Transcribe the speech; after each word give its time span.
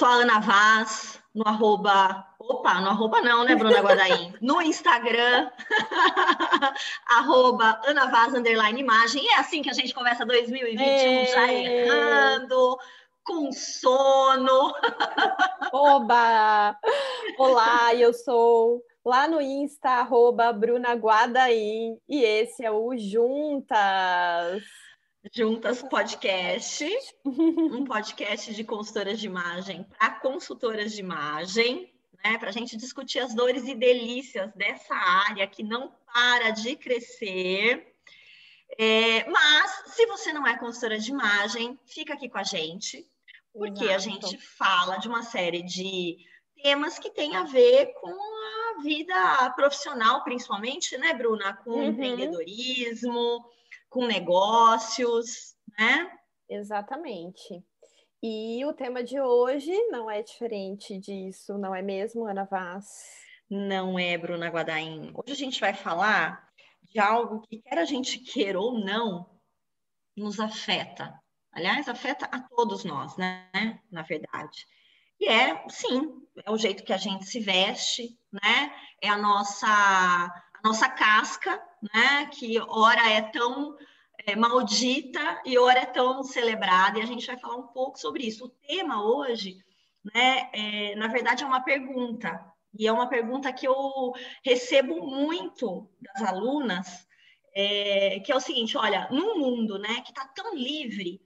sou 0.00 0.08
a 0.08 0.12
Ana 0.12 0.40
Vaz, 0.40 1.22
no 1.34 1.46
arroba. 1.46 2.26
Opa, 2.38 2.80
no 2.80 2.88
arroba 2.88 3.20
não, 3.20 3.44
né, 3.44 3.54
Bruna 3.54 3.82
Guadaim? 3.82 4.32
no 4.40 4.62
Instagram, 4.62 5.50
arroba 7.06 7.78
Ana 7.84 8.06
Vaz, 8.06 8.32
underline 8.32 8.80
imagem. 8.80 9.22
E 9.22 9.28
é 9.28 9.40
assim 9.40 9.60
que 9.60 9.68
a 9.68 9.74
gente 9.74 9.92
começa 9.92 10.24
2021, 10.24 10.82
Ei. 10.82 11.26
já 11.26 11.52
errando, 11.52 12.78
com 13.22 13.52
sono. 13.52 14.72
Oba! 15.70 16.78
Olá, 17.38 17.94
eu 17.94 18.14
sou 18.14 18.82
lá 19.04 19.28
no 19.28 19.38
Insta, 19.38 19.90
arroba 19.90 20.50
Bruna 20.50 20.94
Guadaim, 20.94 21.98
e 22.08 22.24
esse 22.24 22.64
é 22.64 22.70
o 22.70 22.96
Juntas. 22.96 24.62
Juntas 25.32 25.82
Podcast, 25.82 26.88
um 27.26 27.84
podcast 27.84 28.54
de 28.54 28.64
consultoras 28.64 29.20
de 29.20 29.26
imagem 29.26 29.84
para 29.84 30.12
consultoras 30.12 30.92
de 30.92 31.00
imagem, 31.00 31.92
né? 32.24 32.38
Para 32.38 32.48
a 32.48 32.52
gente 32.52 32.74
discutir 32.74 33.18
as 33.18 33.34
dores 33.34 33.68
e 33.68 33.74
delícias 33.74 34.50
dessa 34.54 34.94
área 34.94 35.46
que 35.46 35.62
não 35.62 35.94
para 36.12 36.50
de 36.50 36.74
crescer. 36.74 37.94
É, 38.78 39.28
mas, 39.28 39.94
se 39.94 40.06
você 40.06 40.32
não 40.32 40.46
é 40.46 40.56
consultora 40.56 40.98
de 40.98 41.10
imagem, 41.10 41.78
fica 41.84 42.14
aqui 42.14 42.28
com 42.28 42.38
a 42.38 42.42
gente, 42.42 43.06
porque 43.52 43.84
Exato. 43.84 43.96
a 43.96 43.98
gente 43.98 44.38
fala 44.38 44.96
de 44.96 45.06
uma 45.06 45.22
série 45.22 45.62
de 45.62 46.16
temas 46.62 46.98
que 46.98 47.10
tem 47.10 47.36
a 47.36 47.42
ver 47.42 47.92
com 48.00 48.10
a 48.10 48.82
vida 48.82 49.50
profissional, 49.50 50.24
principalmente, 50.24 50.96
né, 50.96 51.12
Bruna? 51.12 51.52
Com 51.52 51.72
uhum. 51.72 51.84
empreendedorismo 51.84 53.44
com 53.90 54.06
negócios, 54.06 55.54
né? 55.78 56.10
Exatamente. 56.48 57.62
E 58.22 58.64
o 58.64 58.72
tema 58.72 59.02
de 59.02 59.20
hoje 59.20 59.72
não 59.88 60.10
é 60.10 60.22
diferente 60.22 60.96
disso, 60.98 61.58
não 61.58 61.74
é 61.74 61.82
mesmo, 61.82 62.26
Ana 62.26 62.44
Vaz? 62.44 62.86
Não 63.50 63.98
é, 63.98 64.16
Bruna 64.16 64.48
Guadaim. 64.48 65.10
Hoje 65.14 65.32
a 65.32 65.36
gente 65.36 65.58
vai 65.60 65.74
falar 65.74 66.48
de 66.84 67.00
algo 67.00 67.42
que, 67.42 67.60
quer 67.60 67.78
a 67.78 67.84
gente 67.84 68.18
queira 68.18 68.60
ou 68.60 68.78
não, 68.78 69.28
nos 70.16 70.38
afeta. 70.38 71.18
Aliás, 71.52 71.88
afeta 71.88 72.26
a 72.26 72.40
todos 72.40 72.84
nós, 72.84 73.16
né? 73.16 73.80
Na 73.90 74.02
verdade. 74.02 74.66
E 75.18 75.26
é, 75.26 75.68
sim, 75.68 76.22
é 76.44 76.50
o 76.50 76.56
jeito 76.56 76.84
que 76.84 76.92
a 76.92 76.96
gente 76.96 77.26
se 77.26 77.40
veste, 77.40 78.18
né? 78.32 78.72
É 79.02 79.08
a 79.08 79.18
nossa, 79.18 80.30
nossa 80.62 80.88
casca, 80.88 81.62
né? 81.92 82.26
Que 82.26 82.58
ora 82.60 83.10
é 83.10 83.22
tão 83.22 83.76
é, 84.26 84.36
maldita 84.36 85.40
e 85.44 85.58
ora 85.58 85.80
é 85.80 85.86
tão 85.86 86.22
celebrada, 86.22 86.98
e 86.98 87.02
a 87.02 87.06
gente 87.06 87.26
vai 87.26 87.38
falar 87.38 87.56
um 87.56 87.68
pouco 87.68 87.98
sobre 87.98 88.26
isso. 88.26 88.46
O 88.46 88.48
tema 88.48 89.02
hoje, 89.02 89.58
né, 90.14 90.50
é, 90.52 90.94
na 90.96 91.08
verdade, 91.08 91.42
é 91.42 91.46
uma 91.46 91.60
pergunta, 91.60 92.44
e 92.78 92.86
é 92.86 92.92
uma 92.92 93.08
pergunta 93.08 93.52
que 93.52 93.66
eu 93.66 94.12
recebo 94.44 95.06
muito 95.06 95.90
das 96.00 96.22
alunas, 96.22 97.06
é, 97.54 98.20
que 98.20 98.30
é 98.30 98.36
o 98.36 98.40
seguinte: 98.40 98.76
olha, 98.76 99.08
num 99.10 99.38
mundo 99.38 99.78
né, 99.78 100.00
que 100.02 100.10
está 100.10 100.26
tão 100.28 100.54
livre, 100.54 101.20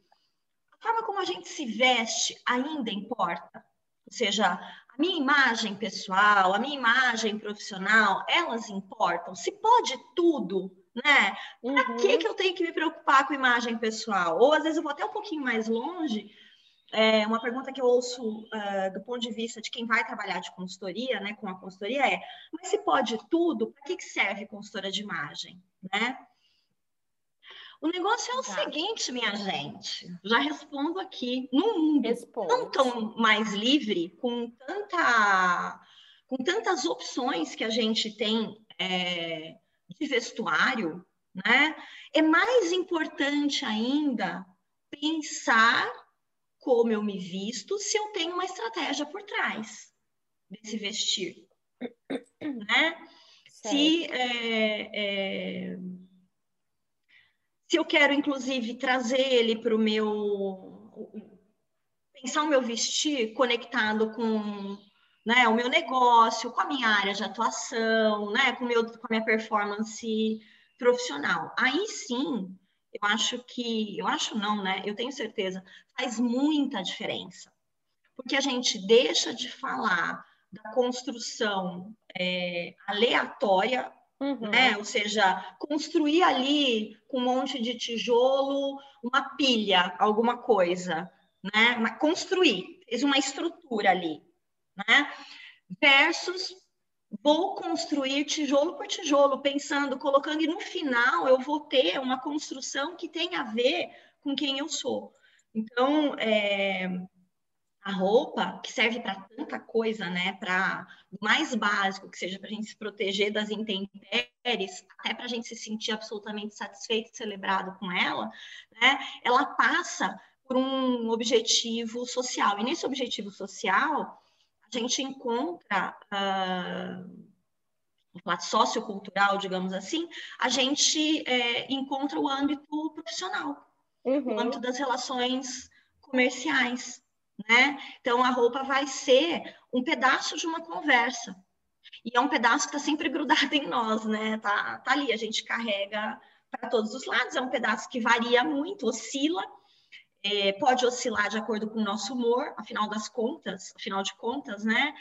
a 0.73 0.83
forma 0.83 1.03
como 1.03 1.21
a 1.21 1.25
gente 1.25 1.49
se 1.49 1.67
veste 1.67 2.37
ainda 2.47 2.91
importa. 2.91 3.65
Ou 4.07 4.13
seja, 4.13 4.59
a 4.97 5.01
minha 5.01 5.19
imagem 5.19 5.75
pessoal, 5.75 6.55
a 6.55 6.59
minha 6.59 6.77
imagem 6.77 7.39
profissional, 7.39 8.25
elas 8.29 8.69
importam. 8.71 9.35
Se 9.35 9.51
pode 9.53 9.97
tudo, 10.15 10.71
né? 10.95 11.37
Uhum. 11.63 11.97
que, 11.97 12.19
que 12.19 12.27
eu 12.27 12.35
tenho 12.35 12.55
que 12.55 12.63
me 12.63 12.73
preocupar 12.73 13.27
com 13.27 13.35
imagem 13.35 13.77
pessoal? 13.77 14.39
Ou 14.39 14.53
às 14.53 14.63
vezes 14.63 14.77
eu 14.77 14.83
vou 14.83 14.93
até 14.93 15.05
um 15.05 15.13
pouquinho 15.13 15.43
mais 15.43 15.69
longe. 15.69 16.31
É, 16.93 17.27
uma 17.27 17.41
pergunta 17.41 17.73
que 17.73 17.81
eu 17.81 17.87
ouço 17.87 18.23
uh, 18.23 18.93
do 18.93 19.03
ponto 19.03 19.19
de 19.19 19.33
vista 19.33 19.61
de 19.61 19.69
quem 19.69 19.85
vai 19.85 20.07
trabalhar 20.07 20.39
de 20.39 20.55
consultoria, 20.55 21.19
né, 21.19 21.35
com 21.35 21.49
a 21.49 21.59
consultoria 21.59 22.07
é: 22.07 22.21
mas 22.53 22.69
se 22.69 22.79
pode 22.79 23.19
tudo, 23.29 23.73
para 23.73 23.83
que, 23.83 23.97
que 23.97 24.05
serve 24.05 24.47
consultora 24.47 24.93
de 24.93 25.03
imagem, 25.03 25.61
né? 25.93 26.17
O 27.81 27.89
negócio 27.89 28.33
é 28.33 28.37
o 28.37 28.43
tá. 28.43 28.63
seguinte, 28.63 29.13
minha 29.13 29.35
gente, 29.37 30.07
já 30.25 30.39
respondo 30.39 30.99
aqui. 31.01 31.49
Num 31.53 31.79
mundo 31.79 32.09
Responde. 32.09 32.49
não 32.49 32.71
tão 32.71 33.17
mais 33.17 33.53
livre, 33.53 34.11
com 34.21 34.51
tanta, 34.51 35.81
com 36.27 36.37
tantas 36.37 36.85
opções 36.85 37.55
que 37.55 37.65
a 37.65 37.71
gente 37.71 38.17
tem 38.17 38.57
é, 38.79 39.55
de 39.89 40.07
vestuário, 40.07 41.05
né? 41.35 41.77
É 42.13 42.23
mais 42.23 42.73
importante 42.73 43.65
ainda 43.65 44.47
pensar 44.91 45.91
como 46.59 46.91
eu 46.91 47.03
me 47.03 47.19
visto 47.19 47.79
se 47.79 47.99
eu 47.99 48.09
tenho 48.13 48.33
uma 48.33 48.45
estratégia 48.45 49.05
por 49.05 49.23
trás 49.23 49.93
desse 50.49 50.79
vestir, 50.79 51.47
né? 52.41 53.09
Se, 53.49 54.05
é, 54.07 54.91
é, 55.73 55.79
se 57.75 57.79
eu 57.79 57.85
quero, 57.85 58.13
inclusive, 58.13 58.75
trazer 58.75 59.19
ele 59.19 59.61
para 59.61 59.75
o 59.75 59.79
meu... 59.79 60.93
Pensar 62.13 62.45
o 62.45 62.47
meu 62.47 62.63
vestir 62.63 63.35
conectado 63.35 64.13
com 64.13 64.79
né, 65.27 65.49
o 65.49 65.57
meu 65.57 65.69
negócio, 65.69 66.53
com 66.53 66.61
a 66.61 66.67
minha 66.67 66.87
área 66.87 67.13
de 67.13 67.25
atuação, 67.25 68.31
né, 68.31 68.53
com, 68.53 68.65
meu, 68.65 68.87
com 68.87 69.07
a 69.07 69.11
minha 69.11 69.25
performance 69.25 70.41
profissional. 70.79 71.53
Aí 71.59 71.85
sim, 71.89 72.57
eu 72.93 73.09
acho 73.09 73.43
que, 73.43 73.99
eu 73.99 74.07
acho 74.07 74.39
não, 74.39 74.63
né, 74.63 74.81
eu 74.85 74.95
tenho 74.95 75.11
certeza, 75.11 75.61
faz 75.99 76.21
muita 76.21 76.81
diferença. 76.81 77.53
Porque 78.15 78.37
a 78.37 78.41
gente 78.41 78.87
deixa 78.87 79.35
de 79.35 79.51
falar 79.51 80.25
da 80.53 80.71
construção 80.71 81.93
é, 82.17 82.77
aleatória, 82.87 83.93
uhum. 84.33 84.51
né, 84.51 84.77
ou 84.77 84.85
seja, 84.85 85.55
construir 85.59 86.23
ali 86.23 86.97
com 87.09 87.19
um 87.19 87.25
monte 87.25 87.61
de 87.61 87.77
tijolo, 87.77 88.79
uma 89.03 89.37
pilha, 89.37 89.95
alguma 89.99 90.39
coisa, 90.39 91.11
né, 91.43 91.91
construir, 92.01 92.81
fez 92.89 93.03
uma 93.03 93.19
estrutura 93.19 93.91
ali 93.91 94.23
né? 94.77 95.13
Versus 95.81 96.55
vou 97.23 97.55
construir 97.55 98.25
tijolo 98.25 98.77
por 98.77 98.87
tijolo, 98.87 99.41
pensando, 99.41 99.99
colocando, 99.99 100.43
e 100.43 100.47
no 100.47 100.61
final 100.61 101.29
eu 101.29 101.39
vou 101.39 101.61
ter 101.61 101.99
uma 102.01 102.21
construção 102.21 102.97
que 102.97 103.09
tem 103.09 103.37
a 103.37 103.45
ver 103.45 103.91
com 104.21 104.35
quem 104.35 104.59
eu 104.59 104.69
sou. 104.69 105.15
Então, 105.55 106.15
é, 106.19 106.89
a 107.85 107.93
roupa, 107.93 108.59
que 108.63 108.73
serve 108.73 109.01
para 109.01 109.21
tanta 109.37 109.61
coisa, 109.61 110.09
né? 110.09 110.33
Para 110.41 110.87
o 111.13 111.23
mais 111.23 111.55
básico, 111.55 112.09
que 112.09 112.19
seja 112.19 112.39
para 112.39 112.49
a 112.49 112.53
gente 112.53 112.69
se 112.69 112.77
proteger 112.77 113.31
das 113.31 113.51
intempéries, 113.51 114.87
até 114.99 115.13
para 115.13 115.27
a 115.27 115.29
gente 115.29 115.47
se 115.47 115.55
sentir 115.55 115.93
absolutamente 115.93 116.55
satisfeito 116.55 117.11
e 117.13 117.17
celebrado 117.17 117.79
com 117.79 117.93
ela, 117.93 118.31
né? 118.81 118.99
Ela 119.23 119.45
passa 119.45 120.19
por 120.47 120.57
um 120.57 121.11
objetivo 121.11 122.07
social. 122.07 122.59
E 122.59 122.65
nesse 122.65 122.87
objetivo 122.87 123.31
social, 123.31 124.23
a 124.63 124.79
gente 124.79 125.03
encontra 125.03 125.95
uh, 126.11 127.25
sociocultural, 128.41 129.37
digamos 129.37 129.75
assim, 129.75 130.09
a 130.39 130.49
gente 130.49 131.23
é, 131.29 131.71
encontra 131.71 132.19
o 132.19 132.29
âmbito 132.29 132.93
profissional, 132.95 133.71
uhum. 134.05 134.37
o 134.37 134.41
âmbito 134.41 134.61
das 134.61 134.79
relações 134.79 135.69
comerciais, 136.01 137.04
né? 137.49 137.79
Então 138.01 138.23
a 138.23 138.31
roupa 138.31 138.63
vai 138.63 138.87
ser 138.87 139.43
um 139.73 139.83
pedaço 139.83 140.37
de 140.37 140.47
uma 140.47 140.61
conversa. 140.61 141.37
E 142.05 142.17
é 142.17 142.21
um 142.21 142.29
pedaço 142.29 142.69
que 142.69 142.77
está 142.77 142.85
sempre 142.85 143.09
grudado 143.09 143.55
em 143.55 143.67
nós, 143.67 144.05
né? 144.05 144.39
Tá, 144.39 144.79
tá 144.79 144.93
ali, 144.93 145.13
a 145.13 145.17
gente 145.17 145.45
carrega 145.45 146.21
para 146.51 146.69
todos 146.69 146.95
os 146.95 147.05
lados, 147.07 147.35
é 147.35 147.41
um 147.41 147.51
pedaço 147.51 147.89
que 147.89 148.01
varia 148.01 148.45
muito, 148.45 148.87
oscila, 148.87 149.43
é, 150.23 150.53
pode 150.53 150.87
oscilar 150.87 151.29
de 151.29 151.37
acordo 151.37 151.69
com 151.69 151.81
o 151.81 151.85
nosso 151.85 152.15
humor, 152.15 152.55
afinal 152.57 152.89
das 152.89 153.09
contas, 153.09 153.73
afinal 153.77 154.03
de 154.03 154.15
contas, 154.17 154.65
né? 154.65 154.95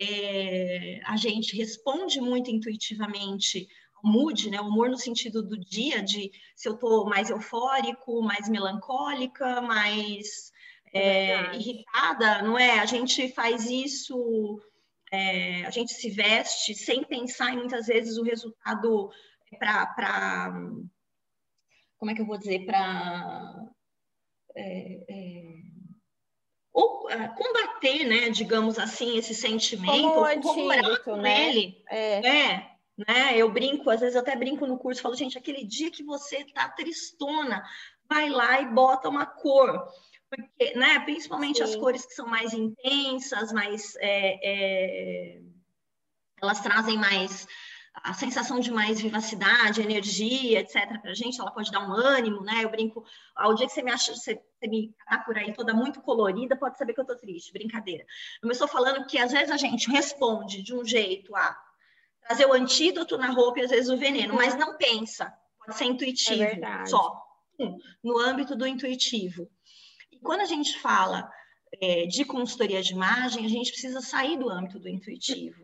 É, 0.00 1.00
a 1.04 1.16
gente 1.16 1.56
responde 1.56 2.20
muito 2.20 2.50
intuitivamente 2.50 3.68
ao 3.96 4.10
mood, 4.10 4.50
né? 4.50 4.60
O 4.60 4.68
humor 4.68 4.88
no 4.88 4.96
sentido 4.96 5.42
do 5.42 5.58
dia, 5.58 6.02
de 6.02 6.30
se 6.54 6.68
eu 6.68 6.74
estou 6.74 7.04
mais 7.04 7.28
eufórico, 7.28 8.22
mais 8.22 8.48
melancólica, 8.48 9.60
mais 9.60 10.49
é, 10.92 11.30
é 11.30 11.54
irritada, 11.56 12.42
não 12.42 12.58
é? 12.58 12.78
A 12.78 12.86
gente 12.86 13.28
faz 13.32 13.66
isso, 13.66 14.60
é, 15.12 15.64
a 15.64 15.70
gente 15.70 15.92
se 15.94 16.10
veste 16.10 16.74
sem 16.74 17.04
pensar 17.04 17.52
em 17.52 17.58
muitas 17.58 17.86
vezes 17.86 18.16
o 18.16 18.22
resultado 18.22 19.10
para. 19.58 20.52
Como 21.98 22.10
é 22.10 22.14
que 22.14 22.22
eu 22.22 22.26
vou 22.26 22.38
dizer? 22.38 22.64
Para 22.64 23.68
é, 24.56 25.00
é, 25.08 25.42
ou 26.72 27.10
é, 27.10 27.28
combater, 27.28 28.04
né, 28.04 28.30
digamos 28.30 28.78
assim, 28.78 29.16
esse 29.16 29.34
sentimento, 29.34 30.14
corroborar 30.42 31.02
com 31.02 31.16
né? 31.16 31.48
ele. 31.48 31.82
É. 31.88 32.26
é. 32.26 32.70
né? 32.96 33.36
Eu 33.36 33.50
brinco, 33.50 33.90
às 33.90 34.00
vezes 34.00 34.14
eu 34.14 34.20
até 34.20 34.36
brinco 34.36 34.66
no 34.66 34.78
curso, 34.78 35.02
falo, 35.02 35.14
gente, 35.14 35.36
aquele 35.36 35.64
dia 35.64 35.90
que 35.90 36.02
você 36.02 36.44
tá 36.44 36.68
tristona, 36.68 37.62
vai 38.08 38.28
lá 38.28 38.60
e 38.60 38.66
bota 38.66 39.08
uma 39.08 39.26
cor. 39.26 39.88
Porque, 40.30 40.74
né, 40.74 41.00
principalmente 41.00 41.56
Sim. 41.58 41.64
as 41.64 41.76
cores 41.76 42.06
que 42.06 42.14
são 42.14 42.26
mais 42.26 42.54
intensas, 42.54 43.52
mais 43.52 43.96
é, 43.96 44.38
é, 44.42 45.40
elas 46.40 46.60
trazem 46.60 46.96
mais 46.96 47.48
a 47.92 48.14
sensação 48.14 48.60
de 48.60 48.70
mais 48.70 49.00
vivacidade, 49.00 49.82
energia, 49.82 50.60
etc. 50.60 51.00
Para 51.00 51.10
a 51.10 51.14
gente, 51.14 51.40
ela 51.40 51.50
pode 51.50 51.72
dar 51.72 51.80
um 51.80 51.92
ânimo, 51.92 52.42
né? 52.42 52.64
Eu 52.64 52.70
brinco, 52.70 53.04
ao 53.34 53.54
dia 53.54 53.66
que 53.66 53.72
você 53.72 53.82
me 53.82 53.90
acha, 53.90 54.14
você, 54.14 54.36
você 54.36 54.68
me 54.68 54.94
tá 55.08 55.18
por 55.18 55.36
aí 55.36 55.52
toda 55.52 55.74
muito 55.74 56.00
colorida, 56.00 56.56
pode 56.56 56.78
saber 56.78 56.94
que 56.94 57.00
eu 57.00 57.06
tô 57.06 57.16
triste, 57.16 57.52
brincadeira. 57.52 58.06
Eu 58.40 58.50
estou 58.50 58.68
falando 58.68 59.04
que 59.06 59.18
às 59.18 59.32
vezes 59.32 59.50
a 59.50 59.56
gente 59.56 59.90
responde 59.90 60.62
de 60.62 60.72
um 60.72 60.84
jeito 60.84 61.34
a 61.34 61.60
trazer 62.22 62.46
o 62.46 62.52
antídoto 62.52 63.18
na 63.18 63.32
roupa 63.32 63.58
e 63.58 63.64
às 63.64 63.70
vezes 63.70 63.90
o 63.90 63.96
veneno, 63.96 64.34
mas 64.34 64.54
não 64.54 64.76
pensa, 64.76 65.34
pode 65.58 65.76
ser 65.76 65.86
intuitivo 65.86 66.44
é 66.44 66.86
só, 66.86 67.20
no 68.02 68.18
âmbito 68.18 68.54
do 68.54 68.66
intuitivo. 68.66 69.50
Quando 70.22 70.40
a 70.40 70.46
gente 70.46 70.78
fala 70.78 71.30
é, 71.80 72.06
de 72.06 72.24
consultoria 72.24 72.82
de 72.82 72.92
imagem, 72.92 73.44
a 73.44 73.48
gente 73.48 73.70
precisa 73.70 74.00
sair 74.00 74.38
do 74.38 74.50
âmbito 74.50 74.78
do 74.78 74.88
intuitivo. 74.88 75.56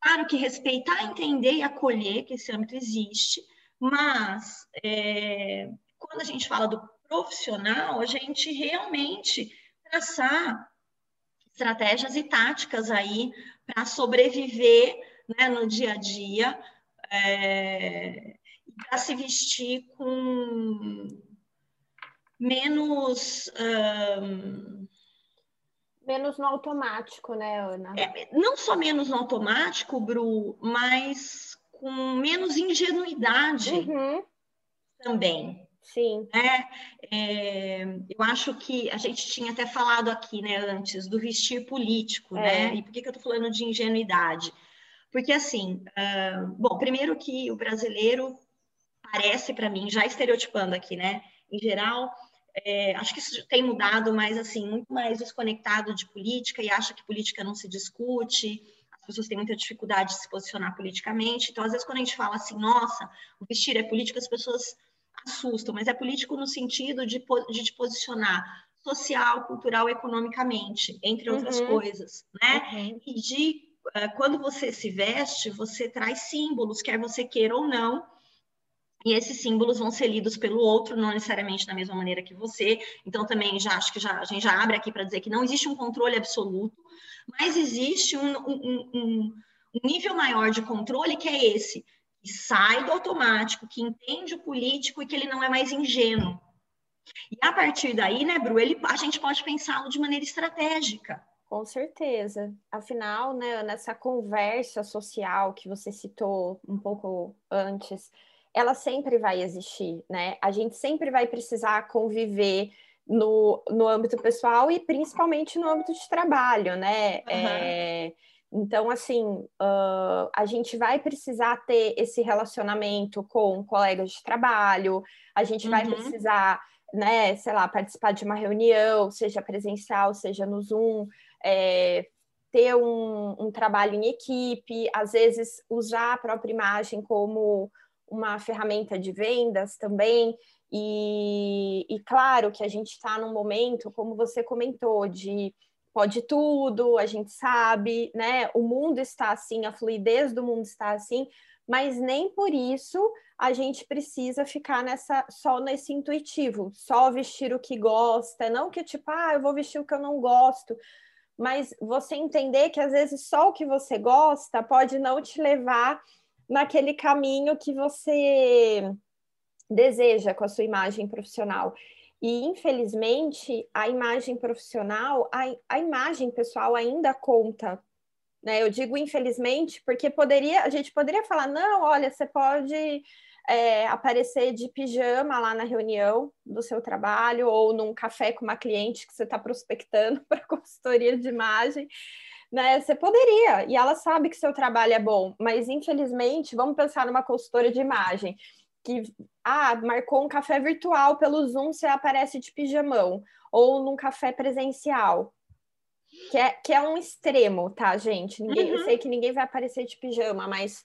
Claro 0.00 0.26
que 0.26 0.36
respeitar, 0.36 1.04
entender 1.04 1.54
e 1.54 1.62
acolher 1.62 2.24
que 2.24 2.34
esse 2.34 2.52
âmbito 2.52 2.76
existe, 2.76 3.42
mas 3.80 4.66
é, 4.84 5.68
quando 5.98 6.20
a 6.20 6.24
gente 6.24 6.46
fala 6.46 6.68
do 6.68 6.80
profissional, 7.08 8.00
a 8.00 8.06
gente 8.06 8.52
realmente 8.52 9.50
traçar 9.90 10.70
estratégias 11.50 12.14
e 12.14 12.22
táticas 12.22 12.90
aí 12.90 13.32
para 13.66 13.84
sobreviver 13.84 14.96
né, 15.36 15.48
no 15.48 15.66
dia 15.66 15.92
a 15.92 15.96
dia 15.96 16.58
é, 17.10 18.38
para 18.88 18.98
se 18.98 19.14
vestir 19.14 19.86
com 19.96 21.08
menos 22.38 23.50
um, 24.20 24.78
Menos 26.08 26.38
no 26.38 26.46
automático, 26.46 27.34
né, 27.34 27.60
Ana? 27.60 27.92
É, 27.98 28.30
não 28.32 28.56
só 28.56 28.74
menos 28.74 29.10
no 29.10 29.16
automático, 29.16 30.00
Bru, 30.00 30.58
mas 30.58 31.54
com 31.70 31.90
menos 32.14 32.56
ingenuidade 32.56 33.74
uhum. 33.74 34.24
também. 35.02 35.68
Sim. 35.82 36.26
É, 36.34 37.14
é, 37.14 37.82
eu 37.84 38.22
acho 38.24 38.54
que 38.54 38.90
a 38.90 38.96
gente 38.96 39.26
tinha 39.26 39.52
até 39.52 39.66
falado 39.66 40.10
aqui, 40.10 40.40
né, 40.40 40.56
antes, 40.56 41.06
do 41.06 41.20
vestir 41.20 41.66
político, 41.66 42.38
é. 42.38 42.40
né? 42.40 42.74
E 42.76 42.82
por 42.82 42.90
que, 42.90 43.02
que 43.02 43.08
eu 43.08 43.12
estou 43.12 43.30
falando 43.30 43.50
de 43.50 43.66
ingenuidade? 43.66 44.50
Porque, 45.12 45.32
assim, 45.32 45.84
uh, 45.88 46.46
bom, 46.58 46.78
primeiro 46.78 47.16
que 47.16 47.50
o 47.50 47.56
brasileiro 47.56 48.34
parece 49.12 49.52
para 49.52 49.68
mim, 49.68 49.90
já 49.90 50.06
estereotipando 50.06 50.74
aqui, 50.74 50.96
né? 50.96 51.22
Em 51.52 51.58
geral, 51.58 52.10
é, 52.64 52.94
acho 52.96 53.12
que 53.12 53.20
isso 53.20 53.46
tem 53.48 53.62
mudado, 53.62 54.12
mas 54.12 54.36
assim, 54.38 54.68
muito 54.68 54.92
mais 54.92 55.18
desconectado 55.18 55.94
de 55.94 56.06
política 56.06 56.62
e 56.62 56.70
acha 56.70 56.94
que 56.94 57.06
política 57.06 57.44
não 57.44 57.54
se 57.54 57.68
discute, 57.68 58.62
as 58.92 59.06
pessoas 59.06 59.28
têm 59.28 59.38
muita 59.38 59.56
dificuldade 59.56 60.14
de 60.14 60.20
se 60.20 60.28
posicionar 60.28 60.76
politicamente. 60.76 61.50
Então, 61.50 61.64
às 61.64 61.72
vezes, 61.72 61.86
quando 61.86 61.98
a 61.98 62.04
gente 62.04 62.16
fala 62.16 62.36
assim, 62.36 62.58
nossa, 62.58 63.08
o 63.40 63.46
vestir 63.46 63.76
é 63.76 63.82
político, 63.82 64.18
as 64.18 64.28
pessoas 64.28 64.76
assustam, 65.26 65.74
mas 65.74 65.88
é 65.88 65.94
político 65.94 66.36
no 66.36 66.46
sentido 66.46 67.06
de, 67.06 67.24
de 67.50 67.64
te 67.64 67.72
posicionar 67.74 68.44
social, 68.82 69.46
cultural, 69.46 69.88
economicamente, 69.88 70.98
entre 71.02 71.30
outras 71.30 71.60
uhum. 71.60 71.66
coisas, 71.66 72.24
né? 72.40 72.62
Uhum. 72.72 73.00
E 73.06 73.14
de 73.14 73.62
uh, 73.88 74.16
quando 74.16 74.38
você 74.38 74.72
se 74.72 74.90
veste, 74.90 75.50
você 75.50 75.88
traz 75.88 76.30
símbolos, 76.30 76.80
quer 76.80 76.98
você 76.98 77.24
queira 77.24 77.54
ou 77.54 77.66
não, 77.66 78.04
e 79.04 79.12
esses 79.12 79.40
símbolos 79.40 79.78
vão 79.78 79.90
ser 79.90 80.08
lidos 80.08 80.36
pelo 80.36 80.58
outro, 80.58 80.96
não 80.96 81.12
necessariamente 81.12 81.66
da 81.66 81.74
mesma 81.74 81.94
maneira 81.94 82.22
que 82.22 82.34
você. 82.34 82.80
Então, 83.06 83.24
também 83.24 83.58
já 83.60 83.76
acho 83.76 83.92
que 83.92 84.00
já, 84.00 84.18
a 84.18 84.24
gente 84.24 84.42
já 84.42 84.60
abre 84.60 84.76
aqui 84.76 84.90
para 84.90 85.04
dizer 85.04 85.20
que 85.20 85.30
não 85.30 85.44
existe 85.44 85.68
um 85.68 85.76
controle 85.76 86.16
absoluto, 86.16 86.76
mas 87.38 87.56
existe 87.56 88.16
um, 88.16 88.36
um, 88.38 88.90
um, 88.94 89.34
um 89.74 89.80
nível 89.84 90.14
maior 90.14 90.50
de 90.50 90.62
controle 90.62 91.16
que 91.16 91.28
é 91.28 91.44
esse, 91.54 91.84
que 92.20 92.32
sai 92.32 92.84
do 92.84 92.92
automático, 92.92 93.68
que 93.68 93.82
entende 93.82 94.34
o 94.34 94.42
político 94.42 95.02
e 95.02 95.06
que 95.06 95.14
ele 95.14 95.28
não 95.28 95.42
é 95.42 95.48
mais 95.48 95.70
ingênuo. 95.70 96.38
E 97.30 97.36
a 97.42 97.52
partir 97.52 97.94
daí, 97.94 98.24
né, 98.24 98.38
Bru, 98.38 98.58
ele, 98.58 98.78
a 98.84 98.96
gente 98.96 99.20
pode 99.20 99.42
pensá-lo 99.44 99.88
de 99.88 99.98
maneira 99.98 100.24
estratégica. 100.24 101.24
Com 101.48 101.64
certeza. 101.64 102.54
Afinal, 102.70 103.32
né, 103.34 103.62
nessa 103.62 103.94
conversa 103.94 104.82
social 104.82 105.54
que 105.54 105.68
você 105.68 105.90
citou 105.90 106.60
um 106.68 106.78
pouco 106.78 107.34
antes, 107.50 108.10
ela 108.58 108.74
sempre 108.74 109.18
vai 109.18 109.40
existir, 109.40 110.02
né? 110.10 110.36
A 110.42 110.50
gente 110.50 110.74
sempre 110.74 111.12
vai 111.12 111.28
precisar 111.28 111.86
conviver 111.86 112.70
no, 113.06 113.62
no 113.70 113.86
âmbito 113.86 114.16
pessoal 114.16 114.68
e 114.68 114.80
principalmente 114.80 115.60
no 115.60 115.68
âmbito 115.68 115.92
de 115.92 116.08
trabalho, 116.08 116.74
né? 116.76 117.18
Uhum. 117.18 117.22
É, 117.28 118.12
então, 118.52 118.90
assim, 118.90 119.24
uh, 119.24 120.28
a 120.34 120.44
gente 120.44 120.76
vai 120.76 120.98
precisar 120.98 121.64
ter 121.66 121.94
esse 121.96 122.20
relacionamento 122.20 123.22
com 123.22 123.62
colegas 123.62 124.10
de 124.10 124.24
trabalho, 124.24 125.04
a 125.36 125.44
gente 125.44 125.66
uhum. 125.66 125.70
vai 125.70 125.86
precisar, 125.86 126.60
né, 126.92 127.36
sei 127.36 127.52
lá, 127.52 127.68
participar 127.68 128.10
de 128.10 128.24
uma 128.24 128.34
reunião, 128.34 129.08
seja 129.08 129.40
presencial, 129.40 130.12
seja 130.14 130.44
no 130.44 130.60
Zoom, 130.60 131.06
é, 131.44 132.06
ter 132.50 132.74
um, 132.74 133.36
um 133.38 133.52
trabalho 133.52 133.94
em 133.94 134.08
equipe, 134.08 134.88
às 134.92 135.12
vezes 135.12 135.62
usar 135.70 136.14
a 136.14 136.18
própria 136.18 136.52
imagem 136.52 137.00
como 137.00 137.70
uma 138.10 138.38
ferramenta 138.38 138.98
de 138.98 139.12
vendas 139.12 139.76
também. 139.76 140.36
E, 140.70 141.86
e 141.88 142.00
claro 142.00 142.52
que 142.52 142.62
a 142.62 142.68
gente 142.68 142.88
está 142.92 143.18
num 143.18 143.32
momento, 143.32 143.90
como 143.90 144.14
você 144.14 144.42
comentou, 144.42 145.08
de 145.08 145.54
pode 145.92 146.22
tudo, 146.22 146.96
a 146.98 147.06
gente 147.06 147.32
sabe, 147.32 148.12
né? 148.14 148.50
O 148.54 148.62
mundo 148.62 149.00
está 149.00 149.32
assim, 149.32 149.66
a 149.66 149.72
fluidez 149.72 150.32
do 150.32 150.44
mundo 150.44 150.62
está 150.62 150.92
assim, 150.92 151.26
mas 151.66 151.98
nem 151.98 152.28
por 152.30 152.54
isso 152.54 152.98
a 153.38 153.52
gente 153.52 153.84
precisa 153.86 154.44
ficar 154.44 154.82
nessa 154.82 155.24
só 155.30 155.60
nesse 155.60 155.92
intuitivo, 155.92 156.70
só 156.74 157.10
vestir 157.10 157.52
o 157.54 157.58
que 157.58 157.78
gosta, 157.78 158.50
não 158.50 158.70
que 158.70 158.84
tipo, 158.84 159.10
ah, 159.10 159.34
eu 159.34 159.42
vou 159.42 159.54
vestir 159.54 159.80
o 159.80 159.84
que 159.84 159.94
eu 159.94 159.98
não 159.98 160.20
gosto, 160.20 160.76
mas 161.36 161.72
você 161.80 162.16
entender 162.16 162.70
que 162.70 162.80
às 162.80 162.92
vezes 162.92 163.28
só 163.28 163.48
o 163.48 163.52
que 163.52 163.64
você 163.64 163.96
gosta 163.96 164.62
pode 164.62 164.98
não 164.98 165.22
te 165.22 165.40
levar 165.40 166.02
naquele 166.48 166.94
caminho 166.94 167.56
que 167.56 167.72
você 167.72 168.90
deseja 169.70 170.32
com 170.32 170.44
a 170.44 170.48
sua 170.48 170.64
imagem 170.64 171.06
profissional. 171.06 171.74
E, 172.20 172.44
infelizmente, 172.44 173.68
a 173.72 173.88
imagem 173.88 174.36
profissional, 174.36 175.28
a, 175.32 175.44
a 175.68 175.78
imagem 175.78 176.30
pessoal 176.30 176.74
ainda 176.74 177.14
conta. 177.14 177.78
Né? 178.42 178.62
Eu 178.62 178.70
digo 178.70 178.96
infelizmente, 178.96 179.82
porque 179.84 180.10
poderia, 180.10 180.62
a 180.62 180.70
gente 180.70 180.92
poderia 180.92 181.22
falar, 181.24 181.46
não, 181.46 181.82
olha, 181.82 182.10
você 182.10 182.26
pode 182.26 183.02
é, 183.48 183.86
aparecer 183.86 184.52
de 184.52 184.68
pijama 184.68 185.38
lá 185.38 185.54
na 185.54 185.64
reunião 185.64 186.32
do 186.44 186.62
seu 186.62 186.80
trabalho 186.80 187.48
ou 187.48 187.72
num 187.72 187.94
café 187.94 188.32
com 188.32 188.44
uma 188.44 188.56
cliente 188.56 189.06
que 189.06 189.14
você 189.14 189.24
está 189.24 189.38
prospectando 189.38 190.24
para 190.28 190.46
consultoria 190.46 191.16
de 191.16 191.28
imagem 191.28 191.88
né? 192.50 192.80
Você 192.80 192.94
poderia, 192.94 193.66
e 193.66 193.76
ela 193.76 193.94
sabe 193.94 194.28
que 194.28 194.36
seu 194.36 194.52
trabalho 194.52 194.94
é 194.94 194.98
bom, 194.98 195.34
mas 195.38 195.68
infelizmente, 195.68 196.56
vamos 196.56 196.76
pensar 196.76 197.06
numa 197.06 197.22
consultora 197.22 197.70
de 197.70 197.80
imagem 197.80 198.36
que 198.82 199.02
ah, 199.44 199.74
marcou 199.76 200.24
um 200.24 200.28
café 200.28 200.58
virtual 200.58 201.18
pelo 201.18 201.46
Zoom, 201.46 201.72
você 201.72 201.86
aparece 201.86 202.38
de 202.38 202.52
pijamão, 202.52 203.22
ou 203.52 203.82
num 203.82 203.96
café 203.96 204.32
presencial. 204.32 205.34
Que 206.30 206.38
é, 206.38 206.50
que 206.52 206.72
é 206.72 206.80
um 206.80 206.96
extremo, 206.96 207.68
tá, 207.68 207.96
gente? 207.98 208.42
Ninguém, 208.42 208.72
uhum. 208.72 208.78
Eu 208.78 208.84
sei 208.84 208.96
que 208.96 209.08
ninguém 209.08 209.32
vai 209.32 209.44
aparecer 209.44 209.84
de 209.84 209.98
pijama, 209.98 210.48
mas 210.48 210.84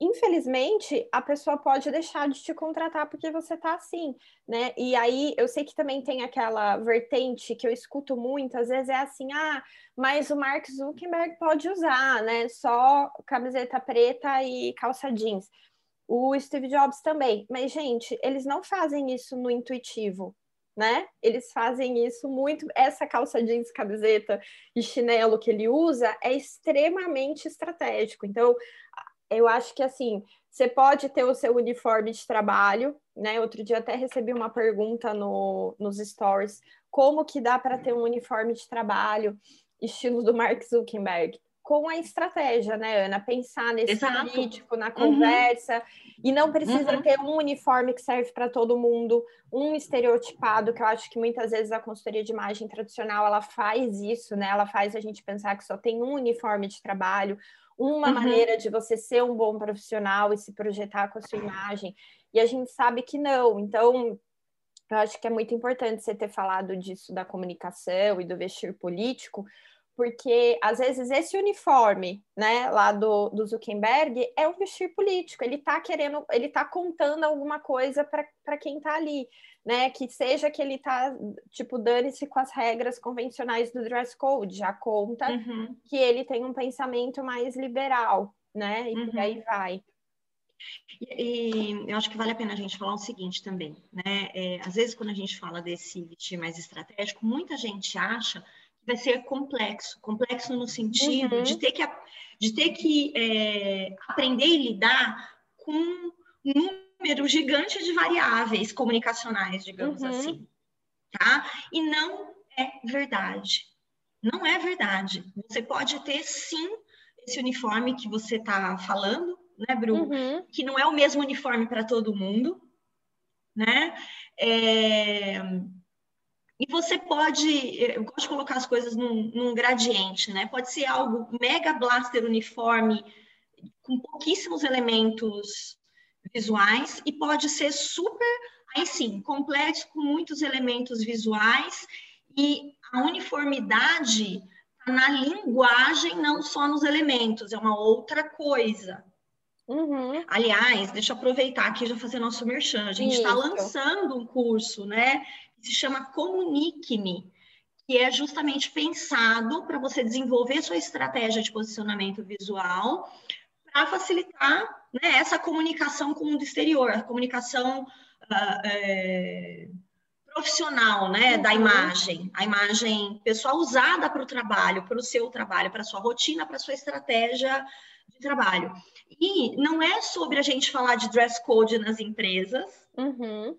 infelizmente, 0.00 1.08
a 1.10 1.22
pessoa 1.22 1.56
pode 1.56 1.90
deixar 1.90 2.28
de 2.28 2.42
te 2.42 2.52
contratar 2.52 3.08
porque 3.08 3.30
você 3.30 3.56
tá 3.56 3.74
assim, 3.74 4.14
né? 4.46 4.72
E 4.76 4.94
aí 4.94 5.34
eu 5.38 5.48
sei 5.48 5.64
que 5.64 5.74
também 5.74 6.02
tem 6.02 6.22
aquela 6.22 6.76
vertente 6.76 7.54
que 7.54 7.66
eu 7.66 7.72
escuto 7.72 8.16
muito, 8.16 8.58
às 8.58 8.68
vezes 8.68 8.88
é 8.88 8.96
assim, 8.96 9.32
ah, 9.32 9.62
mas 9.96 10.30
o 10.30 10.36
Mark 10.36 10.66
Zuckerberg 10.70 11.38
pode 11.38 11.68
usar, 11.68 12.22
né? 12.22 12.48
Só 12.48 13.10
camiseta 13.26 13.80
preta 13.80 14.42
e 14.42 14.74
calça 14.74 15.10
jeans. 15.10 15.48
O 16.08 16.38
Steve 16.38 16.68
Jobs 16.68 17.00
também. 17.02 17.46
Mas, 17.50 17.72
gente, 17.72 18.18
eles 18.22 18.44
não 18.44 18.62
fazem 18.62 19.12
isso 19.12 19.36
no 19.36 19.50
intuitivo, 19.50 20.36
né? 20.76 21.06
Eles 21.22 21.50
fazem 21.52 22.06
isso 22.06 22.28
muito. 22.28 22.66
Essa 22.76 23.06
calça 23.06 23.42
jeans, 23.42 23.72
camiseta 23.72 24.40
e 24.74 24.82
chinelo 24.82 25.38
que 25.38 25.50
ele 25.50 25.68
usa 25.68 26.16
é 26.22 26.32
extremamente 26.32 27.48
estratégico. 27.48 28.26
Então, 28.26 28.54
eu 29.30 29.48
acho 29.48 29.74
que 29.74 29.82
assim, 29.82 30.22
você 30.50 30.68
pode 30.68 31.08
ter 31.08 31.24
o 31.24 31.34
seu 31.34 31.54
uniforme 31.54 32.12
de 32.12 32.26
trabalho, 32.26 32.96
né? 33.16 33.40
Outro 33.40 33.62
dia 33.62 33.78
até 33.78 33.94
recebi 33.94 34.32
uma 34.32 34.48
pergunta 34.48 35.12
no, 35.12 35.74
nos 35.78 35.98
stories, 35.98 36.60
como 36.90 37.24
que 37.24 37.40
dá 37.40 37.58
para 37.58 37.78
ter 37.78 37.92
um 37.92 38.02
uniforme 38.02 38.54
de 38.54 38.68
trabalho 38.68 39.38
estilo 39.80 40.22
do 40.22 40.34
Mark 40.34 40.62
Zuckerberg? 40.62 41.38
com 41.66 41.88
a 41.88 41.96
estratégia, 41.96 42.76
né, 42.76 43.06
Ana? 43.06 43.18
Pensar 43.18 43.74
nesse 43.74 43.94
Exato. 43.94 44.30
político, 44.30 44.76
na 44.76 44.86
uhum. 44.86 44.92
conversa, 44.92 45.74
uhum. 45.74 45.82
e 46.22 46.30
não 46.30 46.52
precisa 46.52 46.94
uhum. 46.94 47.02
ter 47.02 47.18
um 47.18 47.36
uniforme 47.36 47.92
que 47.92 48.00
serve 48.00 48.30
para 48.30 48.48
todo 48.48 48.78
mundo, 48.78 49.24
um 49.52 49.74
estereotipado, 49.74 50.72
que 50.72 50.80
eu 50.80 50.86
acho 50.86 51.10
que 51.10 51.18
muitas 51.18 51.50
vezes 51.50 51.72
a 51.72 51.80
consultoria 51.80 52.22
de 52.22 52.30
imagem 52.30 52.68
tradicional 52.68 53.26
ela 53.26 53.42
faz 53.42 54.00
isso, 54.00 54.36
né? 54.36 54.48
Ela 54.48 54.68
faz 54.68 54.94
a 54.94 55.00
gente 55.00 55.24
pensar 55.24 55.56
que 55.56 55.64
só 55.64 55.76
tem 55.76 56.00
um 56.00 56.12
uniforme 56.12 56.68
de 56.68 56.80
trabalho, 56.80 57.36
uma 57.78 58.08
uhum. 58.08 58.14
maneira 58.14 58.56
de 58.56 58.70
você 58.70 58.96
ser 58.96 59.22
um 59.22 59.34
bom 59.34 59.58
profissional 59.58 60.32
e 60.32 60.38
se 60.38 60.52
projetar 60.52 61.08
com 61.08 61.18
a 61.18 61.22
sua 61.22 61.38
imagem. 61.38 61.94
E 62.32 62.40
a 62.40 62.46
gente 62.46 62.70
sabe 62.70 63.02
que 63.02 63.18
não. 63.18 63.60
Então, 63.60 64.18
eu 64.90 64.96
acho 64.98 65.20
que 65.20 65.26
é 65.26 65.30
muito 65.30 65.54
importante 65.54 66.02
você 66.02 66.14
ter 66.14 66.28
falado 66.28 66.76
disso 66.76 67.12
da 67.12 67.24
comunicação 67.24 68.20
e 68.20 68.24
do 68.24 68.36
vestir 68.36 68.72
político, 68.74 69.44
porque 69.96 70.58
às 70.62 70.78
vezes 70.78 71.10
esse 71.10 71.36
uniforme, 71.38 72.22
né, 72.36 72.70
lá 72.70 72.92
do, 72.92 73.30
do 73.30 73.46
Zuckerberg 73.46 74.30
é 74.36 74.46
um 74.46 74.56
vestir 74.58 74.94
político, 74.94 75.42
ele 75.42 75.56
está 75.56 75.80
querendo, 75.80 76.24
ele 76.30 76.46
está 76.46 76.64
contando 76.64 77.24
alguma 77.24 77.58
coisa 77.58 78.04
para 78.04 78.58
quem 78.58 78.76
está 78.76 78.94
ali, 78.94 79.26
né, 79.64 79.88
que 79.90 80.08
seja 80.08 80.50
que 80.50 80.60
ele 80.60 80.74
está, 80.74 81.16
tipo, 81.50 81.78
dane-se 81.78 82.26
com 82.26 82.38
as 82.38 82.52
regras 82.52 82.98
convencionais 82.98 83.72
do 83.72 83.82
dress 83.82 84.16
code, 84.16 84.54
já 84.54 84.72
conta 84.72 85.30
uhum. 85.30 85.74
que 85.86 85.96
ele 85.96 86.24
tem 86.24 86.44
um 86.44 86.52
pensamento 86.52 87.24
mais 87.24 87.56
liberal, 87.56 88.34
né, 88.54 88.92
e 88.92 88.94
uhum. 88.94 89.06
por 89.06 89.18
aí 89.18 89.40
vai. 89.40 89.82
E, 91.00 91.70
e, 91.70 91.90
eu 91.90 91.96
acho 91.96 92.10
que 92.10 92.16
vale 92.16 92.30
a 92.30 92.34
pena 92.34 92.52
a 92.52 92.56
gente 92.56 92.78
falar 92.78 92.94
o 92.94 92.98
seguinte 92.98 93.42
também, 93.42 93.76
né? 93.92 94.30
É, 94.34 94.60
às 94.64 94.74
vezes, 94.74 94.94
quando 94.94 95.10
a 95.10 95.14
gente 95.14 95.38
fala 95.38 95.60
desse 95.60 96.02
vestir 96.04 96.38
mais 96.38 96.58
estratégico, 96.58 97.26
muita 97.26 97.56
gente 97.56 97.98
acha 97.98 98.42
vai 98.86 98.96
ser 98.96 99.24
complexo 99.24 99.98
complexo 100.00 100.54
no 100.54 100.68
sentido 100.68 101.36
uhum. 101.36 101.42
de 101.42 101.58
ter 101.58 101.72
que, 101.72 101.82
de 102.40 102.54
ter 102.54 102.70
que 102.70 103.12
é, 103.16 103.96
aprender 104.08 104.46
e 104.46 104.68
lidar 104.68 105.34
com 105.56 105.72
um 105.72 106.86
número 107.00 107.26
gigante 107.26 107.82
de 107.82 107.92
variáveis 107.92 108.72
comunicacionais, 108.72 109.64
digamos 109.64 110.02
uhum. 110.02 110.08
assim, 110.08 110.48
tá? 111.10 111.50
E 111.72 111.82
não 111.82 112.34
é 112.56 112.70
verdade. 112.84 113.66
Não 114.22 114.46
é 114.46 114.58
verdade. 114.58 115.24
Você 115.48 115.62
pode 115.62 116.02
ter 116.04 116.22
sim 116.22 116.68
esse 117.26 117.38
uniforme 117.38 117.96
que 117.96 118.08
você 118.08 118.36
está 118.36 118.78
falando, 118.78 119.38
né, 119.58 119.74
Bru? 119.74 120.04
Uhum. 120.04 120.46
Que 120.52 120.64
não 120.64 120.78
é 120.78 120.86
o 120.86 120.92
mesmo 120.92 121.22
uniforme 121.22 121.66
para 121.68 121.84
todo 121.84 122.14
mundo, 122.14 122.60
né? 123.54 123.94
É... 124.38 125.42
E 126.58 126.66
você 126.70 126.98
pode, 126.98 127.78
eu 127.82 128.04
gosto 128.04 128.22
de 128.22 128.28
colocar 128.28 128.56
as 128.56 128.66
coisas 128.66 128.96
num, 128.96 129.30
num, 129.34 129.54
gradiente, 129.54 130.32
né? 130.32 130.46
Pode 130.46 130.72
ser 130.72 130.86
algo 130.86 131.28
mega 131.38 131.74
blaster 131.74 132.24
uniforme, 132.24 133.04
com 133.82 134.00
pouquíssimos 134.00 134.64
elementos 134.64 135.78
visuais, 136.34 137.02
e 137.04 137.12
pode 137.12 137.48
ser 137.50 137.72
super, 137.72 138.38
aí 138.74 138.86
sim, 138.86 139.20
complexo, 139.20 139.86
com 139.88 140.00
muitos 140.00 140.40
elementos 140.40 141.04
visuais, 141.04 141.86
e 142.36 142.72
a 142.92 143.02
uniformidade 143.02 144.40
tá 144.84 144.92
na 144.92 145.08
linguagem, 145.10 146.16
não 146.16 146.42
só 146.42 146.66
nos 146.66 146.82
elementos, 146.82 147.52
é 147.52 147.58
uma 147.58 147.78
outra 147.78 148.24
coisa, 148.24 149.04
Uhum. 149.68 150.24
Aliás, 150.28 150.92
deixa 150.92 151.12
eu 151.12 151.16
aproveitar 151.16 151.66
aqui 151.66 151.84
e 151.84 151.88
já 151.88 151.96
fazer 151.96 152.20
nosso 152.20 152.46
merchan. 152.46 152.86
A 152.86 152.92
gente 152.92 153.16
está 153.16 153.34
lançando 153.34 154.16
um 154.16 154.24
curso, 154.24 154.86
né? 154.86 155.24
Se 155.66 155.72
chama 155.72 156.06
Comunique-me, 156.12 157.28
que 157.86 157.98
é 157.98 158.10
justamente 158.10 158.70
pensado 158.70 159.64
para 159.64 159.78
você 159.78 160.04
desenvolver 160.04 160.62
sua 160.62 160.76
estratégia 160.76 161.42
de 161.42 161.50
posicionamento 161.50 162.22
visual 162.22 163.12
para 163.72 163.86
facilitar 163.86 164.86
né, 164.92 165.18
essa 165.18 165.38
comunicação 165.38 166.14
com 166.14 166.24
o 166.24 166.30
mundo 166.30 166.44
exterior, 166.44 166.90
a 166.90 167.02
comunicação 167.02 167.82
uh, 167.82 168.60
é, 168.64 169.68
profissional 170.32 171.10
né, 171.10 171.34
uhum. 171.36 171.42
da 171.42 171.54
imagem, 171.54 172.30
a 172.34 172.44
imagem 172.44 173.20
pessoal 173.24 173.56
usada 173.56 174.08
para 174.08 174.22
o 174.22 174.26
trabalho, 174.26 174.84
para 174.84 174.98
o 174.98 175.02
seu 175.02 175.28
trabalho, 175.28 175.70
para 175.70 175.80
a 175.80 175.84
sua 175.84 175.98
rotina, 175.98 176.46
para 176.46 176.56
a 176.56 176.60
sua 176.60 176.74
estratégia 176.74 177.64
de 178.08 178.18
trabalho. 178.20 178.72
E 179.20 179.56
não 179.56 179.82
é 179.82 180.00
sobre 180.00 180.38
a 180.38 180.42
gente 180.42 180.70
falar 180.70 180.94
de 180.94 181.10
dress 181.10 181.42
code 181.44 181.78
nas 181.78 181.98
empresas, 181.98 182.64
uhum. 182.96 183.56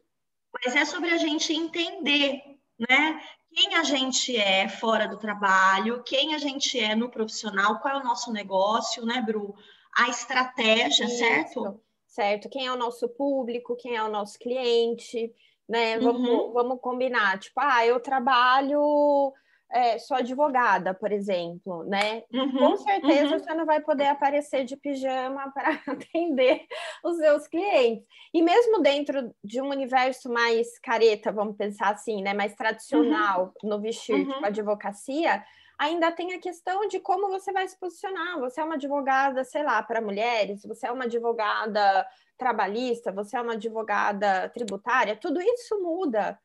Mas 0.53 0.75
é 0.75 0.85
sobre 0.85 1.09
a 1.09 1.17
gente 1.17 1.53
entender, 1.53 2.41
né? 2.77 3.21
Quem 3.53 3.75
a 3.75 3.83
gente 3.83 4.35
é 4.35 4.67
fora 4.67 5.07
do 5.07 5.17
trabalho, 5.17 6.03
quem 6.03 6.35
a 6.35 6.37
gente 6.37 6.79
é 6.79 6.95
no 6.95 7.09
profissional, 7.09 7.79
qual 7.79 7.95
é 7.95 7.97
o 7.99 8.03
nosso 8.03 8.31
negócio, 8.31 9.05
né, 9.05 9.21
Bru? 9.21 9.55
A 9.95 10.09
estratégia, 10.09 11.05
Isso. 11.05 11.17
certo? 11.17 11.81
Certo. 12.05 12.49
Quem 12.49 12.67
é 12.67 12.71
o 12.71 12.77
nosso 12.77 13.09
público, 13.09 13.75
quem 13.75 13.95
é 13.95 14.03
o 14.03 14.09
nosso 14.09 14.37
cliente, 14.37 15.33
né? 15.67 15.99
Vamos, 15.99 16.29
uhum. 16.29 16.51
vamos 16.51 16.79
combinar. 16.81 17.39
Tipo, 17.39 17.59
ah, 17.59 17.85
eu 17.85 17.99
trabalho 17.99 19.33
é, 19.71 19.99
sou 19.99 20.17
advogada, 20.17 20.93
por 20.93 21.11
exemplo, 21.11 21.83
né? 21.83 22.23
Uhum, 22.31 22.57
Com 22.57 22.77
certeza 22.77 23.35
uhum. 23.35 23.39
você 23.39 23.53
não 23.53 23.65
vai 23.65 23.81
poder 23.81 24.07
aparecer 24.07 24.63
de 24.63 24.77
pijama 24.77 25.51
para 25.53 25.81
atender 25.87 26.65
os 27.03 27.17
seus 27.17 27.47
clientes. 27.47 28.05
E 28.33 28.41
mesmo 28.41 28.81
dentro 28.81 29.33
de 29.43 29.61
um 29.61 29.69
universo 29.69 30.31
mais 30.31 30.79
careta, 30.79 31.31
vamos 31.31 31.57
pensar 31.57 31.93
assim, 31.93 32.21
né? 32.21 32.33
Mais 32.33 32.55
tradicional 32.55 33.53
uhum. 33.61 33.69
no 33.69 33.81
vestir, 33.81 34.25
tipo 34.25 34.39
uhum. 34.39 34.45
advocacia, 34.45 35.43
ainda 35.77 36.11
tem 36.11 36.33
a 36.33 36.39
questão 36.39 36.87
de 36.87 36.99
como 36.99 37.29
você 37.29 37.51
vai 37.51 37.67
se 37.67 37.77
posicionar. 37.77 38.39
Você 38.39 38.61
é 38.61 38.63
uma 38.63 38.75
advogada, 38.75 39.43
sei 39.43 39.63
lá, 39.63 39.83
para 39.83 40.01
mulheres, 40.01 40.63
você 40.63 40.87
é 40.87 40.91
uma 40.91 41.03
advogada 41.03 42.07
trabalhista, 42.37 43.11
você 43.11 43.35
é 43.35 43.41
uma 43.41 43.53
advogada 43.53 44.49
tributária, 44.49 45.15
tudo 45.15 45.41
isso 45.41 45.81
muda 45.81 46.39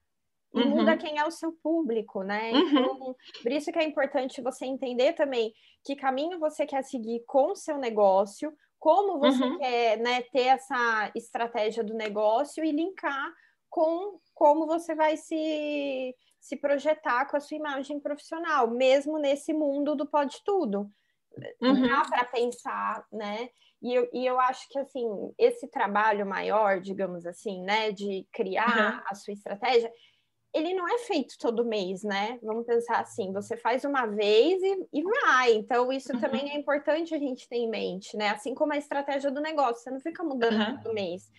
e 0.54 0.60
uhum. 0.60 0.70
muda 0.70 0.96
quem 0.96 1.18
é 1.18 1.24
o 1.24 1.30
seu 1.30 1.52
público, 1.52 2.22
né? 2.22 2.52
Uhum. 2.52 2.60
Então, 2.60 3.16
por 3.42 3.52
isso 3.52 3.72
que 3.72 3.78
é 3.78 3.84
importante 3.84 4.42
você 4.42 4.66
entender 4.66 5.14
também 5.14 5.52
que 5.84 5.96
caminho 5.96 6.38
você 6.38 6.66
quer 6.66 6.82
seguir 6.82 7.24
com 7.26 7.52
o 7.52 7.56
seu 7.56 7.78
negócio, 7.78 8.52
como 8.78 9.18
você 9.18 9.42
uhum. 9.42 9.58
quer 9.58 9.98
né, 9.98 10.22
ter 10.22 10.46
essa 10.46 11.10
estratégia 11.14 11.82
do 11.82 11.94
negócio 11.94 12.64
e 12.64 12.72
linkar 12.72 13.32
com 13.70 14.18
como 14.34 14.66
você 14.66 14.94
vai 14.94 15.16
se, 15.16 16.14
se 16.40 16.56
projetar 16.56 17.26
com 17.26 17.36
a 17.36 17.40
sua 17.40 17.56
imagem 17.56 18.00
profissional, 18.00 18.68
mesmo 18.70 19.18
nesse 19.18 19.54
mundo 19.54 19.94
do 19.94 20.06
pode 20.06 20.42
tudo. 20.44 20.90
Uhum. 21.60 21.88
Dá 21.88 22.02
para 22.02 22.24
pensar, 22.24 23.06
né? 23.10 23.48
E 23.82 23.94
eu, 23.94 24.08
e 24.12 24.26
eu 24.26 24.38
acho 24.38 24.68
que 24.68 24.78
assim, 24.78 25.06
esse 25.36 25.66
trabalho 25.68 26.24
maior, 26.24 26.80
digamos 26.80 27.26
assim, 27.26 27.62
né, 27.62 27.90
de 27.90 28.26
criar 28.32 28.94
uhum. 28.94 29.02
a 29.06 29.14
sua 29.14 29.32
estratégia, 29.32 29.92
ele 30.54 30.74
não 30.74 30.86
é 30.86 30.98
feito 30.98 31.38
todo 31.38 31.64
mês, 31.64 32.02
né? 32.02 32.38
Vamos 32.42 32.66
pensar 32.66 33.00
assim, 33.00 33.32
você 33.32 33.56
faz 33.56 33.84
uma 33.84 34.06
vez 34.06 34.62
e, 34.62 34.86
e 34.92 35.02
vai. 35.02 35.54
Então, 35.54 35.90
isso 35.90 36.12
uhum. 36.12 36.20
também 36.20 36.50
é 36.50 36.58
importante 36.58 37.14
a 37.14 37.18
gente 37.18 37.48
ter 37.48 37.56
em 37.56 37.70
mente, 37.70 38.16
né? 38.16 38.28
Assim 38.28 38.54
como 38.54 38.72
a 38.72 38.76
estratégia 38.76 39.30
do 39.30 39.40
negócio, 39.40 39.82
você 39.82 39.90
não 39.90 40.00
fica 40.00 40.22
mudando 40.22 40.60
uhum. 40.60 40.76
todo 40.82 40.94
mês. 40.94 41.30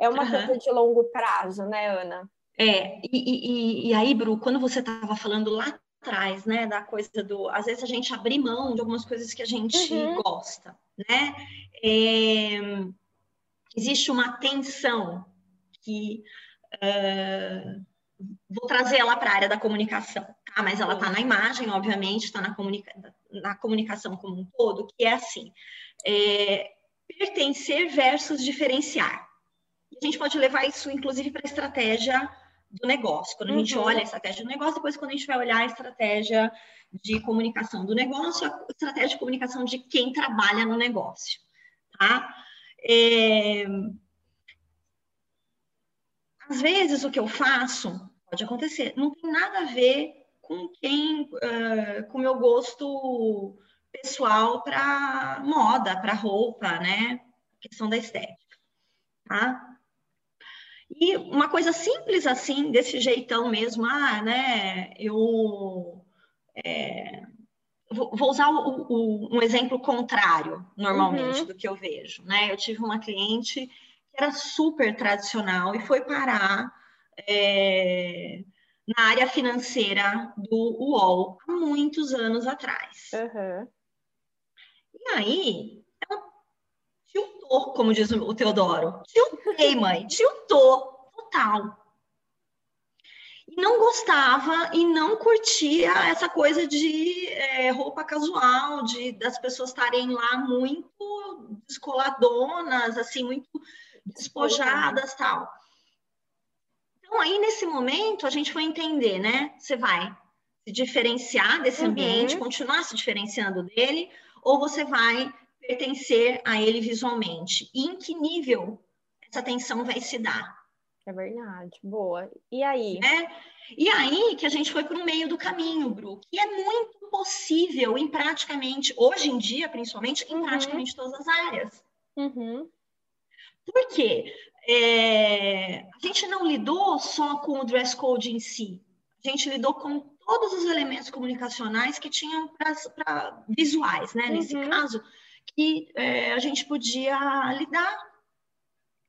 É 0.00 0.08
uma 0.08 0.22
uhum. 0.22 0.30
coisa 0.30 0.56
de 0.56 0.70
longo 0.70 1.04
prazo, 1.04 1.64
né, 1.66 1.88
Ana? 2.00 2.30
É, 2.56 3.00
e, 3.02 3.08
e, 3.12 3.88
e 3.88 3.94
aí, 3.94 4.14
Bru, 4.14 4.38
quando 4.38 4.60
você 4.60 4.78
estava 4.78 5.16
falando 5.16 5.50
lá 5.50 5.78
atrás, 6.00 6.44
né, 6.44 6.66
da 6.66 6.82
coisa 6.82 7.22
do. 7.24 7.48
Às 7.48 7.66
vezes 7.66 7.82
a 7.82 7.86
gente 7.86 8.14
abrir 8.14 8.38
mão 8.38 8.74
de 8.74 8.80
algumas 8.80 9.04
coisas 9.04 9.34
que 9.34 9.42
a 9.42 9.46
gente 9.46 9.92
uhum. 9.92 10.22
gosta, 10.22 10.76
né? 10.96 11.34
É, 11.82 12.60
existe 13.76 14.10
uma 14.10 14.32
tensão 14.38 15.24
que. 15.82 16.22
Uh, 16.76 17.84
vou 18.48 18.66
trazer 18.66 18.98
ela 18.98 19.16
para 19.16 19.30
a 19.30 19.34
área 19.34 19.48
da 19.48 19.58
comunicação, 19.58 20.24
tá? 20.54 20.62
Mas 20.62 20.80
ela 20.80 20.94
está 20.94 21.10
na 21.10 21.20
imagem, 21.20 21.70
obviamente, 21.70 22.24
está 22.24 22.40
na, 22.40 22.54
comunica 22.54 22.92
na 23.30 23.54
comunicação 23.54 24.16
como 24.16 24.40
um 24.40 24.44
todo, 24.56 24.86
que 24.86 25.04
é 25.04 25.12
assim: 25.12 25.52
é, 26.06 26.70
pertencer 27.18 27.90
versus 27.90 28.44
diferenciar. 28.44 29.28
a 30.00 30.04
gente 30.04 30.18
pode 30.18 30.38
levar 30.38 30.66
isso, 30.66 30.90
inclusive, 30.90 31.30
para 31.30 31.42
a 31.44 31.48
estratégia 31.48 32.30
do 32.70 32.86
negócio. 32.86 33.36
Quando 33.36 33.52
a 33.52 33.56
gente 33.56 33.76
uhum. 33.76 33.84
olha 33.84 34.00
a 34.00 34.04
estratégia 34.04 34.44
do 34.44 34.48
negócio, 34.48 34.74
depois 34.74 34.96
quando 34.96 35.10
a 35.10 35.14
gente 35.14 35.26
vai 35.26 35.38
olhar 35.38 35.58
a 35.58 35.66
estratégia 35.66 36.52
de 36.92 37.20
comunicação 37.20 37.84
do 37.84 37.94
negócio, 37.94 38.46
a 38.46 38.66
estratégia 38.70 39.10
de 39.10 39.18
comunicação 39.18 39.64
de 39.64 39.78
quem 39.78 40.12
trabalha 40.12 40.64
no 40.64 40.76
negócio, 40.76 41.40
tá? 41.98 42.34
É... 42.82 43.64
Às 46.48 46.60
vezes 46.60 47.04
o 47.04 47.10
que 47.10 47.18
eu 47.18 47.28
faço 47.28 48.09
Pode 48.30 48.44
acontecer. 48.44 48.94
Não 48.96 49.10
tem 49.10 49.30
nada 49.30 49.60
a 49.60 49.64
ver 49.64 50.14
com 50.40 50.68
quem, 50.68 51.22
uh, 51.22 52.06
com 52.10 52.18
o 52.18 52.20
meu 52.20 52.38
gosto 52.38 53.58
pessoal 53.90 54.62
para 54.62 55.42
moda, 55.44 56.00
para 56.00 56.14
roupa, 56.14 56.78
né? 56.78 57.20
A 57.58 57.68
questão 57.68 57.88
da 57.88 57.96
estética, 57.96 58.56
tá? 59.24 59.66
E 60.90 61.16
uma 61.16 61.48
coisa 61.48 61.72
simples 61.72 62.26
assim, 62.26 62.70
desse 62.70 63.00
jeitão 63.00 63.48
mesmo, 63.48 63.84
ah, 63.84 64.22
né? 64.22 64.92
Eu 64.98 66.04
é, 66.64 67.22
vou 67.90 68.30
usar 68.30 68.48
o, 68.48 68.86
o, 68.88 69.36
um 69.36 69.42
exemplo 69.42 69.78
contrário, 69.80 70.64
normalmente, 70.76 71.40
uhum. 71.40 71.46
do 71.46 71.54
que 71.54 71.66
eu 71.66 71.74
vejo. 71.74 72.22
Né? 72.24 72.50
Eu 72.50 72.56
tive 72.56 72.78
uma 72.78 72.98
cliente 72.98 73.66
que 73.66 74.16
era 74.16 74.32
super 74.32 74.94
tradicional 74.96 75.74
e 75.74 75.80
foi 75.80 76.00
parar 76.02 76.72
é, 77.26 78.42
na 78.86 79.04
área 79.08 79.26
financeira 79.28 80.32
do 80.36 80.56
UOL 80.56 81.38
há 81.48 81.52
muitos 81.52 82.12
anos 82.12 82.46
atrás. 82.46 83.10
Uhum. 83.14 83.68
E 84.94 85.08
aí, 85.10 85.84
ela 86.08 86.22
tiltou, 87.06 87.72
como 87.72 87.94
diz 87.94 88.10
o 88.10 88.34
Teodoro. 88.34 89.02
Tiltei, 89.06 89.76
mãe, 89.76 90.06
tiltou 90.06 91.10
total 91.14 91.80
e 93.50 93.60
não 93.60 93.78
gostava 93.78 94.70
e 94.74 94.86
não 94.86 95.16
curtia 95.16 95.92
essa 96.08 96.28
coisa 96.28 96.66
de 96.66 97.26
é, 97.28 97.70
roupa 97.70 98.04
casual, 98.04 98.84
de 98.84 99.12
das 99.12 99.38
pessoas 99.38 99.70
estarem 99.70 100.10
lá 100.10 100.36
muito 100.38 101.60
descoladonas, 101.66 102.96
assim, 102.96 103.24
muito 103.24 103.48
despojadas, 104.06 105.14
tal. 105.14 105.52
Então 107.10 107.20
aí 107.20 107.40
nesse 107.40 107.66
momento 107.66 108.24
a 108.24 108.30
gente 108.30 108.52
foi 108.52 108.62
entender, 108.62 109.18
né? 109.18 109.52
Você 109.58 109.76
vai 109.76 110.16
se 110.64 110.72
diferenciar 110.72 111.60
desse 111.60 111.84
ambiente, 111.84 112.34
uhum. 112.34 112.40
continuar 112.40 112.84
se 112.84 112.94
diferenciando 112.94 113.64
dele, 113.64 114.08
ou 114.44 114.60
você 114.60 114.84
vai 114.84 115.28
pertencer 115.60 116.40
a 116.44 116.62
ele 116.62 116.80
visualmente? 116.80 117.68
E 117.74 117.86
em 117.86 117.96
que 117.96 118.14
nível 118.14 118.80
essa 119.28 119.42
tensão 119.42 119.84
vai 119.84 120.00
se 120.00 120.20
dar? 120.20 120.56
É 121.04 121.12
verdade, 121.12 121.80
boa. 121.82 122.30
E 122.48 122.62
aí? 122.62 123.00
É, 123.04 123.28
e 123.76 123.88
aí 123.88 124.36
que 124.36 124.46
a 124.46 124.48
gente 124.48 124.70
foi 124.70 124.84
para 124.84 124.96
o 124.96 125.04
meio 125.04 125.26
do 125.26 125.36
caminho, 125.36 125.90
Bru, 125.90 126.20
que 126.30 126.38
é 126.38 126.46
muito 126.46 127.08
possível 127.10 127.98
em 127.98 128.06
praticamente, 128.06 128.94
hoje 128.96 129.28
em 129.28 129.36
dia, 129.36 129.68
principalmente, 129.68 130.24
em 130.30 130.36
uhum. 130.36 130.44
praticamente 130.44 130.94
todas 130.94 131.14
as 131.14 131.26
áreas. 131.26 131.84
Uhum. 132.16 132.70
Por 133.66 133.88
quê? 133.88 134.32
É, 134.68 135.49
gente 136.10 136.26
não 136.26 136.46
lidou 136.46 136.98
só 136.98 137.38
com 137.38 137.60
o 137.60 137.64
dress 137.64 137.94
code 137.94 138.30
em 138.30 138.40
si, 138.40 138.82
a 139.24 139.28
gente 139.28 139.48
lidou 139.48 139.74
com 139.74 140.00
todos 140.24 140.52
os 140.52 140.64
elementos 140.64 141.10
comunicacionais 141.10 141.98
que 141.98 142.10
tinham 142.10 142.48
para 142.48 143.44
visuais, 143.48 144.14
né? 144.14 144.26
Uhum. 144.26 144.32
Nesse 144.32 144.54
caso, 144.68 145.02
que 145.54 145.90
é, 145.94 146.32
a 146.32 146.38
gente 146.38 146.64
podia 146.64 147.18
lidar. 147.52 147.98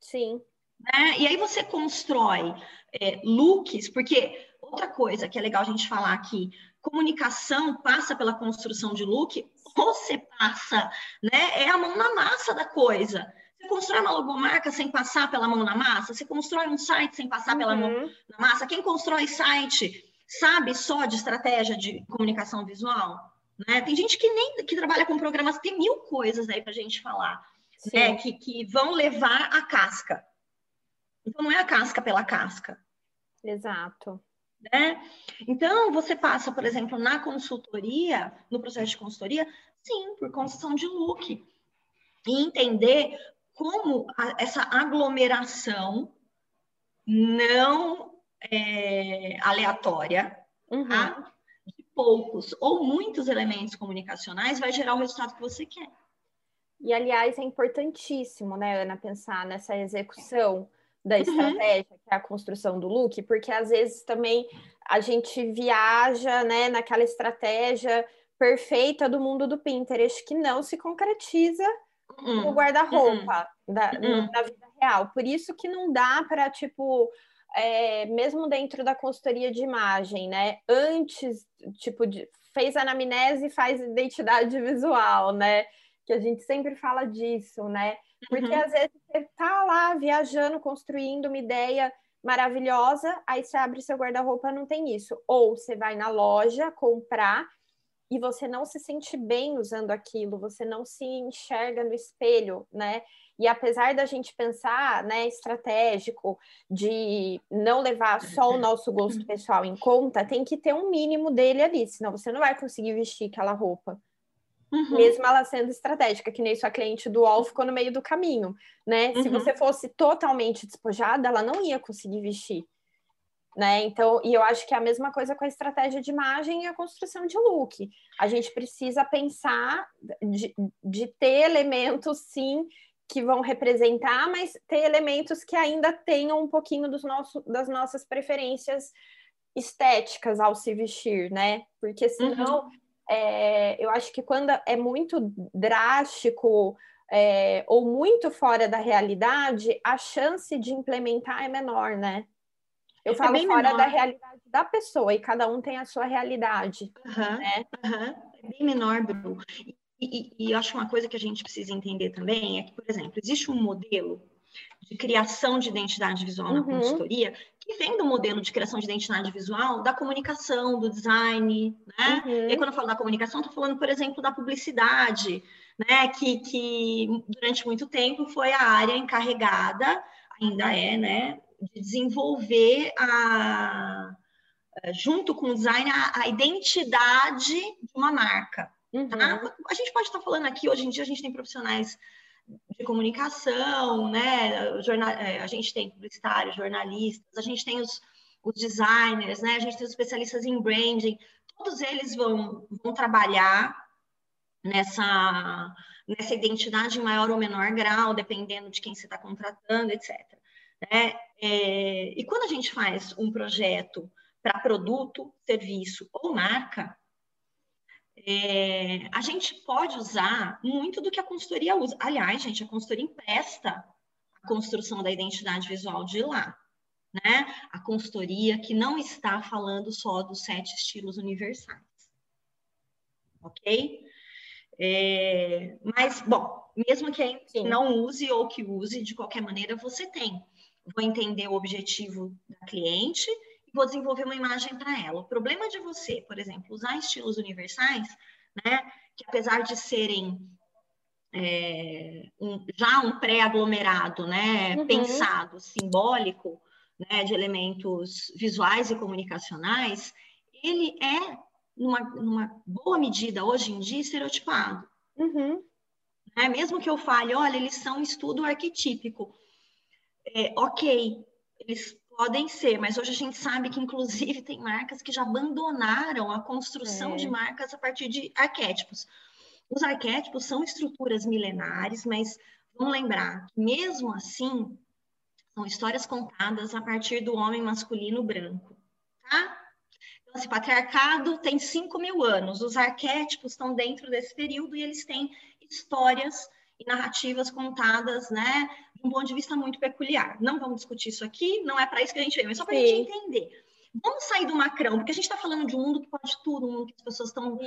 Sim. 0.00 0.40
Né? 0.80 1.18
E 1.18 1.26
aí 1.26 1.36
você 1.36 1.62
constrói 1.62 2.54
é, 2.92 3.20
looks, 3.24 3.88
porque 3.88 4.48
outra 4.60 4.88
coisa 4.88 5.28
que 5.28 5.38
é 5.38 5.42
legal 5.42 5.62
a 5.62 5.66
gente 5.66 5.88
falar 5.88 6.12
aqui, 6.12 6.50
comunicação 6.80 7.80
passa 7.80 8.14
pela 8.14 8.34
construção 8.34 8.92
de 8.92 9.04
look, 9.04 9.48
ou 9.76 9.94
você 9.94 10.18
passa, 10.38 10.90
né? 11.22 11.62
É 11.62 11.68
a 11.70 11.78
mão 11.78 11.96
na 11.96 12.14
massa 12.14 12.52
da 12.52 12.64
coisa. 12.64 13.32
Você 13.62 13.68
constrói 13.68 14.00
uma 14.00 14.10
logomarca 14.10 14.72
sem 14.72 14.90
passar 14.90 15.30
pela 15.30 15.46
mão 15.46 15.62
na 15.62 15.76
massa? 15.76 16.12
Você 16.12 16.24
constrói 16.24 16.66
um 16.66 16.76
site 16.76 17.14
sem 17.14 17.28
passar 17.28 17.52
uhum. 17.52 17.58
pela 17.58 17.76
mão 17.76 17.92
uhum. 17.92 18.10
na 18.28 18.38
massa? 18.38 18.66
Quem 18.66 18.82
constrói 18.82 19.28
site 19.28 20.04
sabe 20.26 20.74
só 20.74 21.04
de 21.06 21.14
estratégia 21.14 21.76
de 21.76 22.04
comunicação 22.06 22.66
visual? 22.66 23.16
Né? 23.68 23.80
Tem 23.82 23.94
gente 23.94 24.18
que 24.18 24.28
nem 24.28 24.56
que 24.66 24.74
trabalha 24.74 25.06
com 25.06 25.16
programas, 25.16 25.58
tem 25.58 25.78
mil 25.78 26.00
coisas 26.00 26.48
aí 26.48 26.60
para 26.60 26.72
a 26.72 26.74
gente 26.74 27.00
falar, 27.00 27.40
né? 27.92 28.16
Que, 28.16 28.32
que 28.32 28.64
vão 28.64 28.90
levar 28.90 29.54
a 29.54 29.62
casca. 29.62 30.24
Então, 31.24 31.44
não 31.44 31.52
é 31.52 31.58
a 31.58 31.64
casca 31.64 32.02
pela 32.02 32.24
casca. 32.24 32.76
Exato. 33.44 34.20
Né? 34.72 35.00
Então, 35.46 35.92
você 35.92 36.16
passa, 36.16 36.50
por 36.50 36.64
exemplo, 36.64 36.98
na 36.98 37.20
consultoria, 37.20 38.32
no 38.50 38.60
processo 38.60 38.90
de 38.90 38.96
consultoria, 38.96 39.46
sim, 39.80 40.16
por 40.18 40.32
construção 40.32 40.74
de 40.74 40.86
look. 40.86 41.44
E 42.26 42.42
entender 42.42 43.16
como 43.54 44.06
a, 44.16 44.36
essa 44.38 44.62
aglomeração 44.62 46.12
não 47.06 48.14
é, 48.50 49.38
aleatória, 49.42 50.36
uhum. 50.70 50.88
tá? 50.88 51.32
de 51.76 51.84
poucos 51.94 52.54
ou 52.60 52.84
muitos 52.84 53.28
elementos 53.28 53.76
comunicacionais, 53.76 54.58
vai 54.58 54.72
gerar 54.72 54.94
o 54.94 54.98
resultado 54.98 55.34
que 55.34 55.40
você 55.40 55.66
quer. 55.66 55.88
E, 56.80 56.92
aliás, 56.92 57.38
é 57.38 57.42
importantíssimo, 57.42 58.56
né, 58.56 58.82
Ana, 58.82 58.96
pensar 58.96 59.46
nessa 59.46 59.76
execução 59.76 60.68
da 61.04 61.16
uhum. 61.16 61.22
estratégia, 61.22 61.84
que 61.84 62.10
é 62.10 62.14
a 62.14 62.20
construção 62.20 62.80
do 62.80 62.88
look, 62.88 63.22
porque 63.22 63.52
às 63.52 63.70
vezes 63.70 64.02
também 64.02 64.48
a 64.88 65.00
gente 65.00 65.52
viaja 65.52 66.42
né, 66.44 66.68
naquela 66.68 67.02
estratégia 67.02 68.04
perfeita 68.38 69.08
do 69.08 69.20
mundo 69.20 69.46
do 69.46 69.58
Pinterest 69.58 70.24
que 70.24 70.34
não 70.34 70.62
se 70.62 70.76
concretiza 70.76 71.64
uhum. 72.24 72.42
no 72.42 72.52
guarda-roupa 72.52 73.48
uhum. 73.66 73.74
da, 73.74 73.90
uhum. 73.92 74.30
na 74.30 74.42
vida 74.42 74.66
real. 74.80 75.10
Por 75.12 75.24
isso 75.24 75.54
que 75.54 75.68
não 75.68 75.92
dá 75.92 76.24
para, 76.28 76.50
tipo, 76.50 77.10
é, 77.54 78.06
mesmo 78.06 78.48
dentro 78.48 78.84
da 78.84 78.94
consultoria 78.94 79.50
de 79.50 79.62
imagem, 79.62 80.28
né? 80.28 80.58
Antes, 80.68 81.46
tipo, 81.78 82.06
de, 82.06 82.28
fez 82.54 82.76
anamnese 82.76 83.46
e 83.46 83.50
faz 83.50 83.80
identidade 83.80 84.58
visual, 84.60 85.32
né? 85.32 85.64
Que 86.06 86.12
a 86.12 86.20
gente 86.20 86.42
sempre 86.42 86.76
fala 86.76 87.04
disso, 87.04 87.68
né? 87.68 87.96
Porque 88.28 88.46
uhum. 88.46 88.62
às 88.62 88.72
vezes 88.72 88.90
você 89.06 89.28
tá 89.36 89.64
lá 89.64 89.94
viajando, 89.94 90.60
construindo 90.60 91.26
uma 91.26 91.38
ideia 91.38 91.92
maravilhosa, 92.22 93.20
aí 93.26 93.42
você 93.42 93.56
abre 93.56 93.82
seu 93.82 93.96
guarda-roupa, 93.96 94.52
não 94.52 94.64
tem 94.64 94.94
isso. 94.94 95.20
Ou 95.26 95.56
você 95.56 95.74
vai 95.76 95.96
na 95.96 96.08
loja 96.08 96.70
comprar 96.70 97.46
e 98.12 98.18
você 98.18 98.46
não 98.46 98.64
se 98.64 98.78
sente 98.78 99.16
bem 99.16 99.58
usando 99.58 99.90
aquilo, 99.90 100.38
você 100.38 100.64
não 100.64 100.84
se 100.84 101.04
enxerga 101.04 101.82
no 101.82 101.94
espelho, 101.94 102.66
né? 102.72 103.02
E 103.38 103.48
apesar 103.48 103.94
da 103.94 104.04
gente 104.04 104.34
pensar, 104.36 105.02
né, 105.04 105.26
estratégico, 105.26 106.38
de 106.70 107.40
não 107.50 107.80
levar 107.80 108.20
só 108.20 108.50
o 108.50 108.58
nosso 108.58 108.92
gosto 108.92 109.24
pessoal 109.26 109.64
em 109.64 109.76
conta, 109.76 110.24
tem 110.24 110.44
que 110.44 110.56
ter 110.56 110.74
um 110.74 110.90
mínimo 110.90 111.30
dele 111.30 111.62
ali, 111.62 111.88
senão 111.88 112.12
você 112.12 112.30
não 112.30 112.40
vai 112.40 112.58
conseguir 112.58 112.92
vestir 112.92 113.28
aquela 113.28 113.52
roupa 113.52 113.98
uhum. 114.72 114.96
mesmo 114.96 115.24
ela 115.24 115.44
sendo 115.44 115.70
estratégica, 115.70 116.32
que 116.32 116.42
nem 116.42 116.56
sua 116.56 116.70
cliente 116.70 117.08
do 117.08 117.20
UOL 117.20 117.44
ficou 117.44 117.64
no 117.64 117.72
meio 117.72 117.92
do 117.92 118.00
caminho, 118.00 118.54
né? 118.86 119.12
Uhum. 119.14 119.22
Se 119.22 119.28
você 119.28 119.54
fosse 119.56 119.88
totalmente 119.90 120.66
despojada, 120.66 121.28
ela 121.28 121.42
não 121.42 121.64
ia 121.64 121.78
conseguir 121.78 122.22
vestir. 122.22 122.64
Né? 123.56 123.84
Então, 123.84 124.20
e 124.24 124.32
eu 124.32 124.42
acho 124.42 124.66
que 124.66 124.72
é 124.72 124.78
a 124.78 124.80
mesma 124.80 125.12
coisa 125.12 125.34
com 125.34 125.44
a 125.44 125.48
estratégia 125.48 126.00
de 126.00 126.10
imagem 126.10 126.64
e 126.64 126.66
a 126.66 126.74
construção 126.74 127.26
de 127.26 127.36
look. 127.36 127.88
A 128.18 128.26
gente 128.26 128.50
precisa 128.52 129.04
pensar 129.04 129.86
de, 130.22 130.54
de 130.82 131.06
ter 131.18 131.50
elementos, 131.50 132.18
sim, 132.20 132.66
que 133.08 133.22
vão 133.22 133.40
representar, 133.40 134.30
mas 134.30 134.52
ter 134.66 134.84
elementos 134.84 135.44
que 135.44 135.54
ainda 135.54 135.92
tenham 135.92 136.42
um 136.42 136.48
pouquinho 136.48 136.90
dos 136.90 137.04
nosso, 137.04 137.42
das 137.46 137.68
nossas 137.68 138.06
preferências 138.06 138.90
estéticas 139.54 140.40
ao 140.40 140.54
se 140.54 140.74
vestir, 140.74 141.30
né? 141.30 141.62
Porque 141.78 142.08
senão 142.08 142.64
uhum 142.64 142.82
é, 143.08 143.76
eu 143.78 143.90
acho 143.90 144.12
que 144.12 144.22
quando 144.22 144.50
é 144.66 144.76
muito 144.76 145.32
drástico 145.52 146.76
é, 147.10 147.64
ou 147.66 147.84
muito 147.84 148.30
fora 148.30 148.66
da 148.66 148.78
realidade, 148.78 149.78
a 149.84 149.98
chance 149.98 150.58
de 150.58 150.72
implementar 150.72 151.44
é 151.44 151.48
menor, 151.48 151.96
né? 151.96 152.24
Eu 153.04 153.14
falo 153.14 153.36
é 153.36 153.46
fora 153.46 153.62
menor. 153.62 153.76
da 153.76 153.86
realidade 153.86 154.40
da 154.46 154.64
pessoa 154.64 155.12
e 155.12 155.18
cada 155.18 155.48
um 155.48 155.60
tem 155.60 155.78
a 155.78 155.84
sua 155.84 156.04
realidade. 156.04 156.92
Uhum, 157.04 157.38
né? 157.38 157.66
Uhum. 157.84 158.14
É 158.44 158.48
bem 158.48 158.66
menor, 158.66 159.02
Bru. 159.02 159.38
E, 159.58 159.74
e, 160.00 160.34
e 160.38 160.52
eu 160.52 160.58
acho 160.58 160.76
uma 160.76 160.88
coisa 160.88 161.08
que 161.08 161.16
a 161.16 161.20
gente 161.20 161.42
precisa 161.42 161.72
entender 161.72 162.10
também 162.10 162.58
é 162.58 162.62
que, 162.62 162.72
por 162.72 162.84
exemplo, 162.88 163.12
existe 163.16 163.50
um 163.50 163.60
modelo 163.60 164.22
de 164.82 164.96
criação 164.96 165.58
de 165.58 165.68
identidade 165.68 166.24
visual 166.24 166.48
uhum. 166.48 166.54
na 166.56 166.62
consultoria, 166.64 167.32
que 167.58 167.74
vem 167.74 167.96
do 167.96 168.04
modelo 168.04 168.40
de 168.40 168.52
criação 168.52 168.78
de 168.78 168.84
identidade 168.84 169.30
visual 169.30 169.82
da 169.82 169.94
comunicação, 169.94 170.78
do 170.78 170.90
design, 170.90 171.76
né? 171.98 172.22
Uhum. 172.26 172.50
E 172.50 172.56
quando 172.56 172.70
eu 172.70 172.74
falo 172.74 172.88
da 172.88 172.96
comunicação, 172.96 173.40
estou 173.40 173.54
falando, 173.54 173.78
por 173.78 173.88
exemplo, 173.88 174.22
da 174.22 174.32
publicidade, 174.32 175.42
né? 175.78 176.08
Que, 176.08 176.40
que 176.40 177.24
durante 177.28 177.64
muito 177.64 177.86
tempo 177.86 178.26
foi 178.28 178.52
a 178.52 178.62
área 178.62 178.96
encarregada, 178.96 180.02
ainda 180.40 180.76
é, 180.76 180.96
né? 180.96 181.40
De 181.62 181.80
desenvolver 181.80 182.92
a 182.98 184.16
junto 184.94 185.34
com 185.34 185.50
o 185.50 185.54
design 185.54 185.90
a, 185.90 186.22
a 186.22 186.28
identidade 186.28 187.54
de 187.54 187.90
uma 187.94 188.10
marca. 188.10 188.64
Tá? 188.64 188.98
Uhum. 188.98 189.08
Tá? 189.08 189.54
A 189.70 189.74
gente 189.74 189.92
pode 189.92 190.06
estar 190.06 190.20
falando 190.20 190.46
aqui, 190.46 190.68
hoje 190.68 190.84
em 190.84 190.90
dia 190.90 191.02
a 191.02 191.06
gente 191.06 191.22
tem 191.22 191.32
profissionais 191.32 191.98
de 192.76 192.84
comunicação, 192.84 194.10
né? 194.10 194.82
Jornal, 194.82 195.10
é, 195.10 195.40
a 195.40 195.46
gente 195.46 195.72
tem 195.72 195.90
publicitários, 195.90 196.56
jornalistas, 196.56 197.38
a 197.38 197.42
gente 197.42 197.64
tem 197.64 197.80
os, 197.80 198.00
os 198.42 198.54
designers, 198.54 199.40
né? 199.40 199.56
A 199.56 199.60
gente 199.60 199.76
tem 199.76 199.84
os 199.84 199.90
especialistas 199.90 200.44
em 200.44 200.60
branding. 200.60 201.18
Todos 201.56 201.80
eles 201.80 202.16
vão, 202.16 202.66
vão 202.82 202.92
trabalhar 202.92 203.76
nessa, 204.64 205.74
nessa 206.08 206.34
identidade 206.34 206.98
em 206.98 207.02
maior 207.02 207.30
ou 207.30 207.38
menor 207.38 207.70
grau, 207.72 208.12
dependendo 208.12 208.70
de 208.70 208.80
quem 208.80 208.94
você 208.94 209.06
está 209.06 209.16
contratando, 209.16 209.92
etc. 209.92 210.10
Né? 210.90 211.14
É, 211.44 212.12
e 212.16 212.24
quando 212.24 212.44
a 212.44 212.54
gente 212.54 212.70
faz 212.70 213.18
um 213.18 213.32
projeto 213.32 214.08
para 214.40 214.60
produto, 214.60 215.34
serviço 215.44 216.08
ou 216.12 216.32
marca, 216.32 216.96
é, 218.16 219.08
a 219.12 219.20
gente 219.20 219.54
pode 219.64 219.98
usar 219.98 220.60
muito 220.62 221.00
do 221.00 221.10
que 221.10 221.18
a 221.18 221.24
consultoria 221.24 221.74
usa. 221.74 221.96
Aliás, 221.98 222.42
gente, 222.42 222.62
a 222.62 222.68
consultoria 222.68 223.04
empresta 223.04 223.70
a 223.70 224.48
construção 224.48 225.02
da 225.02 225.10
identidade 225.10 225.68
visual 225.68 226.04
de 226.04 226.22
lá. 226.22 226.56
Né? 227.12 227.68
A 227.72 227.80
consultoria 227.80 228.60
que 228.60 228.72
não 228.72 228.96
está 228.96 229.42
falando 229.42 229.92
só 229.92 230.22
dos 230.22 230.44
sete 230.44 230.72
estilos 230.74 231.18
universais. 231.18 231.82
Ok? 233.42 234.00
É, 234.80 235.76
mas, 235.84 236.22
bom, 236.22 236.62
mesmo 236.76 237.10
que 237.12 237.62
não 237.64 237.96
use 237.98 238.30
ou 238.30 238.46
que 238.46 238.62
use, 238.62 239.02
de 239.02 239.14
qualquer 239.14 239.42
maneira, 239.42 239.74
você 239.76 240.06
tem. 240.06 240.40
Vou 240.94 241.04
entender 241.04 241.48
o 241.48 241.54
objetivo 241.54 242.36
da 242.48 242.66
cliente 242.66 243.30
vou 243.72 243.86
desenvolver 243.86 244.24
uma 244.24 244.34
imagem 244.34 244.76
para 244.76 245.00
ela. 245.00 245.20
O 245.20 245.24
problema 245.24 245.68
de 245.68 245.78
você, 245.80 246.20
por 246.28 246.38
exemplo, 246.38 246.74
usar 246.74 246.96
estilos 246.98 247.38
universais, 247.38 248.08
né, 248.64 248.78
que 249.16 249.24
apesar 249.26 249.62
de 249.62 249.76
serem 249.76 250.38
é, 251.34 252.24
um, 252.38 252.64
já 252.76 253.00
um 253.00 253.18
pré-aglomerado, 253.18 254.26
né, 254.26 254.76
uhum. 254.76 254.86
pensado, 254.86 255.58
simbólico, 255.58 256.60
né, 256.98 257.24
de 257.24 257.32
elementos 257.32 258.32
visuais 258.36 258.90
e 258.90 258.96
comunicacionais, 258.96 260.12
ele 260.62 260.94
é, 261.02 261.38
numa, 261.76 262.00
numa 262.00 262.62
boa 262.66 262.98
medida, 262.98 263.44
hoje 263.44 263.72
em 263.72 263.80
dia, 263.80 264.00
estereotipado. 264.00 264.86
Uhum. 265.16 265.62
Né? 266.36 266.48
Mesmo 266.50 266.78
que 266.78 266.90
eu 266.90 266.98
fale, 266.98 267.34
olha, 267.34 267.56
eles 267.56 267.76
são 267.76 267.98
um 267.98 268.02
estudo 268.02 268.44
arquetípico. 268.44 269.34
É, 270.26 270.52
ok, 270.56 271.24
eles 271.60 271.96
Podem 272.16 272.46
ser, 272.46 272.78
mas 272.78 272.98
hoje 272.98 273.10
a 273.10 273.14
gente 273.14 273.36
sabe 273.36 273.70
que, 273.70 273.80
inclusive, 273.80 274.42
tem 274.42 274.60
marcas 274.60 275.00
que 275.00 275.10
já 275.10 275.22
abandonaram 275.22 276.30
a 276.30 276.40
construção 276.40 277.14
é. 277.14 277.16
de 277.16 277.28
marcas 277.28 277.72
a 277.72 277.78
partir 277.78 278.08
de 278.08 278.30
arquétipos. 278.36 279.06
Os 279.70 279.82
arquétipos 279.82 280.44
são 280.44 280.62
estruturas 280.62 281.24
milenares, 281.24 282.04
mas 282.04 282.36
vamos 282.76 282.92
lembrar 282.92 283.46
que, 283.46 283.60
mesmo 283.60 284.12
assim, 284.12 284.78
são 285.54 285.66
histórias 285.66 286.04
contadas 286.04 286.74
a 286.74 286.82
partir 286.82 287.22
do 287.22 287.34
homem 287.34 287.62
masculino 287.62 288.22
branco, 288.22 288.76
tá? 289.22 289.58
Então, 290.22 290.36
esse 290.36 290.48
patriarcado 290.48 291.38
tem 291.38 291.58
5 291.58 291.98
mil 291.98 292.22
anos, 292.22 292.60
os 292.60 292.76
arquétipos 292.76 293.52
estão 293.52 293.74
dentro 293.74 294.10
desse 294.10 294.34
período 294.34 294.76
e 294.76 294.82
eles 294.82 295.04
têm 295.06 295.30
histórias 295.62 296.48
e 296.82 296.88
narrativas 296.88 297.50
contadas, 297.50 298.30
né, 298.30 298.68
de 298.94 299.06
um 299.06 299.10
ponto 299.10 299.26
de 299.26 299.34
vista 299.34 299.56
muito 299.56 299.78
peculiar. 299.78 300.36
Não 300.40 300.58
vamos 300.58 300.76
discutir 300.76 301.10
isso 301.10 301.24
aqui, 301.24 301.62
não 301.62 301.78
é 301.78 301.86
para 301.86 302.02
isso 302.02 302.12
que 302.12 302.20
a 302.20 302.22
gente 302.22 302.36
veio, 302.36 302.48
mas 302.48 302.58
só 302.58 302.64
para 302.64 302.76
a 302.76 302.78
gente 302.78 303.10
entender. 303.10 303.50
Vamos 304.02 304.24
sair 304.24 304.46
do 304.46 304.56
macrão, 304.56 304.96
porque 304.96 305.12
a 305.12 305.14
gente 305.14 305.24
está 305.24 305.36
falando 305.36 305.66
de 305.66 305.76
um 305.76 305.80
mundo 305.80 306.00
que 306.00 306.08
pode 306.08 306.42
tudo, 306.42 306.66
um 306.66 306.72
mundo 306.72 306.86
que 306.86 306.94
as 306.96 307.02
pessoas 307.02 307.28
estão 307.28 307.58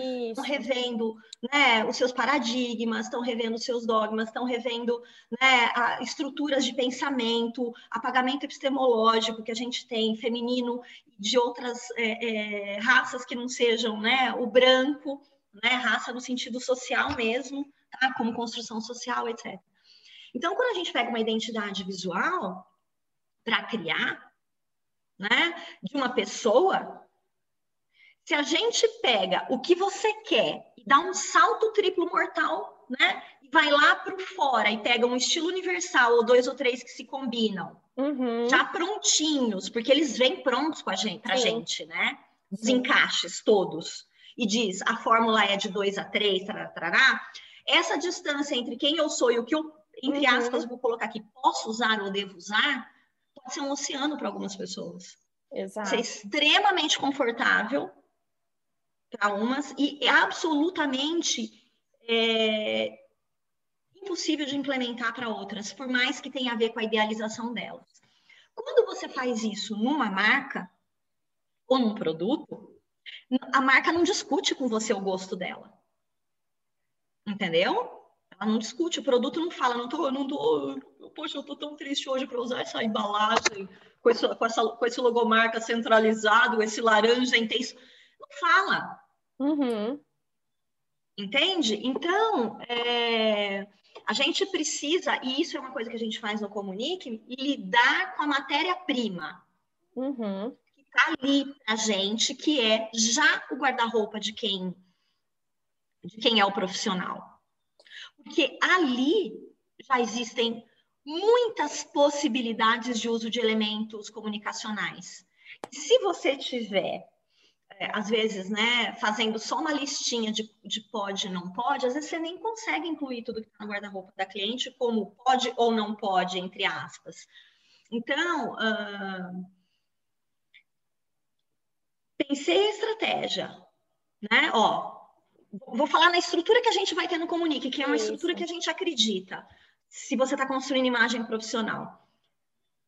revendo 0.44 1.16
né, 1.54 1.86
os 1.86 1.96
seus 1.96 2.12
paradigmas, 2.12 3.06
estão 3.06 3.22
revendo 3.22 3.56
os 3.56 3.64
seus 3.64 3.86
dogmas, 3.86 4.30
estão 4.30 4.44
revendo 4.44 5.04
né, 5.40 5.72
a, 5.76 6.02
estruturas 6.02 6.66
de 6.66 6.74
pensamento, 6.74 7.72
apagamento 7.92 8.44
epistemológico 8.44 9.44
que 9.44 9.52
a 9.52 9.56
gente 9.56 9.88
tem, 9.88 10.16
feminino, 10.16 10.82
de 11.20 11.38
outras 11.38 11.92
é, 11.96 12.26
é, 12.26 12.80
raças 12.80 13.24
que 13.24 13.36
não 13.36 13.48
sejam 13.48 14.02
né, 14.02 14.34
o 14.34 14.48
branco, 14.48 15.22
né, 15.64 15.70
raça 15.70 16.12
no 16.12 16.20
sentido 16.20 16.60
social 16.60 17.16
mesmo, 17.16 17.72
tá? 18.00 18.14
como 18.14 18.34
construção 18.34 18.80
social, 18.82 19.28
etc. 19.30 19.60
Então, 20.34 20.56
quando 20.56 20.72
a 20.72 20.74
gente 20.74 20.92
pega 20.92 21.10
uma 21.10 21.20
identidade 21.20 21.84
visual 21.84 22.70
para 23.44 23.64
criar, 23.64 24.34
né, 25.18 25.56
de 25.82 25.96
uma 25.96 26.10
pessoa, 26.10 27.02
se 28.26 28.34
a 28.34 28.42
gente 28.42 28.86
pega 29.02 29.46
o 29.50 29.60
que 29.60 29.76
você 29.76 30.12
quer 30.24 30.74
e 30.78 30.84
dá 30.86 31.00
um 31.00 31.14
salto 31.14 31.72
triplo 31.72 32.10
mortal, 32.10 32.86
né, 32.90 33.24
e 33.42 33.50
vai 33.50 33.70
lá 33.72 33.96
para 33.96 34.18
fora 34.20 34.70
e 34.72 34.82
pega 34.82 35.06
um 35.06 35.16
estilo 35.16 35.48
universal 35.48 36.14
ou 36.16 36.26
dois 36.26 36.48
ou 36.48 36.56
três 36.56 36.84
que 36.84 36.90
se 36.90 37.06
combinam, 37.06 37.80
uhum. 37.96 38.50
já 38.50 38.66
prontinhos, 38.66 39.70
porque 39.70 39.92
eles 39.92 40.18
vêm 40.18 40.44
prontos 40.44 40.82
com 40.82 40.90
a 40.90 40.96
gente, 40.96 41.22
para 41.22 41.38
gente, 41.38 41.86
né, 41.86 42.18
os 42.52 42.68
encaixes 42.68 43.42
todos, 43.44 44.06
e 44.38 44.46
diz 44.46 44.82
a 44.82 44.98
fórmula 44.98 45.46
é 45.46 45.56
de 45.56 45.70
2 45.70 45.98
a 45.98 46.04
3, 46.04 46.46
tarará, 46.46 47.22
essa 47.68 47.98
distância 47.98 48.56
entre 48.56 48.78
quem 48.78 48.98
eu 48.98 49.10
sou 49.10 49.32
e 49.32 49.40
o 49.40 49.46
que 49.46 49.56
eu, 49.56 49.72
entre 50.04 50.28
uhum. 50.28 50.38
aspas, 50.38 50.66
vou 50.66 50.78
colocar 50.78 51.06
aqui, 51.06 51.22
posso 51.34 51.70
usar 51.70 52.02
ou 52.02 52.12
devo 52.12 52.38
usar, 52.38 52.92
pode 53.34 53.54
ser 53.54 53.62
um 53.62 53.72
oceano 53.72 54.18
para 54.18 54.28
algumas 54.28 54.56
pessoas. 54.56 55.18
Exato. 55.52 55.90
Ser 55.90 56.00
extremamente 56.00 57.00
confortável 57.00 57.90
para 59.10 59.34
umas 59.34 59.74
e 59.78 60.04
é 60.04 60.10
absolutamente 60.10 61.50
é, 62.08 63.00
impossível 63.96 64.46
de 64.46 64.56
implementar 64.56 65.14
para 65.14 65.30
outras, 65.30 65.74
por 65.74 65.88
mais 65.88 66.20
que 66.20 66.30
tenha 66.30 66.54
a 66.54 66.58
ver 66.58 66.70
com 66.70 66.80
a 66.80 66.84
idealização 66.84 67.54
delas. 67.54 67.88
Quando 68.54 68.86
você 68.86 69.10
faz 69.10 69.44
isso 69.44 69.76
numa 69.76 70.10
marca 70.10 70.70
ou 71.68 71.80
num 71.80 71.96
produto, 71.96 72.76
a 73.54 73.62
marca 73.62 73.92
não 73.92 74.04
discute 74.04 74.54
com 74.56 74.68
você 74.68 74.94
o 74.94 75.02
gosto 75.02 75.36
dela. 75.36 75.75
Entendeu? 77.28 78.04
Ela 78.40 78.52
não 78.52 78.60
discute, 78.60 79.00
o 79.00 79.04
produto 79.04 79.40
não 79.40 79.50
fala, 79.50 79.76
não 79.76 79.88
tô, 79.88 80.12
não 80.12 80.28
tô, 80.28 80.78
poxa, 81.16 81.38
eu 81.38 81.44
tô 81.44 81.56
tão 81.56 81.76
triste 81.76 82.10
hoje 82.10 82.28
para 82.28 82.42
usar 82.42 82.62
essa 82.62 82.84
embalagem 82.84 83.68
com 84.02 84.10
esse, 84.10 84.36
com, 84.36 84.46
essa, 84.46 84.68
com 84.68 84.86
esse 84.86 85.00
logomarca 85.02 85.62
centralizado, 85.62 86.62
esse 86.62 86.82
laranja 86.82 87.38
intenso. 87.38 87.76
Não 88.20 88.28
fala. 88.40 89.00
Uhum. 89.40 90.00
Entende? 91.18 91.80
Então, 91.82 92.60
é, 92.68 93.66
a 94.06 94.14
gente 94.14 94.46
precisa, 94.46 95.20
e 95.24 95.42
isso 95.42 95.58
é 95.58 95.60
uma 95.60 95.72
coisa 95.72 95.90
que 95.90 95.96
a 95.96 96.00
gente 96.00 96.20
faz 96.20 96.42
no 96.42 96.50
Comunique, 96.50 97.24
lidar 97.28 98.16
com 98.16 98.24
a 98.24 98.28
matéria-prima. 98.28 99.42
Uhum. 99.96 100.56
Que 100.76 100.82
está 100.82 101.14
ali 101.18 101.56
a 101.66 101.76
gente, 101.76 102.36
que 102.36 102.60
é 102.60 102.90
já 102.94 103.44
o 103.50 103.56
guarda-roupa 103.56 104.20
de 104.20 104.34
quem 104.34 104.76
de 106.06 106.18
quem 106.18 106.40
é 106.40 106.46
o 106.46 106.52
profissional. 106.52 107.42
Porque 108.18 108.58
ali 108.62 109.34
já 109.88 110.00
existem 110.00 110.64
muitas 111.06 111.84
possibilidades 111.84 113.00
de 113.00 113.08
uso 113.08 113.30
de 113.30 113.40
elementos 113.40 114.10
comunicacionais. 114.10 115.26
E 115.72 115.76
se 115.76 116.00
você 116.00 116.36
tiver, 116.36 117.08
é, 117.80 117.92
às 117.98 118.10
vezes, 118.10 118.50
né, 118.50 118.94
fazendo 118.96 119.38
só 119.38 119.60
uma 119.60 119.72
listinha 119.72 120.32
de, 120.32 120.50
de 120.64 120.82
pode 120.90 121.28
e 121.28 121.30
não 121.30 121.52
pode, 121.52 121.86
às 121.86 121.94
vezes 121.94 122.10
você 122.10 122.18
nem 122.18 122.40
consegue 122.40 122.88
incluir 122.88 123.24
tudo 123.24 123.42
que 123.42 123.48
está 123.48 123.64
no 123.64 123.72
guarda-roupa 123.72 124.14
da 124.16 124.26
cliente 124.26 124.72
como 124.72 125.12
pode 125.24 125.54
ou 125.58 125.72
não 125.72 125.96
pode, 125.96 126.40
entre 126.40 126.66
aspas. 126.66 127.28
Então, 127.92 128.54
uh, 128.54 129.46
pensei 132.18 132.68
a 132.68 132.70
estratégia, 132.72 133.48
né? 134.32 134.52
Ó, 134.54 134.95
vou 135.68 135.88
falar 135.88 136.10
na 136.10 136.18
estrutura 136.18 136.62
que 136.62 136.70
a 136.70 136.74
gente 136.74 136.96
vai 136.96 137.08
ter 137.08 137.18
no 137.18 137.28
Comunique, 137.28 137.70
que 137.70 137.82
é 137.82 137.86
uma 137.86 137.96
Isso. 137.96 138.06
estrutura 138.06 138.36
que 138.36 138.44
a 138.44 138.48
gente 138.48 138.70
acredita, 138.70 139.46
se 139.90 140.16
você 140.16 140.36
está 140.36 140.48
construindo 140.48 140.86
imagem 140.86 141.24
profissional. 141.26 142.08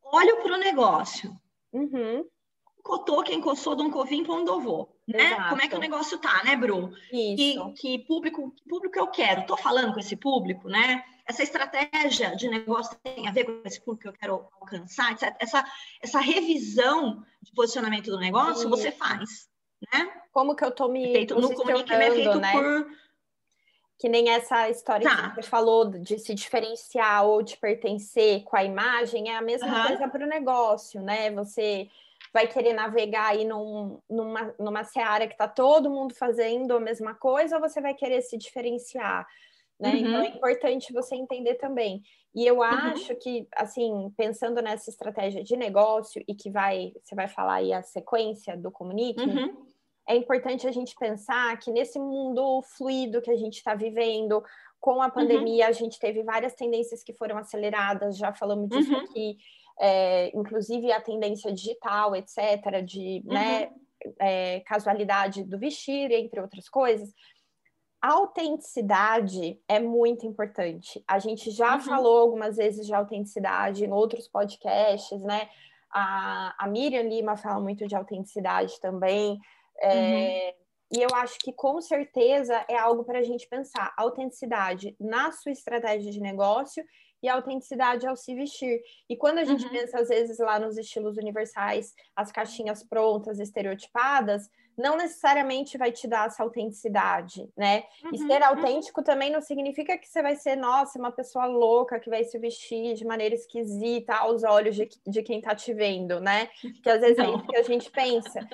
Olho 0.03 0.41
para 0.41 0.53
o 0.53 0.57
negócio. 0.57 1.37
Uhum. 1.71 2.25
Cotou 2.81 3.23
quem 3.23 3.41
coçou, 3.41 3.75
Dom 3.75 3.91
Covim, 3.91 4.23
Pondovô. 4.23 4.89
Né? 5.05 5.35
Como 5.49 5.61
é 5.61 5.67
que 5.67 5.75
o 5.75 5.79
negócio 5.79 6.17
tá, 6.17 6.43
né, 6.43 6.55
Bru? 6.55 6.93
Isso. 7.11 7.73
Que, 7.73 7.97
que 7.97 8.05
público, 8.05 8.51
que 8.51 8.63
público 8.67 8.97
eu 8.97 9.07
quero? 9.07 9.41
Estou 9.41 9.57
falando 9.57 9.93
com 9.93 9.99
esse 9.99 10.15
público, 10.15 10.67
né? 10.69 11.03
Essa 11.25 11.43
estratégia 11.43 12.35
de 12.35 12.49
negócio 12.49 12.97
tem 13.03 13.27
a 13.27 13.31
ver 13.31 13.43
com 13.43 13.61
esse 13.65 13.79
público 13.79 14.03
que 14.03 14.07
eu 14.07 14.13
quero 14.13 14.47
alcançar, 14.59 15.11
etc. 15.11 15.35
Essa, 15.39 15.65
essa 16.01 16.19
revisão 16.19 17.23
de 17.41 17.51
posicionamento 17.53 18.09
do 18.09 18.17
negócio, 18.17 18.61
Isso. 18.61 18.69
você 18.69 18.91
faz 18.91 19.49
né? 19.93 20.11
Como 20.31 20.55
que 20.55 20.63
eu 20.63 20.71
tô 20.71 20.87
me 20.87 21.11
feito 21.11 21.39
no 21.39 21.53
comunique 21.53 21.93
é 21.93 22.11
feito 22.11 22.39
né? 22.39 22.51
por 22.51 22.87
que 23.99 24.07
nem 24.07 24.29
essa 24.29 24.69
história 24.69 25.09
tá. 25.09 25.29
que 25.29 25.41
você 25.41 25.49
falou 25.49 25.89
de 25.89 26.19
se 26.19 26.33
diferenciar 26.35 27.25
ou 27.25 27.41
de 27.41 27.57
pertencer 27.57 28.43
com 28.43 28.55
a 28.55 28.63
imagem, 28.63 29.29
é 29.29 29.37
a 29.37 29.41
mesma 29.41 29.67
uhum. 29.67 29.87
coisa 29.87 30.07
para 30.07 30.23
o 30.23 30.29
negócio, 30.29 31.01
né? 31.01 31.31
Você 31.31 31.89
vai 32.31 32.47
querer 32.47 32.73
navegar 32.73 33.29
aí 33.29 33.43
num, 33.43 33.99
numa, 34.07 34.53
numa 34.59 34.83
seara 34.83 35.25
que 35.25 35.33
está 35.33 35.47
todo 35.47 35.89
mundo 35.89 36.13
fazendo 36.13 36.75
a 36.75 36.79
mesma 36.79 37.15
coisa, 37.15 37.55
ou 37.55 37.61
você 37.61 37.81
vai 37.81 37.95
querer 37.95 38.21
se 38.21 38.37
diferenciar, 38.37 39.25
né? 39.79 39.91
Uhum. 39.91 39.97
Então 39.97 40.21
é 40.21 40.27
importante 40.27 40.93
você 40.93 41.15
entender 41.15 41.55
também. 41.55 42.01
E 42.33 42.45
eu 42.45 42.57
uhum. 42.57 42.63
acho 42.63 43.13
uhum. 43.13 43.19
que, 43.19 43.47
assim, 43.55 44.13
pensando 44.15 44.61
nessa 44.61 44.89
estratégia 44.89 45.43
de 45.43 45.55
negócio 45.55 46.23
e 46.27 46.35
que 46.35 46.49
vai, 46.49 46.93
você 47.03 47.15
vai 47.15 47.27
falar 47.27 47.55
aí 47.55 47.73
a 47.73 47.81
sequência 47.81 48.57
do 48.57 48.71
comunique, 48.71 49.23
uhum 49.23 49.67
é 50.07 50.15
importante 50.15 50.65
a 50.65 50.71
gente 50.71 50.95
pensar 50.95 51.59
que 51.59 51.69
nesse 51.69 51.99
mundo 51.99 52.61
fluido 52.77 53.21
que 53.21 53.29
a 53.29 53.35
gente 53.35 53.57
está 53.57 53.75
vivendo, 53.75 54.41
com 54.79 55.01
a 55.01 55.09
pandemia, 55.09 55.65
uhum. 55.65 55.69
a 55.69 55.73
gente 55.73 55.99
teve 55.99 56.23
várias 56.23 56.53
tendências 56.53 57.03
que 57.03 57.13
foram 57.13 57.37
aceleradas, 57.37 58.17
já 58.17 58.31
falamos 58.31 58.69
disso 58.69 58.93
uhum. 58.93 59.01
aqui, 59.01 59.37
é, 59.79 60.31
inclusive 60.33 60.91
a 60.91 61.01
tendência 61.01 61.51
digital, 61.51 62.15
etc., 62.15 62.81
de 62.85 63.21
uhum. 63.25 63.33
né, 63.33 63.69
é, 64.19 64.61
casualidade 64.61 65.43
do 65.43 65.59
vestir, 65.59 66.09
entre 66.11 66.39
outras 66.39 66.69
coisas. 66.69 67.13
Autenticidade 68.01 69.59
é 69.67 69.79
muito 69.79 70.25
importante. 70.25 71.03
A 71.07 71.19
gente 71.19 71.51
já 71.51 71.75
uhum. 71.75 71.81
falou 71.81 72.19
algumas 72.19 72.57
vezes 72.57 72.85
de 72.85 72.93
autenticidade 72.93 73.85
em 73.85 73.91
outros 73.91 74.27
podcasts, 74.27 75.21
né? 75.21 75.49
A, 75.91 76.55
a 76.59 76.67
Miriam 76.67 77.03
Lima 77.03 77.37
fala 77.37 77.59
muito 77.59 77.87
de 77.87 77.95
autenticidade 77.95 78.79
também. 78.79 79.39
É, 79.81 80.53
uhum. 80.57 80.67
E 80.91 81.01
eu 81.01 81.09
acho 81.15 81.37
que 81.39 81.51
com 81.51 81.81
certeza 81.81 82.65
é 82.69 82.77
algo 82.77 83.03
para 83.03 83.19
a 83.19 83.23
gente 83.23 83.47
pensar. 83.47 83.93
Autenticidade 83.97 84.95
na 84.99 85.31
sua 85.31 85.51
estratégia 85.51 86.11
de 86.11 86.19
negócio 86.19 86.83
e 87.21 87.27
autenticidade 87.27 88.07
ao 88.07 88.15
se 88.15 88.33
vestir. 88.35 88.79
E 89.09 89.17
quando 89.17 89.39
a 89.39 89.43
gente 89.43 89.65
uhum. 89.65 89.71
pensa, 89.71 89.99
às 89.99 90.07
vezes, 90.07 90.37
lá 90.39 90.59
nos 90.59 90.77
estilos 90.77 91.17
universais, 91.17 91.93
as 92.15 92.31
caixinhas 92.31 92.83
prontas, 92.83 93.39
estereotipadas, 93.39 94.49
não 94.77 94.95
necessariamente 94.95 95.77
vai 95.77 95.91
te 95.91 96.07
dar 96.07 96.27
essa 96.27 96.43
autenticidade, 96.43 97.49
né? 97.57 97.83
Uhum, 98.03 98.11
e 98.13 98.17
ser 98.19 98.41
uhum. 98.41 98.47
autêntico 98.47 98.99
uhum. 98.99 99.05
também 99.05 99.31
não 99.31 99.41
significa 99.41 99.97
que 99.97 100.07
você 100.07 100.21
vai 100.21 100.35
ser, 100.35 100.55
nossa, 100.55 100.99
uma 100.99 101.11
pessoa 101.11 101.45
louca 101.47 101.99
que 101.99 102.09
vai 102.09 102.23
se 102.23 102.37
vestir 102.37 102.93
de 102.93 103.03
maneira 103.03 103.33
esquisita 103.33 104.15
aos 104.15 104.43
olhos 104.43 104.75
de, 104.75 104.87
de 105.05 105.23
quem 105.23 105.41
tá 105.41 105.55
te 105.55 105.73
vendo, 105.73 106.19
né? 106.19 106.47
Que 106.83 106.89
às 106.89 107.01
vezes 107.01 107.17
não. 107.17 107.25
é 107.25 107.35
isso 107.35 107.47
que 107.47 107.57
a 107.57 107.63
gente 107.63 107.89
pensa. 107.89 108.47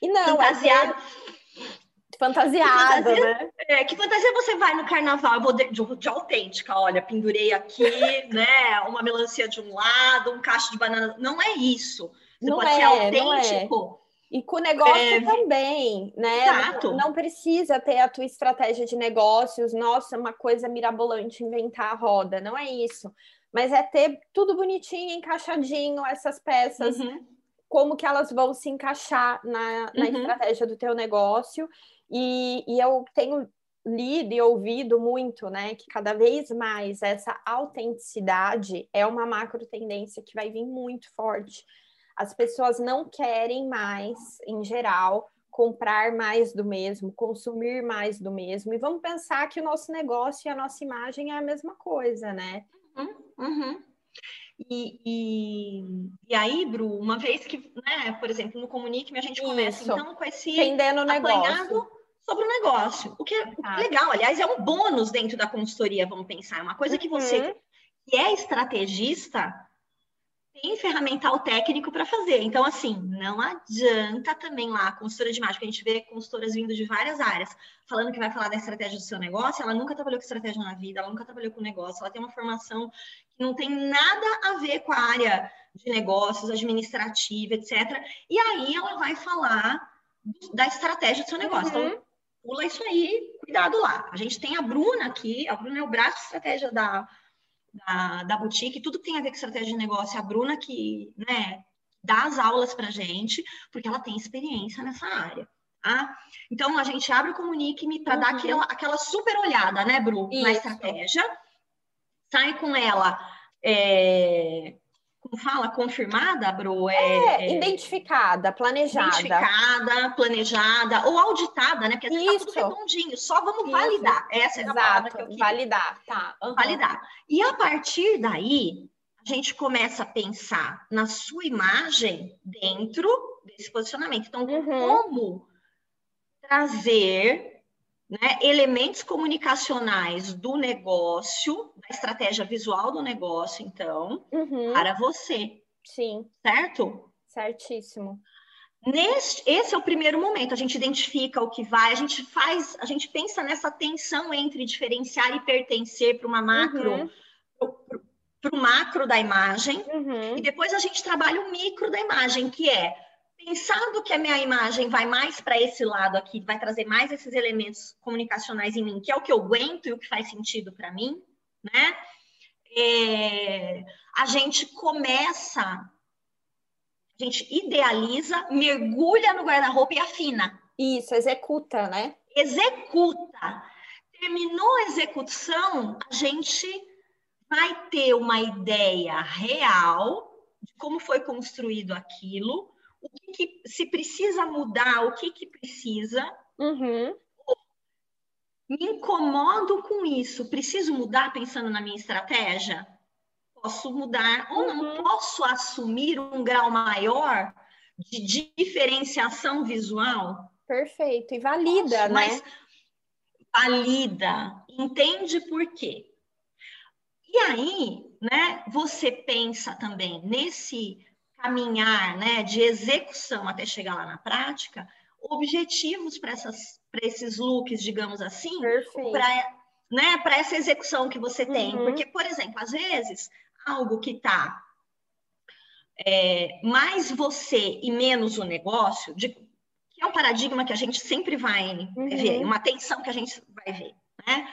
E 0.00 0.08
não, 0.08 0.40
é 0.40 0.46
Fantasiado. 0.46 0.92
é 0.92 1.86
fantasiado, 2.18 3.04
fantasia, 3.04 3.34
né? 3.34 3.50
É, 3.68 3.84
que 3.84 3.96
fantasia 3.96 4.32
você 4.32 4.56
vai 4.56 4.74
no 4.74 4.86
carnaval? 4.86 5.34
Eu 5.34 5.42
vou 5.42 5.52
de, 5.52 5.70
de, 5.70 5.96
de 5.96 6.08
autêntica, 6.08 6.78
olha, 6.78 7.02
pendurei 7.02 7.52
aqui, 7.52 7.84
né? 8.32 8.80
Uma 8.88 9.02
melancia 9.02 9.46
de 9.46 9.60
um 9.60 9.74
lado, 9.74 10.32
um 10.32 10.40
cacho 10.40 10.72
de 10.72 10.78
banana. 10.78 11.14
Não 11.18 11.40
é 11.40 11.52
isso. 11.52 12.10
Você 12.40 12.50
não 12.50 12.56
pode 12.56 12.70
é, 12.70 12.74
ser 12.76 12.82
autêntico. 12.82 14.05
É. 14.32 14.38
E 14.38 14.42
com 14.42 14.56
o 14.56 14.60
negócio 14.60 14.96
é... 14.96 15.20
também, 15.20 16.12
né? 16.16 16.42
Exato. 16.42 16.90
Não, 16.90 16.96
não, 16.96 17.12
precisa 17.12 17.80
ter 17.80 17.98
a 17.98 18.08
tua 18.08 18.24
estratégia 18.24 18.84
de 18.84 18.96
negócios, 18.96 19.72
nossa, 19.72 20.18
uma 20.18 20.32
coisa 20.32 20.68
mirabolante, 20.68 21.44
inventar 21.44 21.92
a 21.92 21.96
roda, 21.96 22.40
não 22.40 22.56
é 22.56 22.64
isso. 22.64 23.12
Mas 23.52 23.72
é 23.72 23.82
ter 23.82 24.20
tudo 24.32 24.56
bonitinho, 24.56 25.16
encaixadinho, 25.16 26.04
essas 26.04 26.38
peças, 26.38 26.98
uhum. 26.98 27.24
como 27.68 27.96
que 27.96 28.04
elas 28.04 28.30
vão 28.30 28.52
se 28.52 28.68
encaixar 28.68 29.40
na, 29.44 29.92
na 29.94 30.06
uhum. 30.06 30.18
estratégia 30.18 30.66
do 30.66 30.76
teu 30.76 30.94
negócio. 30.94 31.68
E, 32.10 32.64
e 32.66 32.80
eu 32.80 33.04
tenho 33.14 33.48
lido 33.86 34.34
e 34.34 34.40
ouvido 34.40 34.98
muito, 34.98 35.48
né, 35.48 35.76
que 35.76 35.86
cada 35.86 36.12
vez 36.12 36.50
mais 36.50 37.02
essa 37.02 37.40
autenticidade 37.46 38.88
é 38.92 39.06
uma 39.06 39.24
macro 39.24 39.64
tendência 39.64 40.22
que 40.22 40.34
vai 40.34 40.50
vir 40.50 40.64
muito 40.64 41.08
forte 41.14 41.64
as 42.16 42.32
pessoas 42.32 42.78
não 42.78 43.08
querem 43.08 43.68
mais, 43.68 44.38
em 44.46 44.64
geral, 44.64 45.28
comprar 45.50 46.12
mais 46.12 46.52
do 46.52 46.64
mesmo, 46.64 47.12
consumir 47.12 47.82
mais 47.82 48.20
do 48.20 48.30
mesmo. 48.30 48.74
E 48.74 48.78
vamos 48.78 49.00
pensar 49.00 49.48
que 49.48 49.60
o 49.60 49.64
nosso 49.64 49.92
negócio 49.92 50.48
e 50.48 50.50
a 50.50 50.54
nossa 50.54 50.82
imagem 50.84 51.32
é 51.32 51.38
a 51.38 51.42
mesma 51.42 51.74
coisa, 51.74 52.32
né? 52.32 52.64
Uhum, 52.96 53.14
uhum. 53.38 53.82
E, 54.70 55.00
e, 55.04 55.84
e, 56.28 56.34
aí, 56.34 56.64
Bru, 56.64 56.98
uma 56.98 57.18
vez 57.18 57.44
que, 57.46 57.72
né, 57.74 58.12
por 58.18 58.30
exemplo, 58.30 58.60
no 58.60 58.68
Comunique, 58.68 59.16
a 59.16 59.20
gente 59.20 59.42
começa 59.42 59.82
Isso. 59.82 59.92
então 59.92 60.14
com 60.14 60.24
esse 60.24 60.50
Entendendo 60.50 61.04
negócio. 61.04 61.86
sobre 62.24 62.44
o 62.44 62.48
negócio. 62.48 63.14
O 63.18 63.24
que 63.24 63.34
é 63.34 63.54
tá. 63.54 63.76
legal, 63.76 64.10
aliás, 64.10 64.40
é 64.40 64.46
um 64.46 64.62
bônus 64.62 65.10
dentro 65.10 65.36
da 65.36 65.46
consultoria, 65.46 66.06
vamos 66.06 66.26
pensar. 66.26 66.60
É 66.60 66.62
uma 66.62 66.74
coisa 66.74 66.96
que 66.96 67.08
você 67.08 67.40
uhum. 67.40 67.54
que 68.08 68.16
é 68.16 68.32
estrategista 68.32 69.54
tem 70.60 70.76
ferramental 70.76 71.38
técnico 71.40 71.92
para 71.92 72.06
fazer. 72.06 72.42
Então, 72.42 72.64
assim, 72.64 72.96
não 73.02 73.40
adianta 73.40 74.34
também 74.34 74.70
lá, 74.70 74.88
a 74.88 74.92
consultora 74.92 75.32
de 75.32 75.38
imagem, 75.38 75.58
que 75.58 75.64
a 75.64 75.70
gente 75.70 75.84
vê 75.84 76.00
consultoras 76.02 76.54
vindo 76.54 76.74
de 76.74 76.84
várias 76.84 77.20
áreas, 77.20 77.54
falando 77.86 78.12
que 78.12 78.18
vai 78.18 78.30
falar 78.30 78.48
da 78.48 78.56
estratégia 78.56 78.98
do 78.98 79.04
seu 79.04 79.18
negócio, 79.18 79.62
ela 79.62 79.74
nunca 79.74 79.94
trabalhou 79.94 80.18
com 80.18 80.24
estratégia 80.24 80.62
na 80.62 80.74
vida, 80.74 81.00
ela 81.00 81.10
nunca 81.10 81.24
trabalhou 81.24 81.52
com 81.52 81.60
negócio, 81.60 82.02
ela 82.02 82.10
tem 82.10 82.20
uma 82.20 82.30
formação 82.30 82.90
que 83.36 83.42
não 83.42 83.54
tem 83.54 83.68
nada 83.68 84.40
a 84.44 84.58
ver 84.58 84.80
com 84.80 84.92
a 84.92 84.98
área 84.98 85.50
de 85.74 85.90
negócios, 85.90 86.50
administrativa, 86.50 87.54
etc. 87.54 87.72
E 88.30 88.38
aí 88.38 88.74
ela 88.74 88.96
vai 88.96 89.14
falar 89.14 89.80
da 90.54 90.66
estratégia 90.66 91.24
do 91.24 91.28
seu 91.28 91.38
negócio. 91.38 91.68
Então, 91.68 91.82
uhum. 91.82 91.88
Então, 91.88 92.02
pula 92.42 92.64
isso 92.64 92.82
aí, 92.84 93.36
cuidado 93.40 93.78
lá. 93.80 94.08
A 94.12 94.16
gente 94.16 94.40
tem 94.40 94.56
a 94.56 94.62
Bruna 94.62 95.06
aqui, 95.06 95.48
a 95.48 95.56
Bruna 95.56 95.80
é 95.80 95.82
o 95.82 95.90
braço 95.90 96.16
de 96.16 96.24
estratégia 96.24 96.72
da 96.72 97.08
da, 97.76 98.22
da 98.24 98.36
boutique, 98.36 98.80
tudo 98.80 98.98
que 98.98 99.04
tem 99.04 99.18
a 99.18 99.22
ver 99.22 99.30
com 99.30 99.34
estratégia 99.34 99.72
de 99.72 99.76
negócio, 99.76 100.18
a 100.18 100.22
Bruna 100.22 100.56
que, 100.56 101.12
né, 101.16 101.62
dá 102.02 102.24
as 102.24 102.38
aulas 102.38 102.74
para 102.74 102.90
gente, 102.90 103.42
porque 103.72 103.88
ela 103.88 104.00
tem 104.00 104.16
experiência 104.16 104.82
nessa 104.82 105.06
área. 105.06 105.48
Tá? 105.82 106.16
Então, 106.50 106.78
a 106.78 106.84
gente 106.84 107.12
abre 107.12 107.30
o 107.30 107.34
Comunique-me 107.34 108.02
para 108.02 108.14
uhum. 108.14 108.20
dar 108.20 108.30
aquela, 108.30 108.62
aquela 108.64 108.96
super 108.96 109.36
olhada, 109.38 109.84
né, 109.84 110.00
Bru, 110.00 110.28
Isso. 110.32 110.42
na 110.42 110.52
estratégia, 110.52 111.24
sai 112.30 112.58
com 112.58 112.74
ela 112.74 113.18
é, 113.62 114.76
fala, 115.36 115.68
confirmada, 115.68 116.52
Bru? 116.52 116.88
É, 116.88 116.94
é, 116.94 117.46
é, 117.46 117.56
identificada, 117.56 118.52
planejada. 118.52 119.08
Identificada, 119.08 120.10
planejada, 120.10 121.06
ou 121.06 121.18
auditada, 121.18 121.88
né? 121.88 121.92
Porque 121.92 122.08
às 122.08 122.14
vezes 122.14 122.44
tá 122.46 122.62
tudo 122.62 122.74
redondinho, 122.74 123.16
só 123.16 123.42
vamos 123.44 123.64
Isso. 123.64 123.70
validar. 123.70 124.28
Essa 124.30 124.60
é 124.60 124.64
a 124.64 124.74
palavra 124.74 125.10
que 125.10 125.22
eu 125.22 125.26
queria. 125.26 125.44
Validar, 125.44 126.00
tá. 126.06 126.36
Uhum. 126.42 126.54
Validar. 126.54 127.00
E 127.28 127.42
a 127.42 127.54
partir 127.54 128.18
daí, 128.18 128.88
a 129.26 129.34
gente 129.34 129.54
começa 129.54 130.02
a 130.02 130.06
pensar 130.06 130.86
na 130.90 131.06
sua 131.06 131.44
imagem 131.44 132.38
dentro 132.44 133.08
desse 133.44 133.72
posicionamento. 133.72 134.28
Então, 134.28 134.44
uhum. 134.44 134.64
como 135.02 135.48
trazer 136.40 137.55
né, 138.08 138.38
elementos 138.40 139.02
comunicacionais 139.02 140.32
do 140.32 140.56
negócio, 140.56 141.72
da 141.76 141.88
estratégia 141.90 142.44
visual 142.44 142.92
do 142.92 143.02
negócio, 143.02 143.66
então, 143.66 144.24
uhum. 144.32 144.72
para 144.72 144.94
você. 144.94 145.60
Sim. 145.84 146.24
Certo? 146.44 147.12
Certíssimo. 147.26 148.20
Neste, 148.86 149.42
esse 149.50 149.74
é 149.74 149.78
o 149.78 149.82
primeiro 149.82 150.20
momento, 150.20 150.54
a 150.54 150.56
gente 150.56 150.76
identifica 150.76 151.42
o 151.42 151.50
que 151.50 151.64
vai, 151.64 151.90
a 151.90 151.96
gente 151.96 152.22
faz, 152.22 152.76
a 152.80 152.86
gente 152.86 153.08
pensa 153.08 153.42
nessa 153.42 153.68
tensão 153.68 154.32
entre 154.32 154.64
diferenciar 154.64 155.34
e 155.34 155.40
pertencer 155.40 156.18
para 156.18 156.28
uma 156.28 156.40
macro, 156.40 156.92
uhum. 156.92 157.10
para 158.40 158.54
o 158.54 158.56
macro 158.56 159.06
da 159.08 159.18
imagem, 159.18 159.84
uhum. 159.92 160.38
e 160.38 160.40
depois 160.40 160.72
a 160.72 160.78
gente 160.78 161.02
trabalha 161.02 161.40
o 161.40 161.50
micro 161.50 161.90
da 161.90 161.98
imagem, 161.98 162.48
que 162.48 162.70
é 162.70 162.94
pensando 163.46 164.02
que 164.02 164.12
a 164.12 164.18
minha 164.18 164.38
imagem 164.38 164.88
vai 164.88 165.06
mais 165.06 165.40
para 165.40 165.56
esse 165.56 165.84
lado 165.84 166.16
aqui, 166.16 166.40
vai 166.40 166.58
trazer 166.58 166.84
mais 166.84 167.12
esses 167.12 167.32
elementos 167.32 167.96
comunicacionais 168.00 168.74
em 168.74 168.82
mim, 168.82 169.00
que 169.00 169.12
é 169.12 169.14
o 169.14 169.20
que 169.20 169.30
eu 169.30 169.38
aguento 169.38 169.86
e 169.86 169.92
o 169.92 169.98
que 169.98 170.08
faz 170.08 170.28
sentido 170.28 170.72
para 170.72 170.90
mim, 170.90 171.22
né? 171.62 171.96
É, 172.76 173.84
a 174.16 174.26
gente 174.26 174.66
começa, 174.66 175.62
a 175.62 175.88
gente 177.24 177.46
idealiza, 177.48 178.48
mergulha 178.50 179.32
no 179.34 179.44
guarda-roupa 179.44 179.94
e 179.94 180.00
afina. 180.00 180.60
Isso, 180.76 181.14
executa, 181.14 181.86
né? 181.86 182.16
Executa. 182.34 183.62
Terminou 184.18 184.76
a 184.78 184.82
execução, 184.88 185.96
a 186.10 186.12
gente 186.12 186.66
vai 187.48 187.88
ter 187.90 188.12
uma 188.12 188.40
ideia 188.40 189.20
real 189.20 190.36
de 190.60 190.74
como 190.76 190.98
foi 190.98 191.20
construído 191.20 191.92
aquilo, 191.92 192.74
o 193.06 193.32
que, 193.32 193.32
que 193.32 193.68
se 193.68 193.86
precisa 193.86 194.46
mudar, 194.46 195.04
o 195.04 195.12
que, 195.14 195.30
que 195.30 195.46
precisa. 195.46 196.24
Uhum. 196.58 197.16
Me 198.68 198.78
incomodo 198.80 199.82
com 199.82 200.04
isso, 200.04 200.50
preciso 200.50 200.92
mudar 200.92 201.32
pensando 201.32 201.70
na 201.70 201.80
minha 201.80 201.96
estratégia? 201.96 202.86
Posso 203.54 203.92
mudar 203.92 204.48
ou 204.50 204.66
não 204.66 204.96
uhum. 204.96 205.02
posso 205.02 205.44
assumir 205.44 206.18
um 206.18 206.42
grau 206.42 206.70
maior 206.70 207.54
de 207.98 208.52
diferenciação 208.56 209.64
visual? 209.64 210.52
Perfeito, 210.66 211.34
e 211.34 211.38
valida, 211.38 212.08
posso, 212.08 212.08
né? 212.08 212.08
Mas 212.08 212.42
valida, 213.54 214.64
entende 214.68 215.40
por 215.48 215.64
quê? 215.74 216.12
E 217.28 217.38
aí, 217.38 218.04
né, 218.20 218.64
você 218.68 219.12
pensa 219.12 219.74
também 219.76 220.20
nesse 220.24 221.05
caminhar 221.36 222.16
né, 222.16 222.42
de 222.42 222.60
execução 222.60 223.48
até 223.48 223.64
chegar 223.64 223.94
lá 223.94 224.06
na 224.06 224.18
prática, 224.18 224.88
objetivos 225.20 226.18
para 226.18 226.32
esses 227.02 227.38
looks, 227.38 227.82
digamos 227.82 228.20
assim, 228.20 228.58
para 229.12 229.56
né, 229.90 230.22
essa 230.32 230.56
execução 230.56 231.08
que 231.08 231.18
você 231.18 231.44
tem. 231.44 231.74
Uhum. 231.74 231.84
Porque, 231.86 232.06
por 232.06 232.24
exemplo, 232.24 232.58
às 232.58 232.70
vezes, 232.70 233.28
algo 233.66 234.00
que 234.00 234.12
está 234.12 234.62
é, 236.04 236.60
mais 236.62 237.10
você 237.10 237.80
e 237.82 237.90
menos 237.90 238.38
o 238.38 238.44
negócio, 238.44 239.14
de, 239.14 239.28
que 239.28 240.02
é 240.02 240.06
um 240.06 240.12
paradigma 240.12 240.64
que 240.64 240.72
a 240.72 240.76
gente 240.76 241.00
sempre 241.00 241.36
vai 241.36 241.88
uhum. 241.96 242.08
ver, 242.08 242.44
uma 242.44 242.58
tensão 242.58 243.02
que 243.02 243.10
a 243.10 243.14
gente 243.14 243.42
vai 243.48 243.72
ver, 243.72 243.94
né? 244.26 244.48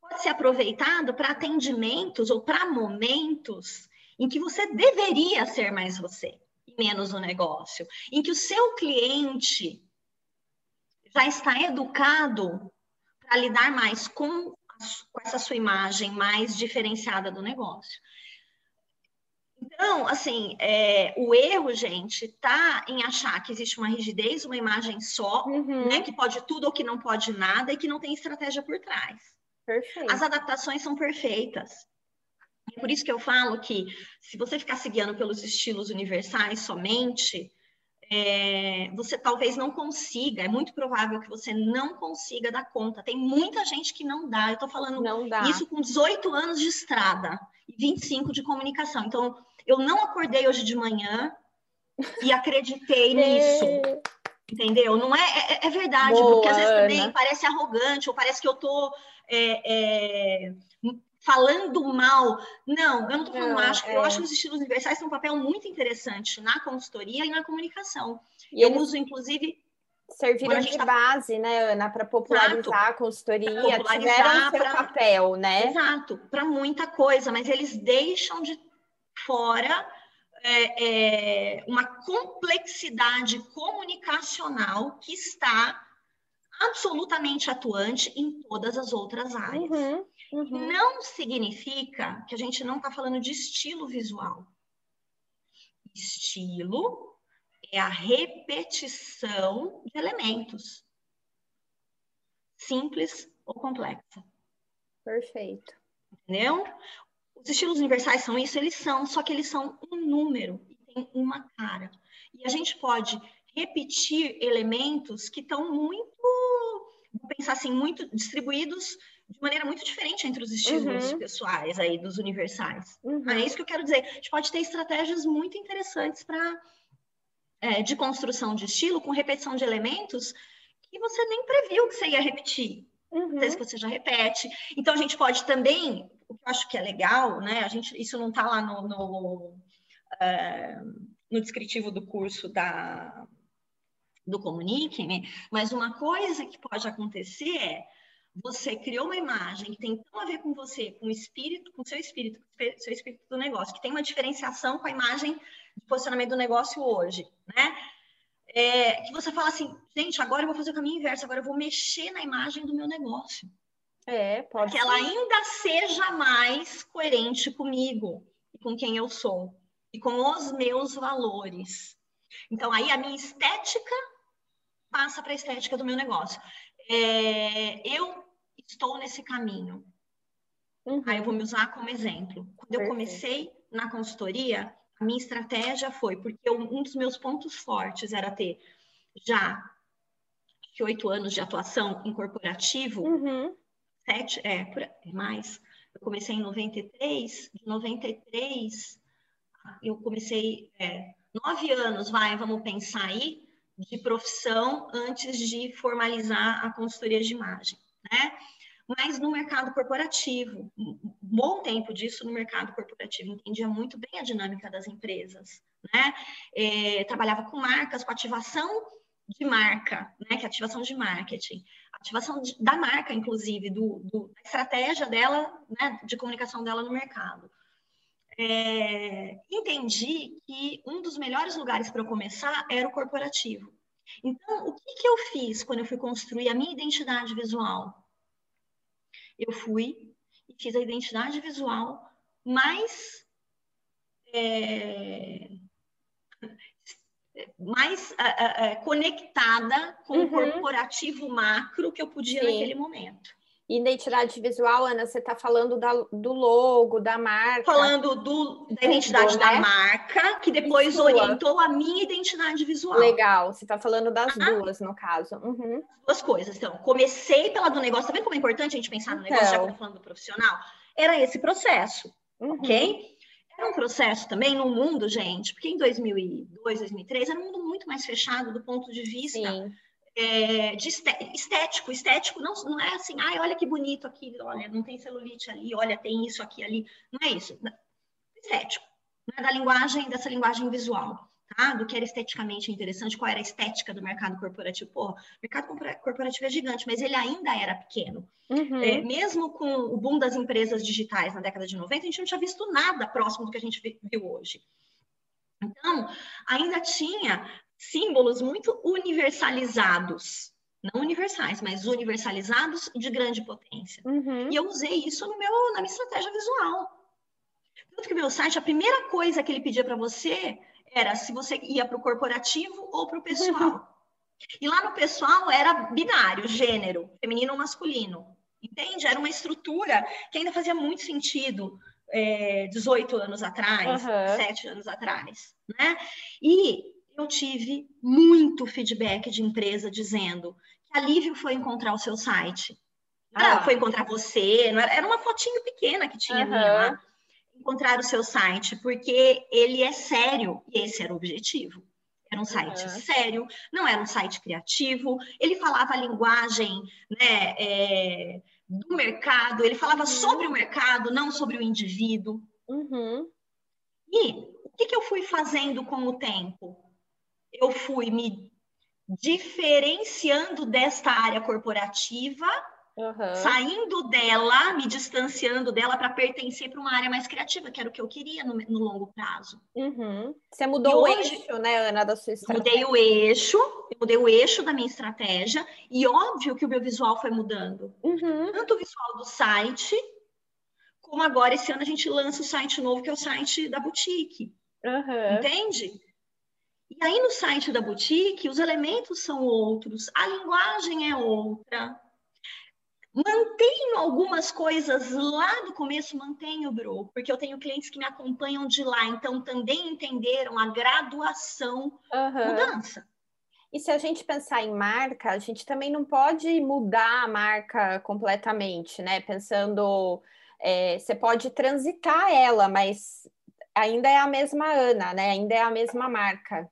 Pode 0.00 0.22
ser 0.22 0.30
aproveitado 0.30 1.12
para 1.12 1.28
atendimentos 1.28 2.30
ou 2.30 2.40
para 2.40 2.66
momentos 2.66 3.87
em 4.18 4.28
que 4.28 4.40
você 4.40 4.66
deveria 4.66 5.46
ser 5.46 5.70
mais 5.70 5.98
você 5.98 6.38
e 6.66 6.74
menos 6.76 7.12
o 7.12 7.18
negócio, 7.18 7.86
em 8.12 8.22
que 8.22 8.30
o 8.30 8.34
seu 8.34 8.74
cliente 8.74 9.82
já 11.14 11.26
está 11.26 11.60
educado 11.62 12.70
para 13.20 13.38
lidar 13.38 13.70
mais 13.70 14.08
com, 14.08 14.50
com 14.50 15.20
essa 15.20 15.38
sua 15.38 15.56
imagem 15.56 16.10
mais 16.10 16.56
diferenciada 16.56 17.30
do 17.30 17.42
negócio. 17.42 18.00
Então, 19.60 20.06
assim, 20.06 20.56
é, 20.60 21.14
o 21.16 21.34
erro, 21.34 21.74
gente, 21.74 22.28
tá 22.40 22.84
em 22.88 23.02
achar 23.02 23.42
que 23.42 23.52
existe 23.52 23.78
uma 23.78 23.88
rigidez, 23.88 24.44
uma 24.44 24.56
imagem 24.56 25.00
só, 25.00 25.44
uhum. 25.46 25.88
né, 25.88 26.00
que 26.00 26.12
pode 26.12 26.40
tudo 26.46 26.64
ou 26.64 26.72
que 26.72 26.84
não 26.84 26.98
pode 26.98 27.32
nada 27.32 27.72
e 27.72 27.76
que 27.76 27.88
não 27.88 27.98
tem 27.98 28.14
estratégia 28.14 28.62
por 28.62 28.78
trás. 28.78 29.20
Perfeito. 29.66 30.12
As 30.12 30.22
adaptações 30.22 30.80
são 30.80 30.94
perfeitas. 30.94 31.86
É 32.76 32.80
por 32.80 32.90
isso 32.90 33.04
que 33.04 33.12
eu 33.12 33.18
falo 33.18 33.60
que 33.60 33.86
se 34.20 34.36
você 34.36 34.58
ficar 34.58 34.76
se 34.76 34.88
guiando 34.88 35.14
pelos 35.14 35.42
estilos 35.42 35.90
universais 35.90 36.60
somente, 36.60 37.50
é, 38.10 38.90
você 38.94 39.18
talvez 39.18 39.56
não 39.56 39.70
consiga, 39.70 40.42
é 40.42 40.48
muito 40.48 40.72
provável 40.72 41.20
que 41.20 41.28
você 41.28 41.52
não 41.52 41.94
consiga 41.94 42.50
dar 42.50 42.70
conta. 42.70 43.02
Tem 43.02 43.16
muita 43.16 43.64
gente 43.64 43.92
que 43.92 44.04
não 44.04 44.28
dá. 44.28 44.48
Eu 44.48 44.54
estou 44.54 44.68
falando 44.68 45.02
isso 45.48 45.66
com 45.66 45.80
18 45.80 46.32
anos 46.32 46.58
de 46.58 46.68
estrada 46.68 47.38
e 47.68 47.76
25 47.76 48.32
de 48.32 48.42
comunicação. 48.42 49.04
Então, 49.04 49.36
eu 49.66 49.78
não 49.78 50.02
acordei 50.04 50.48
hoje 50.48 50.64
de 50.64 50.74
manhã 50.74 51.32
e 52.22 52.32
acreditei 52.32 53.12
nisso. 53.14 53.64
Entendeu? 54.50 54.96
Não 54.96 55.14
é, 55.14 55.20
é, 55.20 55.66
é 55.66 55.70
verdade, 55.70 56.14
Boa, 56.14 56.32
porque 56.32 56.48
às 56.48 56.56
vezes 56.56 56.72
também 56.72 57.12
parece 57.12 57.44
arrogante, 57.44 58.08
ou 58.08 58.14
parece 58.14 58.40
que 58.40 58.48
eu 58.48 58.54
tô 58.54 58.90
é, 59.28 60.46
é, 60.46 60.54
falando 61.28 61.84
mal. 61.92 62.38
Não, 62.66 63.02
eu 63.02 63.18
não 63.18 63.24
estou 63.24 63.34
falando, 63.34 63.50
não, 63.50 63.58
acho, 63.58 63.86
é. 63.86 63.96
eu 63.96 64.00
acho 64.00 64.16
que 64.16 64.24
os 64.24 64.32
estilos 64.32 64.56
universais 64.58 64.96
têm 64.96 65.06
um 65.06 65.10
papel 65.10 65.36
muito 65.36 65.68
interessante 65.68 66.40
na 66.40 66.58
consultoria 66.60 67.26
e 67.26 67.28
na 67.28 67.44
comunicação. 67.44 68.18
E 68.50 68.62
eu 68.62 68.74
uso, 68.74 68.96
inclusive. 68.96 69.62
Serviram 70.10 70.58
de 70.58 70.74
tá... 70.78 70.86
base, 70.86 71.38
né, 71.38 71.72
Ana, 71.72 71.90
para 71.90 72.02
popularizar 72.02 72.60
Exato. 72.60 72.72
a 72.72 72.92
consultoria, 72.94 73.76
popularizar 73.76 73.98
tiveram 73.98 74.50
seu 74.50 74.60
pra... 74.60 74.74
papel, 74.74 75.36
né? 75.36 75.66
Exato, 75.68 76.16
para 76.30 76.46
muita 76.46 76.86
coisa, 76.86 77.30
mas 77.30 77.46
eles 77.46 77.76
deixam 77.76 78.40
de 78.40 78.58
fora 79.26 79.86
é, 80.42 81.58
é, 81.58 81.64
uma 81.68 81.84
complexidade 81.84 83.38
comunicacional 83.52 84.98
que 84.98 85.12
está 85.12 85.78
absolutamente 86.58 87.50
atuante 87.50 88.10
em 88.16 88.40
todas 88.42 88.78
as 88.78 88.94
outras 88.94 89.34
áreas. 89.36 89.70
Uhum. 89.70 90.06
Uhum. 90.32 90.68
Não 90.68 91.02
significa 91.02 92.24
que 92.28 92.34
a 92.34 92.38
gente 92.38 92.62
não 92.62 92.76
está 92.76 92.90
falando 92.90 93.20
de 93.20 93.30
estilo 93.30 93.86
visual. 93.86 94.46
Estilo 95.94 97.16
é 97.72 97.78
a 97.78 97.88
repetição 97.88 99.82
de 99.86 99.98
elementos, 99.98 100.84
simples 102.56 103.30
ou 103.44 103.54
complexa. 103.54 104.22
Perfeito. 105.04 105.72
Entendeu? 106.12 106.64
Os 107.34 107.48
estilos 107.48 107.78
universais 107.78 108.22
são 108.22 108.38
isso, 108.38 108.58
eles 108.58 108.74
são, 108.74 109.06
só 109.06 109.22
que 109.22 109.32
eles 109.32 109.48
são 109.48 109.78
um 109.90 109.96
número 110.06 110.60
e 110.68 110.74
tem 110.74 111.10
uma 111.14 111.48
cara. 111.56 111.90
E 112.34 112.44
a 112.44 112.48
gente 112.48 112.76
pode 112.78 113.18
repetir 113.54 114.38
elementos 114.40 115.28
que 115.28 115.40
estão 115.40 115.72
muito, 115.72 116.16
vou 117.14 117.28
pensar 117.36 117.52
assim, 117.52 117.72
muito 117.72 118.08
distribuídos 118.14 118.96
de 119.28 119.40
maneira 119.40 119.64
muito 119.64 119.84
diferente 119.84 120.26
entre 120.26 120.42
os 120.42 120.50
estilos 120.50 121.12
uhum. 121.12 121.18
pessoais 121.18 121.78
aí 121.78 121.98
dos 121.98 122.18
universais. 122.18 122.98
Uhum. 123.02 123.28
É 123.30 123.40
isso 123.40 123.56
que 123.56 123.62
eu 123.62 123.66
quero 123.66 123.84
dizer. 123.84 124.04
A 124.04 124.14
gente 124.14 124.30
pode 124.30 124.50
ter 124.50 124.60
estratégias 124.60 125.24
muito 125.24 125.58
interessantes 125.58 126.24
para 126.24 126.60
é, 127.60 127.82
de 127.82 127.94
construção 127.94 128.54
de 128.54 128.64
estilo 128.64 129.00
com 129.00 129.10
repetição 129.10 129.54
de 129.54 129.64
elementos 129.64 130.32
que 130.90 130.98
você 130.98 131.24
nem 131.26 131.44
previu 131.44 131.88
que 131.88 131.94
você 131.94 132.06
ia 132.08 132.20
repetir. 132.20 132.86
Uhum. 133.10 133.34
Às 133.34 133.40
vezes 133.40 133.58
você 133.58 133.76
já 133.76 133.88
repete. 133.88 134.48
Então 134.76 134.94
a 134.94 134.96
gente 134.96 135.16
pode 135.16 135.44
também, 135.44 136.10
o 136.28 136.34
que 136.34 136.42
eu 136.44 136.50
acho 136.50 136.68
que 136.68 136.78
é 136.78 136.82
legal, 136.82 137.40
né? 137.40 137.60
A 137.64 137.68
gente, 137.68 138.00
isso 138.00 138.18
não 138.18 138.30
está 138.30 138.46
lá 138.46 138.62
no, 138.62 138.88
no, 138.88 139.54
uh, 140.14 141.08
no 141.30 141.40
descritivo 141.40 141.90
do 141.90 142.06
curso 142.06 142.48
da 142.48 143.26
do 144.26 144.38
Comunique, 144.38 145.06
né? 145.06 145.22
mas 145.50 145.72
uma 145.72 145.94
coisa 145.94 146.44
que 146.44 146.58
pode 146.58 146.86
acontecer 146.86 147.56
é 147.56 147.82
você 148.42 148.76
criou 148.76 149.06
uma 149.06 149.16
imagem 149.16 149.72
que 149.72 149.78
tem 149.78 149.96
tão 149.96 150.20
a 150.20 150.24
ver 150.24 150.38
com 150.38 150.54
você, 150.54 150.92
com 150.92 151.06
o 151.06 151.10
espírito, 151.10 151.72
com 151.72 151.82
o 151.82 151.86
seu 151.86 151.98
espírito, 151.98 152.40
com 152.40 152.64
o 152.64 152.80
seu 152.80 152.92
espírito 152.92 153.22
do 153.28 153.36
negócio, 153.36 153.74
que 153.74 153.82
tem 153.82 153.90
uma 153.90 154.02
diferenciação 154.02 154.78
com 154.78 154.86
a 154.86 154.90
imagem 154.90 155.34
de 155.34 155.86
posicionamento 155.86 156.30
do 156.30 156.36
negócio 156.36 156.82
hoje, 156.82 157.26
né? 157.54 157.76
É, 158.54 159.02
que 159.02 159.12
você 159.12 159.30
fala 159.30 159.48
assim, 159.48 159.76
gente, 159.94 160.22
agora 160.22 160.42
eu 160.42 160.46
vou 160.46 160.56
fazer 160.56 160.70
o 160.70 160.74
caminho 160.74 161.00
inverso, 161.00 161.24
agora 161.24 161.40
eu 161.40 161.44
vou 161.44 161.56
mexer 161.56 162.10
na 162.12 162.22
imagem 162.22 162.64
do 162.64 162.74
meu 162.74 162.88
negócio. 162.88 163.48
É, 164.06 164.42
pode 164.42 164.72
Que 164.72 164.78
ela 164.78 164.94
ainda 164.94 165.44
seja 165.44 166.12
mais 166.12 166.82
coerente 166.84 167.50
comigo 167.50 168.26
e 168.54 168.58
com 168.58 168.74
quem 168.74 168.96
eu 168.96 169.08
sou 169.08 169.54
e 169.92 169.98
com 169.98 170.14
os 170.30 170.50
meus 170.52 170.94
valores. 170.94 171.96
Então, 172.50 172.72
aí 172.72 172.90
a 172.90 172.96
minha 172.96 173.14
estética 173.14 173.94
passa 174.90 175.22
para 175.22 175.32
a 175.32 175.34
estética 175.34 175.76
do 175.76 175.84
meu 175.84 175.96
negócio. 175.96 176.40
É, 176.88 177.86
eu 177.86 178.27
estou 178.68 178.98
nesse 178.98 179.22
caminho. 179.22 179.84
Uhum. 180.84 181.02
Aí 181.06 181.18
eu 181.18 181.24
vou 181.24 181.34
me 181.34 181.42
usar 181.42 181.72
como 181.72 181.88
exemplo. 181.88 182.46
Quando 182.56 182.74
eu 182.74 182.86
comecei 182.86 183.50
na 183.70 183.90
consultoria, 183.90 184.74
a 185.00 185.04
minha 185.04 185.18
estratégia 185.18 185.90
foi, 185.90 186.16
porque 186.16 186.50
um 186.50 186.82
dos 186.82 186.94
meus 186.94 187.16
pontos 187.16 187.54
fortes 187.54 188.12
era 188.12 188.30
ter 188.30 188.60
já 189.26 189.62
oito 190.80 191.08
anos 191.08 191.34
de 191.34 191.40
atuação 191.40 192.02
em 192.04 192.12
corporativo, 192.12 193.02
uhum. 193.02 193.56
sete, 194.04 194.40
é, 194.44 194.60
é, 194.60 195.12
mais. 195.12 195.60
Eu 195.92 196.00
comecei 196.00 196.36
em 196.36 196.42
93, 196.42 197.50
de 197.52 197.66
93, 197.66 199.00
eu 199.82 199.96
comecei 199.96 200.70
é, 200.78 201.14
nove 201.34 201.72
anos, 201.72 202.10
vai, 202.10 202.36
vamos 202.36 202.62
pensar 202.62 203.06
aí, 203.06 203.42
de 203.76 203.98
profissão 203.98 204.88
antes 204.92 205.38
de 205.38 205.72
formalizar 205.72 206.64
a 206.64 206.72
consultoria 206.72 207.20
de 207.20 207.32
imagem, 207.32 207.78
né? 208.10 208.38
Mas 208.88 209.18
no 209.18 209.30
mercado 209.30 209.72
corporativo. 209.74 210.72
Um 210.78 210.98
bom 211.20 211.62
tempo 211.62 211.92
disso 211.92 212.24
no 212.24 212.32
mercado 212.32 212.72
corporativo, 212.72 213.32
entendia 213.32 213.68
muito 213.68 213.98
bem 213.98 214.18
a 214.18 214.22
dinâmica 214.22 214.70
das 214.70 214.88
empresas, 214.88 215.62
né? 215.92 216.14
É, 216.56 217.04
trabalhava 217.04 217.50
com 217.50 217.58
marcas, 217.58 218.02
com 218.02 218.10
ativação 218.10 218.68
de 219.28 219.44
marca, 219.44 220.10
né? 220.18 220.38
Que 220.38 220.44
é 220.44 220.46
ativação 220.46 220.80
de 220.80 220.94
marketing, 220.94 221.62
ativação 221.92 222.40
de, 222.40 222.56
da 222.58 222.76
marca, 222.76 223.12
inclusive, 223.12 223.68
do, 223.70 224.00
do, 224.10 224.28
da 224.28 224.40
estratégia 224.42 225.06
dela, 225.06 225.52
né? 225.78 226.00
De 226.04 226.16
comunicação 226.16 226.64
dela 226.64 226.82
no 226.82 226.90
mercado. 226.90 227.50
É, 228.40 229.36
entendi 229.50 230.40
que 230.46 230.80
um 230.86 231.02
dos 231.02 231.18
melhores 231.18 231.56
lugares 231.56 231.90
para 231.90 232.00
eu 232.00 232.06
começar 232.06 232.64
era 232.70 232.88
o 232.88 232.92
corporativo. 232.92 233.70
Então, 234.24 234.66
o 234.66 234.74
que, 234.74 234.94
que 234.94 235.08
eu 235.08 235.18
fiz 235.32 235.62
quando 235.62 235.80
eu 235.80 235.84
fui 235.84 235.98
construir 235.98 236.48
a 236.48 236.54
minha 236.54 236.72
identidade 236.72 237.34
visual? 237.34 238.07
Eu 239.38 239.52
fui 239.52 240.14
e 240.48 240.54
fiz 240.54 240.74
a 240.74 240.80
identidade 240.80 241.40
visual 241.40 242.10
mais 242.44 243.26
é, 244.34 245.48
mais 247.58 248.14
conectada 248.82 249.92
com 250.06 250.18
uhum. 250.18 250.24
o 250.24 250.30
corporativo 250.30 251.28
macro 251.28 251.92
que 251.92 252.02
eu 252.02 252.08
podia 252.08 252.40
Sim. 252.40 252.46
naquele 252.46 252.74
momento. 252.74 253.37
Identidade 253.68 254.40
visual, 254.40 254.86
Ana, 254.86 255.04
você 255.04 255.18
está 255.18 255.36
falando 255.36 255.78
da, 255.78 255.92
do 256.10 256.32
logo, 256.32 257.00
da 257.00 257.18
marca. 257.18 257.64
Falando 257.64 258.14
do, 258.14 258.66
da 258.70 258.86
identidade 258.86 259.36
né? 259.36 259.44
da 259.44 259.60
marca, 259.60 260.40
que 260.40 260.50
depois 260.50 260.98
orientou 260.98 261.60
a 261.60 261.68
minha 261.68 262.02
identidade 262.02 262.64
visual. 262.64 262.98
Legal, 262.98 263.52
você 263.52 263.66
está 263.66 263.78
falando 263.78 264.10
das 264.10 264.34
duas, 264.34 264.80
no 264.80 264.94
caso. 264.94 265.36
Uhum. 265.36 265.82
Duas 266.06 266.22
coisas. 266.22 266.56
Então, 266.56 266.78
comecei 266.78 267.50
pela 267.50 267.68
do 267.68 267.78
negócio. 267.78 268.06
Tá 268.06 268.12
vendo 268.14 268.24
como 268.24 268.34
é 268.34 268.38
importante 268.38 268.72
a 268.74 268.76
gente 268.76 268.88
pensar 268.88 269.14
no 269.14 269.22
negócio, 269.22 269.46
então. 269.46 269.66
já 269.66 269.72
que 269.72 269.78
falando 269.78 269.94
do 269.96 270.00
profissional? 270.00 270.58
Era 270.96 271.20
esse 271.20 271.38
processo, 271.38 272.10
uhum. 272.40 272.52
ok? 272.52 273.18
Era 273.58 273.68
um 273.68 273.74
processo 273.74 274.26
também 274.30 274.54
no 274.54 274.70
mundo, 274.70 275.10
gente, 275.10 275.52
porque 275.52 275.68
em 275.68 275.76
2002, 275.76 276.78
2003 276.78 277.28
era 277.28 277.38
um 277.38 277.44
mundo 277.44 277.62
muito 277.64 277.86
mais 277.86 278.06
fechado 278.06 278.50
do 278.50 278.62
ponto 278.62 278.90
de 278.90 279.02
vista... 279.02 279.38
Sim 279.38 279.70
é, 280.18 280.74
de 280.74 280.88
estético. 280.88 281.92
Estético 281.92 282.40
não, 282.40 282.52
não 282.64 282.80
é 282.80 282.94
assim, 282.96 283.14
ai, 283.20 283.38
olha 283.38 283.54
que 283.54 283.64
bonito 283.64 284.04
aqui, 284.04 284.36
olha, 284.40 284.68
não 284.68 284.82
tem 284.82 284.98
celulite 284.98 285.48
ali, 285.48 285.72
olha, 285.74 285.96
tem 285.96 286.26
isso 286.26 286.42
aqui 286.42 286.64
ali. 286.64 286.84
Não 287.12 287.28
é 287.28 287.32
isso. 287.32 287.56
Estético. 288.36 288.84
Não 289.28 289.38
é 289.38 289.46
da 289.46 289.52
linguagem, 289.56 290.08
dessa 290.08 290.28
linguagem 290.28 290.68
visual. 290.70 291.28
Tá? 291.56 291.72
Do 291.72 291.86
que 291.86 291.96
era 291.96 292.04
esteticamente 292.04 292.70
interessante, 292.70 293.16
qual 293.16 293.30
era 293.30 293.38
a 293.38 293.42
estética 293.42 293.94
do 293.94 294.02
mercado 294.02 294.38
corporativo. 294.38 294.90
Pô, 294.90 295.12
o 295.12 295.16
mercado 295.42 295.68
corporativo 296.02 296.44
é 296.44 296.50
gigante, 296.50 296.84
mas 296.86 297.00
ele 297.00 297.14
ainda 297.14 297.56
era 297.56 297.74
pequeno. 297.76 298.28
Uhum. 298.50 298.82
É, 298.82 299.00
mesmo 299.00 299.50
com 299.52 299.72
o 299.72 299.96
boom 299.96 300.18
das 300.18 300.34
empresas 300.34 300.84
digitais 300.84 301.34
na 301.34 301.40
década 301.40 301.66
de 301.66 301.76
90, 301.76 302.02
a 302.02 302.04
gente 302.04 302.18
não 302.18 302.26
tinha 302.26 302.40
visto 302.40 302.70
nada 302.70 303.06
próximo 303.06 303.46
do 303.46 303.50
que 303.50 303.56
a 303.56 303.60
gente 303.60 303.80
viu 304.02 304.30
hoje. 304.30 304.60
Então, 305.62 306.08
ainda 306.46 306.80
tinha 306.80 307.48
símbolos 307.78 308.42
muito 308.42 308.78
universalizados, 308.84 310.52
não 310.82 311.00
universais, 311.00 311.62
mas 311.62 311.86
universalizados 311.86 312.90
de 312.94 313.08
grande 313.08 313.44
potência. 313.44 314.02
Uhum. 314.04 314.50
E 314.50 314.56
eu 314.56 314.66
usei 314.66 315.04
isso 315.06 315.26
no 315.26 315.38
meu, 315.38 315.72
na 315.72 315.80
minha 315.80 315.92
estratégia 315.92 316.32
visual. 316.32 316.98
Tanto 317.94 318.08
que 318.08 318.14
meu 318.14 318.30
site, 318.30 318.58
a 318.58 318.62
primeira 318.62 319.08
coisa 319.08 319.42
que 319.42 319.52
ele 319.52 319.60
pedia 319.60 319.84
para 319.84 319.96
você 319.96 320.58
era 320.92 321.14
se 321.14 321.32
você 321.32 321.58
ia 321.62 321.84
para 321.84 321.96
o 321.96 322.02
corporativo 322.02 322.88
ou 322.92 323.06
para 323.06 323.18
o 323.18 323.22
pessoal. 323.22 323.86
E 324.60 324.68
lá 324.68 324.84
no 324.84 324.92
pessoal 324.92 325.50
era 325.50 325.74
binário, 325.90 326.46
gênero, 326.46 327.10
feminino 327.20 327.54
ou 327.54 327.58
masculino. 327.58 328.36
Entende? 328.62 329.04
Era 329.04 329.18
uma 329.18 329.28
estrutura 329.28 330.06
que 330.30 330.38
ainda 330.38 330.52
fazia 330.52 330.76
muito 330.76 331.02
sentido 331.02 331.76
é, 332.12 332.68
18 332.68 333.16
anos 333.16 333.42
atrás, 333.42 334.04
uhum. 334.04 334.36
7 334.36 334.68
anos 334.68 334.86
atrás. 334.86 335.56
Né? 335.76 335.96
E 336.40 336.84
eu 337.18 337.26
tive 337.26 337.88
muito 338.00 338.64
feedback 338.64 339.28
de 339.28 339.42
empresa 339.42 339.90
dizendo 339.90 340.56
que 340.86 340.96
alívio 340.96 341.34
foi 341.34 341.52
encontrar 341.52 341.92
o 341.92 341.98
seu 341.98 342.16
site. 342.16 342.78
Ah, 343.34 343.62
foi 343.62 343.74
encontrar 343.74 344.04
você, 344.04 344.72
não 344.72 344.80
era, 344.80 344.94
era 344.94 345.06
uma 345.06 345.18
fotinho 345.18 345.62
pequena 345.64 346.08
que 346.08 346.16
tinha 346.16 346.44
uhum. 346.44 346.50
lá. 346.50 347.00
Encontrar 347.54 347.98
o 347.98 348.04
seu 348.04 348.22
site, 348.22 348.76
porque 348.76 349.46
ele 349.50 349.82
é 349.82 349.92
sério, 349.92 350.62
e 350.72 350.80
esse 350.80 351.02
era 351.02 351.12
o 351.12 351.16
objetivo. 351.16 351.82
Era 352.30 352.40
um 352.40 352.44
site 352.44 352.82
uhum. 352.84 352.88
sério, 353.00 353.46
não 353.72 353.86
era 353.86 354.00
um 354.00 354.06
site 354.06 354.40
criativo, 354.40 355.18
ele 355.40 355.56
falava 355.56 355.94
a 355.94 355.96
linguagem 355.96 356.70
né, 357.10 357.54
é, 357.58 358.42
do 358.68 358.94
mercado, 358.94 359.64
ele 359.64 359.74
falava 359.74 360.00
uhum. 360.00 360.06
sobre 360.06 360.46
o 360.46 360.52
mercado, 360.52 361.12
não 361.12 361.32
sobre 361.32 361.56
o 361.56 361.62
indivíduo. 361.62 362.40
Uhum. 362.68 363.28
E 364.10 364.30
o 364.64 364.70
que, 364.76 364.86
que 364.86 364.94
eu 364.94 365.02
fui 365.02 365.22
fazendo 365.22 365.84
com 365.84 366.06
o 366.06 366.18
tempo? 366.18 366.87
Eu 367.52 367.70
fui 367.70 368.10
me 368.10 368.50
diferenciando 369.08 370.66
desta 370.66 371.10
área 371.10 371.40
corporativa 371.40 372.46
Uhum. 372.98 373.34
Saindo 373.36 374.08
dela, 374.08 374.72
me 374.72 374.88
distanciando 374.88 375.70
dela 375.70 375.96
para 375.96 376.10
pertencer 376.10 376.68
para 376.68 376.80
uma 376.80 376.92
área 376.92 377.08
mais 377.08 377.28
criativa, 377.28 377.70
que 377.70 377.78
era 377.78 377.88
o 377.88 377.92
que 377.92 378.00
eu 378.00 378.08
queria 378.08 378.42
no, 378.42 378.54
no 378.54 378.80
longo 378.80 379.06
prazo. 379.14 379.62
Uhum. 379.72 380.34
Você 380.52 380.66
mudou 380.66 381.06
e 381.06 381.12
o 381.12 381.18
hoje, 381.18 381.34
eixo, 381.36 381.58
né, 381.60 381.88
Ana, 381.88 382.02
da 382.02 382.16
sua 382.16 382.32
estratégia? 382.32 382.72
Mudei 382.72 382.84
o 382.84 382.96
eixo, 382.96 383.56
eu 383.56 383.96
mudei 384.00 384.16
o 384.16 384.28
eixo 384.28 384.64
da 384.64 384.72
minha 384.72 384.88
estratégia, 384.88 385.64
e 385.88 386.08
óbvio 386.08 386.56
que 386.56 386.66
o 386.66 386.68
meu 386.68 386.80
visual 386.80 387.20
foi 387.20 387.30
mudando. 387.30 387.94
Uhum. 388.02 388.50
Tanto 388.50 388.74
o 388.74 388.78
visual 388.78 389.16
do 389.16 389.24
site, 389.24 389.94
como 391.00 391.22
agora 391.22 391.54
esse 391.54 391.70
ano 391.70 391.82
a 391.82 391.86
gente 391.86 392.10
lança 392.10 392.42
o 392.42 392.44
site 392.44 392.80
novo, 392.80 393.00
que 393.00 393.08
é 393.08 393.12
o 393.12 393.16
site 393.16 393.68
da 393.68 393.78
boutique. 393.78 394.52
Entende? 395.38 395.92
E 396.90 397.04
aí 397.04 397.20
no 397.20 397.30
site 397.30 397.70
da 397.70 397.80
boutique, 397.80 398.48
os 398.48 398.58
elementos 398.58 399.22
são 399.22 399.42
outros, 399.42 400.10
a 400.14 400.26
linguagem 400.26 401.10
é 401.10 401.16
outra 401.16 402.00
Mantenho 403.14 403.98
algumas 403.98 404.52
coisas 404.52 405.10
lá 405.10 405.62
do 405.62 405.72
começo, 405.72 406.16
mantenho, 406.16 406.70
Bru, 406.70 407.10
porque 407.12 407.32
eu 407.32 407.36
tenho 407.36 407.58
clientes 407.58 407.90
que 407.90 407.98
me 407.98 408.04
acompanham 408.04 408.68
de 408.68 408.84
lá, 408.84 409.06
então 409.06 409.42
também 409.42 409.88
entenderam 409.88 410.56
a 410.58 410.68
graduação 410.68 411.98
uhum. 412.12 412.46
mudança. 412.46 413.04
E 413.72 413.80
se 413.80 413.90
a 413.90 413.98
gente 413.98 414.24
pensar 414.24 414.62
em 414.62 414.72
marca, 414.72 415.30
a 415.30 415.38
gente 415.38 415.66
também 415.66 415.90
não 415.90 416.04
pode 416.04 416.60
mudar 416.60 417.24
a 417.24 417.28
marca 417.28 417.98
completamente, 418.00 419.02
né? 419.02 419.20
Pensando, 419.20 420.22
é, 420.60 420.98
você 420.98 421.14
pode 421.14 421.50
transitar 421.50 422.32
ela, 422.32 422.68
mas 422.68 423.28
ainda 423.74 424.08
é 424.08 424.16
a 424.16 424.26
mesma 424.26 424.66
Ana, 424.66 425.12
né? 425.12 425.30
Ainda 425.30 425.54
é 425.54 425.60
a 425.60 425.70
mesma 425.70 426.08
marca. 426.08 426.70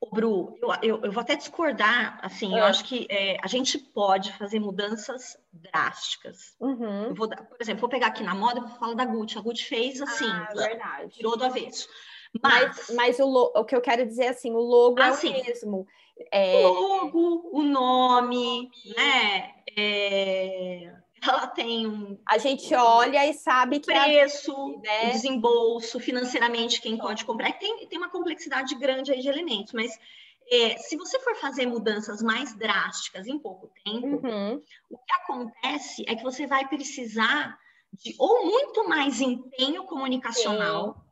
O 0.00 0.14
Bru, 0.14 0.56
eu, 0.62 0.68
eu, 0.82 1.04
eu, 1.04 1.12
vou 1.12 1.20
até 1.20 1.36
discordar, 1.36 2.18
assim, 2.22 2.54
é. 2.54 2.60
eu 2.60 2.64
acho 2.64 2.84
que 2.84 3.06
é, 3.10 3.36
a 3.42 3.46
gente 3.46 3.78
pode 3.78 4.32
fazer 4.32 4.58
mudanças 4.58 5.36
drásticas. 5.52 6.56
Uhum. 6.58 7.12
Vou 7.12 7.28
por 7.28 7.56
exemplo, 7.60 7.82
vou 7.82 7.90
pegar 7.90 8.06
aqui 8.06 8.22
na 8.22 8.34
moda, 8.34 8.60
vou 8.60 8.70
falar 8.70 8.94
da 8.94 9.04
Gucci. 9.04 9.36
A 9.36 9.42
Gucci 9.42 9.64
fez 9.64 10.00
assim, 10.00 10.26
ah, 10.26 10.48
verdade. 10.54 11.14
tirou 11.14 11.36
do 11.36 11.44
avesso. 11.44 11.86
Mas, 12.42 12.88
mas, 12.88 12.90
mas 12.96 13.20
o, 13.20 13.52
o, 13.54 13.64
que 13.64 13.76
eu 13.76 13.80
quero 13.82 14.06
dizer 14.06 14.28
assim, 14.28 14.52
o 14.52 14.60
logo 14.60 15.00
é 15.00 15.12
o 15.12 15.22
mesmo. 15.22 15.86
É... 16.32 16.66
O 16.66 16.72
logo, 16.72 17.50
o 17.52 17.62
nome, 17.62 18.70
né? 18.96 19.54
É 19.76 20.94
ela 21.22 21.46
tem 21.46 21.86
um. 21.86 22.18
A 22.26 22.38
gente 22.38 22.74
olha 22.74 23.26
e 23.26 23.34
sabe 23.34 23.78
que. 23.78 23.86
Preço, 23.86 24.80
né? 24.82 25.10
desembolso, 25.10 26.00
financeiramente, 26.00 26.80
quem 26.80 26.96
pode 26.96 27.24
comprar. 27.24 27.52
Tem, 27.58 27.86
tem 27.86 27.98
uma 27.98 28.08
complexidade 28.08 28.74
grande 28.74 29.12
aí 29.12 29.20
de 29.20 29.28
elementos, 29.28 29.72
mas 29.72 29.98
é, 30.50 30.78
se 30.78 30.96
você 30.96 31.18
for 31.20 31.36
fazer 31.36 31.66
mudanças 31.66 32.22
mais 32.22 32.54
drásticas 32.54 33.26
em 33.26 33.38
pouco 33.38 33.70
tempo, 33.84 34.26
uhum. 34.26 34.62
o 34.88 34.98
que 34.98 35.12
acontece 35.22 36.04
é 36.08 36.16
que 36.16 36.22
você 36.22 36.46
vai 36.46 36.66
precisar 36.66 37.58
de 37.92 38.14
ou 38.18 38.46
muito 38.46 38.88
mais 38.88 39.20
empenho 39.20 39.84
comunicacional. 39.84 40.94
Sim. 40.94 41.10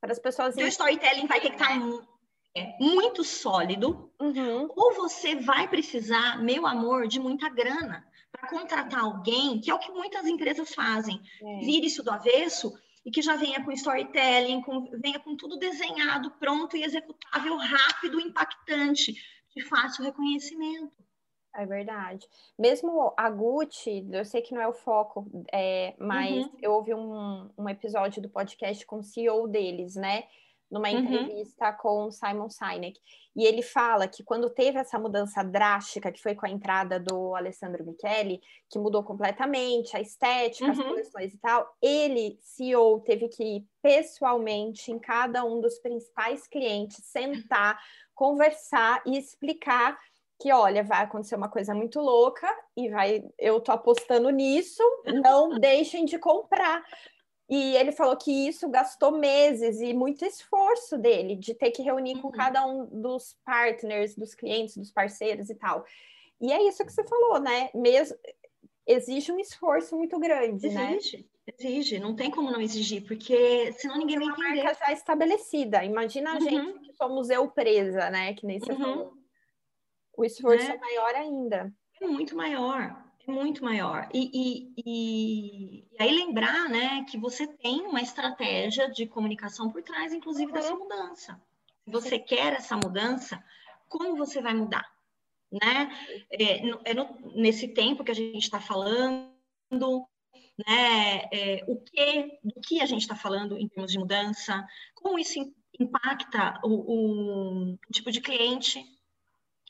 Para 0.00 0.12
as 0.12 0.18
pessoas. 0.18 0.56
O 0.56 0.60
storytelling 0.60 1.26
vai 1.26 1.40
ter 1.40 1.48
que 1.48 1.56
estar 1.56 1.80
tá 1.80 2.06
é, 2.54 2.76
muito 2.78 3.24
sólido, 3.24 4.12
uhum. 4.20 4.68
ou 4.76 4.94
você 4.94 5.34
vai 5.34 5.66
precisar, 5.66 6.40
meu 6.42 6.64
amor, 6.64 7.08
de 7.08 7.18
muita 7.18 7.48
grana 7.48 8.05
para 8.36 8.48
contratar 8.48 9.00
alguém, 9.00 9.60
que 9.60 9.70
é 9.70 9.74
o 9.74 9.78
que 9.78 9.90
muitas 9.90 10.26
empresas 10.26 10.74
fazem, 10.74 11.20
é. 11.42 11.58
vire 11.60 11.86
isso 11.86 12.02
do 12.02 12.10
avesso 12.10 12.72
e 13.04 13.10
que 13.10 13.22
já 13.22 13.36
venha 13.36 13.64
com 13.64 13.72
storytelling, 13.72 14.60
com, 14.62 14.90
venha 15.00 15.18
com 15.20 15.36
tudo 15.36 15.56
desenhado, 15.58 16.30
pronto 16.32 16.76
e 16.76 16.82
executável, 16.82 17.56
rápido, 17.56 18.20
impactante, 18.20 19.14
de 19.54 19.62
fácil 19.62 20.04
reconhecimento. 20.04 20.92
É 21.54 21.64
verdade. 21.64 22.28
Mesmo 22.58 23.14
a 23.16 23.30
Gucci, 23.30 24.06
eu 24.12 24.24
sei 24.24 24.42
que 24.42 24.52
não 24.52 24.60
é 24.60 24.68
o 24.68 24.74
foco, 24.74 25.26
é, 25.50 25.94
mas 25.98 26.44
uhum. 26.44 26.52
eu 26.60 26.72
ouvi 26.72 26.92
um, 26.92 27.48
um 27.56 27.68
episódio 27.68 28.20
do 28.20 28.28
podcast 28.28 28.84
com 28.84 28.98
o 28.98 29.02
CEO 29.02 29.48
deles, 29.48 29.94
né? 29.94 30.24
Numa 30.70 30.88
uhum. 30.88 30.98
entrevista 30.98 31.70
uhum. 31.70 31.76
com 31.78 32.10
Simon 32.10 32.48
Sinek. 32.48 32.98
E 33.34 33.44
ele 33.44 33.62
fala 33.62 34.08
que 34.08 34.24
quando 34.24 34.48
teve 34.48 34.78
essa 34.78 34.98
mudança 34.98 35.42
drástica, 35.44 36.10
que 36.10 36.22
foi 36.22 36.34
com 36.34 36.46
a 36.46 36.50
entrada 36.50 36.98
do 36.98 37.34
Alessandro 37.34 37.84
Michele, 37.84 38.40
que 38.70 38.78
mudou 38.78 39.02
completamente 39.02 39.96
a 39.96 40.00
estética, 40.00 40.64
uhum. 40.64 40.72
as 40.72 40.78
coleções 40.78 41.34
e 41.34 41.38
tal, 41.38 41.68
ele, 41.82 42.38
CEO, 42.40 43.00
teve 43.00 43.28
que 43.28 43.44
ir 43.44 43.66
pessoalmente 43.82 44.90
em 44.90 44.98
cada 44.98 45.44
um 45.44 45.60
dos 45.60 45.78
principais 45.78 46.46
clientes, 46.46 47.04
sentar, 47.04 47.78
conversar 48.14 49.02
e 49.06 49.18
explicar 49.18 49.96
que 50.38 50.52
olha, 50.52 50.84
vai 50.84 51.02
acontecer 51.02 51.34
uma 51.34 51.48
coisa 51.48 51.74
muito 51.74 51.98
louca 52.00 52.46
e 52.76 52.88
vai, 52.90 53.24
eu 53.38 53.60
tô 53.60 53.72
apostando 53.72 54.28
nisso, 54.30 54.82
não 55.24 55.58
deixem 55.58 56.04
de 56.04 56.18
comprar, 56.18 56.84
e 57.48 57.76
ele 57.76 57.92
falou 57.92 58.16
que 58.16 58.48
isso 58.48 58.68
gastou 58.68 59.12
meses 59.12 59.80
e 59.80 59.94
muito 59.94 60.24
esforço 60.24 60.98
dele, 60.98 61.36
de 61.36 61.54
ter 61.54 61.70
que 61.70 61.82
reunir 61.82 62.16
uhum. 62.16 62.22
com 62.22 62.30
cada 62.32 62.66
um 62.66 62.86
dos 62.86 63.36
partners, 63.44 64.16
dos 64.16 64.34
clientes, 64.34 64.76
dos 64.76 64.90
parceiros 64.90 65.48
e 65.48 65.54
tal. 65.54 65.84
E 66.40 66.52
é 66.52 66.66
isso 66.68 66.84
que 66.84 66.92
você 66.92 67.04
falou, 67.04 67.38
né? 67.38 67.70
Mesmo, 67.72 68.16
exige 68.84 69.30
um 69.30 69.38
esforço 69.38 69.96
muito 69.96 70.18
grande, 70.18 70.66
exige, 70.66 70.74
né? 70.74 70.96
Exige, 70.96 71.28
exige. 71.46 71.98
Não 72.00 72.16
tem 72.16 72.32
como 72.32 72.50
não 72.50 72.60
exigir, 72.60 73.06
porque 73.06 73.72
senão 73.74 73.96
ninguém 73.96 74.18
vai 74.18 74.26
entender. 74.26 74.60
Uma 74.60 74.64
marca 74.64 74.86
já 74.86 74.92
estabelecida. 74.92 75.84
Imagina 75.84 76.32
a 76.32 76.34
uhum. 76.34 76.40
gente 76.40 76.80
que 76.80 76.92
somos 76.94 77.30
eu 77.30 77.48
presa, 77.48 78.10
né? 78.10 78.34
Que 78.34 78.44
nem 78.44 78.58
você 78.58 78.72
uhum. 78.72 78.78
falou. 78.78 79.12
O 80.16 80.24
esforço 80.24 80.68
é. 80.68 80.74
é 80.74 80.78
maior 80.78 81.14
ainda. 81.14 81.72
É 82.00 82.06
muito 82.08 82.36
maior 82.36 83.05
muito 83.26 83.64
maior. 83.64 84.08
E, 84.14 84.30
e, 84.32 84.72
e, 84.86 85.84
aí 85.98 86.12
lembrar, 86.14 86.68
né, 86.68 87.04
que 87.04 87.18
você 87.18 87.46
tem 87.46 87.82
uma 87.82 88.00
estratégia 88.00 88.90
de 88.90 89.06
comunicação 89.06 89.70
por 89.70 89.82
trás, 89.82 90.12
inclusive, 90.12 90.52
dessa 90.52 90.72
uhum. 90.72 90.80
mudança. 90.80 91.40
Se 91.84 91.90
você 91.90 92.18
quer 92.18 92.52
essa 92.52 92.76
mudança, 92.76 93.42
como 93.88 94.16
você 94.16 94.40
vai 94.40 94.54
mudar? 94.54 94.86
Né? 95.50 95.90
É, 96.30 96.90
é 96.90 96.94
no, 96.94 97.32
nesse 97.34 97.68
tempo 97.68 98.04
que 98.04 98.10
a 98.10 98.14
gente 98.14 98.38
está 98.38 98.60
falando, 98.60 99.30
né, 99.70 101.28
é, 101.32 101.64
o 101.66 101.80
que, 101.80 102.38
do 102.42 102.60
que 102.60 102.80
a 102.80 102.86
gente 102.86 103.02
está 103.02 103.16
falando 103.16 103.58
em 103.58 103.68
termos 103.68 103.92
de 103.92 103.98
mudança, 103.98 104.66
como 104.94 105.18
isso 105.18 105.38
impacta 105.78 106.58
o, 106.64 106.68
o, 106.68 107.72
o 107.72 107.92
tipo 107.92 108.10
de 108.10 108.20
cliente, 108.20 108.82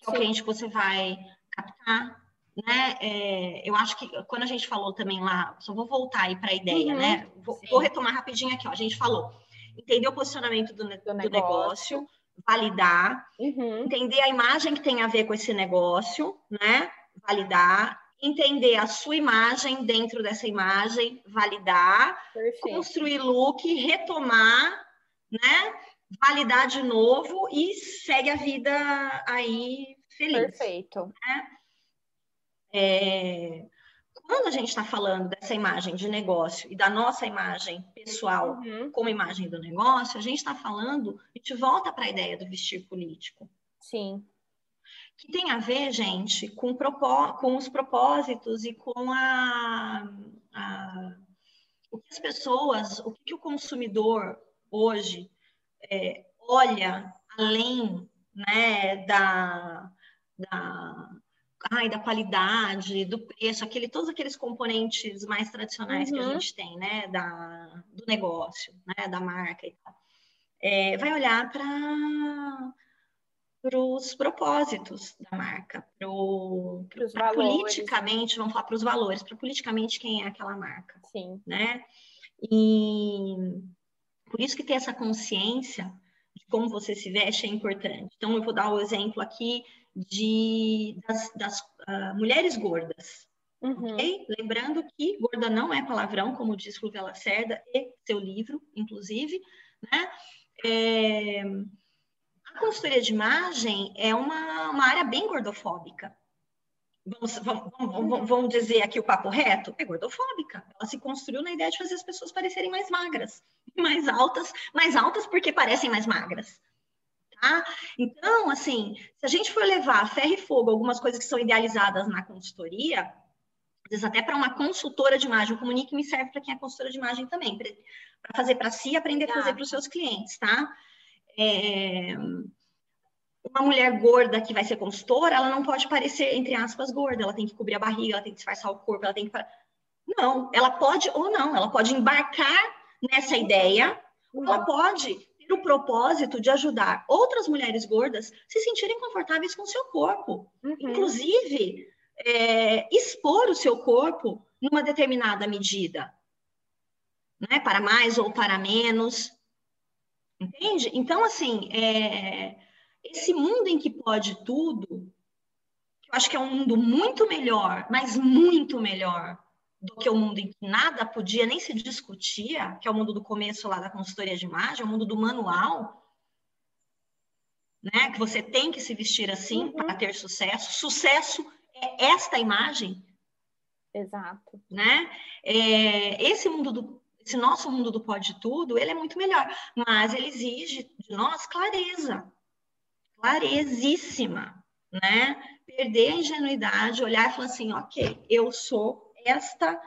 o 0.06 0.12
cliente 0.12 0.40
que 0.40 0.46
você 0.46 0.68
vai 0.68 1.18
captar, 1.50 2.25
né? 2.64 2.96
É, 3.00 3.68
eu 3.68 3.76
acho 3.76 3.98
que 3.98 4.08
quando 4.24 4.44
a 4.44 4.46
gente 4.46 4.66
falou 4.66 4.92
também 4.92 5.20
lá, 5.20 5.56
só 5.60 5.74
vou 5.74 5.86
voltar 5.86 6.22
aí 6.22 6.36
para 6.36 6.50
a 6.50 6.54
ideia, 6.54 6.94
uhum, 6.94 6.98
né? 6.98 7.26
Vou, 7.36 7.60
vou, 7.70 7.78
retomar 7.80 8.14
rapidinho 8.14 8.54
aqui, 8.54 8.66
ó. 8.66 8.70
A 8.70 8.76
gente 8.76 8.96
falou 8.96 9.30
entender 9.76 10.08
o 10.08 10.12
posicionamento 10.12 10.72
do, 10.72 10.84
do, 10.84 10.96
do 10.96 11.14
negócio. 11.14 11.30
negócio. 11.30 12.06
validar, 12.46 13.26
uhum. 13.38 13.84
entender 13.84 14.20
a 14.22 14.28
imagem 14.28 14.74
que 14.74 14.82
tem 14.82 15.02
a 15.02 15.06
ver 15.06 15.24
com 15.24 15.34
esse 15.34 15.52
negócio, 15.52 16.34
né? 16.50 16.90
Validar, 17.26 18.00
entender 18.22 18.76
a 18.76 18.86
sua 18.86 19.16
imagem 19.16 19.84
dentro 19.84 20.22
dessa 20.22 20.46
imagem, 20.46 21.22
validar, 21.26 22.18
Perfeito. 22.32 22.76
construir 22.76 23.18
look, 23.18 23.62
retomar, 23.74 24.82
né? 25.30 25.74
Validar 26.20 26.68
de 26.68 26.82
novo 26.82 27.48
e 27.50 27.74
segue 27.74 28.30
a 28.30 28.36
vida 28.36 29.24
aí 29.28 29.96
feliz. 30.16 30.56
Perfeito. 30.58 31.06
Né? 31.06 31.55
É, 32.78 33.64
quando 34.26 34.48
a 34.48 34.50
gente 34.50 34.68
está 34.68 34.84
falando 34.84 35.30
dessa 35.30 35.54
imagem 35.54 35.94
de 35.94 36.08
negócio 36.08 36.70
e 36.70 36.76
da 36.76 36.90
nossa 36.90 37.24
imagem 37.24 37.82
pessoal 37.94 38.58
uhum. 38.58 38.90
como 38.90 39.08
imagem 39.08 39.48
do 39.48 39.58
negócio, 39.58 40.18
a 40.18 40.22
gente 40.22 40.36
está 40.36 40.54
falando, 40.54 41.18
a 41.34 41.38
gente 41.38 41.54
volta 41.54 41.90
para 41.90 42.04
a 42.04 42.10
ideia 42.10 42.36
do 42.36 42.48
vestir 42.48 42.86
político. 42.86 43.48
Sim. 43.80 44.22
Que 45.16 45.32
tem 45.32 45.50
a 45.50 45.58
ver, 45.58 45.90
gente, 45.90 46.48
com, 46.48 46.74
com 46.74 47.56
os 47.56 47.66
propósitos 47.66 48.64
e 48.64 48.74
com 48.74 49.10
a, 49.10 50.06
a, 50.52 51.16
o 51.90 51.98
que 51.98 52.12
as 52.12 52.18
pessoas, 52.18 52.98
o 52.98 53.12
que 53.12 53.32
o 53.32 53.38
consumidor 53.38 54.38
hoje 54.70 55.30
é, 55.90 56.26
olha 56.38 57.10
além 57.38 58.06
né, 58.34 58.96
da, 59.06 59.90
da, 60.38 61.15
ai, 61.70 61.88
da 61.88 61.98
qualidade, 61.98 63.04
do 63.04 63.18
preço, 63.18 63.64
aquele, 63.64 63.88
todos 63.88 64.08
aqueles 64.08 64.36
componentes 64.36 65.24
mais 65.24 65.50
tradicionais 65.50 66.10
uhum. 66.10 66.16
que 66.16 66.22
a 66.22 66.26
uhum. 66.26 66.32
gente 66.34 66.54
tem, 66.54 66.76
né, 66.76 67.06
da, 67.08 67.82
do 67.92 68.04
negócio, 68.06 68.74
né, 68.86 69.08
da 69.08 69.20
marca 69.20 69.66
e 69.66 69.76
tal. 69.82 69.94
É, 70.60 70.96
vai 70.96 71.12
olhar 71.12 71.50
para 71.50 72.72
os 73.78 74.14
propósitos 74.14 75.16
da 75.18 75.36
marca, 75.36 75.86
para 77.12 77.34
politicamente, 77.34 78.36
vamos 78.36 78.52
falar 78.52 78.64
para 78.64 78.76
os 78.76 78.82
valores, 78.82 79.22
para 79.22 79.36
politicamente 79.36 79.98
quem 79.98 80.22
é 80.22 80.28
aquela 80.28 80.56
marca. 80.56 81.00
Sim. 81.12 81.42
Né? 81.46 81.84
E 82.40 83.36
por 84.30 84.40
isso 84.40 84.56
que 84.56 84.64
ter 84.64 84.74
essa 84.74 84.94
consciência 84.94 85.92
como 86.50 86.68
você 86.68 86.94
se 86.94 87.10
veste 87.10 87.46
é 87.46 87.48
importante. 87.48 88.14
Então, 88.16 88.34
eu 88.34 88.42
vou 88.42 88.54
dar 88.54 88.72
o 88.72 88.80
exemplo 88.80 89.22
aqui 89.22 89.62
de, 89.94 90.98
das, 91.06 91.32
das 91.34 91.60
uh, 91.60 92.14
mulheres 92.16 92.56
gordas. 92.56 93.26
Uhum. 93.60 93.94
Okay? 93.94 94.26
Lembrando 94.38 94.84
que 94.96 95.18
gorda 95.18 95.48
não 95.48 95.72
é 95.72 95.84
palavrão, 95.84 96.34
como 96.34 96.56
diz 96.56 96.76
Fluvia 96.76 97.02
Lacerda 97.02 97.60
e 97.74 97.90
seu 98.06 98.18
livro, 98.18 98.60
inclusive. 98.74 99.40
Né? 99.90 100.10
É, 100.64 101.42
a 101.42 102.58
consultoria 102.60 103.00
de 103.00 103.12
imagem 103.12 103.92
é 103.96 104.14
uma, 104.14 104.70
uma 104.70 104.86
área 104.86 105.04
bem 105.04 105.26
gordofóbica. 105.26 106.14
Vamos, 107.06 107.38
vamos, 107.38 107.72
vamos, 107.78 108.28
vamos, 108.28 108.48
dizer 108.48 108.82
aqui 108.82 108.98
o 108.98 109.04
papo 109.04 109.28
reto, 109.28 109.72
é 109.78 109.84
gordofóbica. 109.84 110.64
Ela 110.74 110.90
se 110.90 110.98
construiu 110.98 111.40
na 111.40 111.52
ideia 111.52 111.70
de 111.70 111.78
fazer 111.78 111.94
as 111.94 112.02
pessoas 112.02 112.32
parecerem 112.32 112.68
mais 112.68 112.90
magras, 112.90 113.44
mais 113.76 114.08
altas, 114.08 114.52
mais 114.74 114.96
altas 114.96 115.24
porque 115.24 115.52
parecem 115.52 115.88
mais 115.88 116.04
magras. 116.04 116.60
Tá? 117.40 117.64
Então, 117.96 118.50
assim, 118.50 118.96
se 119.18 119.24
a 119.24 119.28
gente 119.28 119.52
for 119.52 119.62
levar 119.62 120.12
ferro 120.12 120.34
e 120.34 120.36
fogo 120.36 120.70
algumas 120.70 120.98
coisas 120.98 121.18
que 121.20 121.26
são 121.26 121.38
idealizadas 121.38 122.08
na 122.08 122.24
consultoria, 122.24 123.02
às 123.02 123.90
vezes 123.90 124.04
até 124.04 124.20
para 124.20 124.34
uma 124.34 124.54
consultora 124.54 125.16
de 125.16 125.26
imagem, 125.26 125.54
o 125.54 125.58
Comunique 125.60 125.94
me 125.94 126.02
serve 126.02 126.32
para 126.32 126.40
quem 126.40 126.54
é 126.54 126.58
consultora 126.58 126.90
de 126.90 126.98
imagem 126.98 127.26
também, 127.28 127.56
para 127.56 127.72
fazer 128.34 128.56
para 128.56 128.70
si 128.72 128.90
e 128.90 128.96
aprender 128.96 129.30
a 129.30 129.34
fazer 129.34 129.52
para 129.52 129.62
os 129.62 129.68
seus 129.68 129.86
clientes, 129.86 130.38
tá? 130.38 130.68
É, 131.38 132.16
uma 133.54 133.64
mulher 133.64 133.98
gorda 134.00 134.40
que 134.40 134.52
vai 134.52 134.64
ser 134.64 134.76
consultora, 134.76 135.36
ela 135.36 135.50
não 135.50 135.62
pode 135.62 135.88
parecer, 135.88 136.34
entre 136.34 136.54
aspas, 136.54 136.90
gorda, 136.90 137.22
ela 137.22 137.34
tem 137.34 137.46
que 137.46 137.54
cobrir 137.54 137.74
a 137.74 137.78
barriga, 137.78 138.14
ela 138.14 138.22
tem 138.22 138.32
que 138.32 138.36
disfarçar 138.36 138.70
o 138.70 138.78
corpo, 138.78 139.04
ela 139.04 139.14
tem 139.14 139.28
que. 139.28 139.32
Não, 140.16 140.50
ela 140.52 140.70
pode 140.70 141.10
ou 141.10 141.30
não, 141.30 141.56
ela 141.56 141.70
pode 141.70 141.94
embarcar 141.94 142.76
nessa 143.10 143.36
ideia, 143.36 144.00
ou 144.32 144.44
ela 144.44 144.64
pode 144.64 145.14
ter 145.14 145.52
o 145.52 145.62
propósito 145.62 146.40
de 146.40 146.50
ajudar 146.50 147.04
outras 147.08 147.48
mulheres 147.48 147.84
gordas 147.84 148.32
se 148.48 148.60
sentirem 148.60 148.98
confortáveis 149.00 149.54
com 149.54 149.62
o 149.62 149.66
seu 149.66 149.84
corpo. 149.86 150.50
Uhum. 150.62 150.76
Inclusive, 150.80 151.86
é, 152.24 152.88
expor 152.94 153.48
o 153.48 153.54
seu 153.54 153.78
corpo 153.78 154.44
numa 154.60 154.82
determinada 154.82 155.46
medida. 155.46 156.12
Né, 157.38 157.60
para 157.60 157.80
mais 157.80 158.16
ou 158.16 158.32
para 158.32 158.58
menos. 158.58 159.30
Entende? 160.40 160.90
Então, 160.94 161.22
assim, 161.22 161.68
é, 161.72 162.56
esse 163.10 163.32
mundo 163.34 163.68
em 163.68 163.78
que 163.78 163.90
pode 163.90 164.44
tudo, 164.44 165.12
eu 166.08 166.12
acho 166.12 166.30
que 166.30 166.36
é 166.36 166.40
um 166.40 166.50
mundo 166.50 166.76
muito 166.76 167.26
melhor, 167.26 167.86
mas 167.90 168.16
muito 168.16 168.80
melhor 168.80 169.38
do 169.80 169.96
que 169.96 170.08
o 170.08 170.14
mundo 170.14 170.38
em 170.38 170.48
que 170.48 170.56
nada 170.60 171.04
podia 171.04 171.46
nem 171.46 171.60
se 171.60 171.72
discutia, 171.74 172.76
que 172.80 172.88
é 172.88 172.90
o 172.90 172.94
mundo 172.94 173.12
do 173.12 173.22
começo 173.22 173.68
lá 173.68 173.80
da 173.80 173.90
consultoria 173.90 174.36
de 174.36 174.46
imagem, 174.46 174.84
o 174.84 174.88
mundo 174.88 175.04
do 175.04 175.16
manual, 175.16 176.02
né? 177.82 178.10
Que 178.10 178.18
você 178.18 178.42
tem 178.42 178.72
que 178.72 178.80
se 178.80 178.94
vestir 178.94 179.30
assim 179.30 179.64
uhum. 179.64 179.72
para 179.72 179.94
ter 179.94 180.14
sucesso. 180.14 180.72
Sucesso 180.72 181.44
é 181.74 182.06
esta 182.06 182.38
imagem. 182.38 183.04
Exato. 183.94 184.60
Né? 184.70 185.10
É, 185.44 186.22
esse 186.22 186.48
mundo 186.48 186.72
do 186.72 187.06
esse 187.20 187.36
nosso 187.36 187.68
mundo 187.68 187.90
do 187.90 188.00
pode 188.00 188.38
tudo, 188.38 188.78
ele 188.78 188.92
é 188.92 188.94
muito 188.94 189.18
melhor, 189.18 189.52
mas 189.76 190.14
ele 190.14 190.28
exige 190.28 190.88
de 190.96 191.16
nós 191.16 191.44
clareza 191.44 192.32
clarezíssima, 193.18 194.54
né? 194.92 195.36
Perder 195.66 196.12
a 196.12 196.16
ingenuidade, 196.16 197.02
olhar 197.02 197.28
e 197.28 197.32
falar 197.32 197.46
assim, 197.46 197.72
ok, 197.72 198.24
eu 198.30 198.52
sou 198.52 199.12
esta 199.24 199.80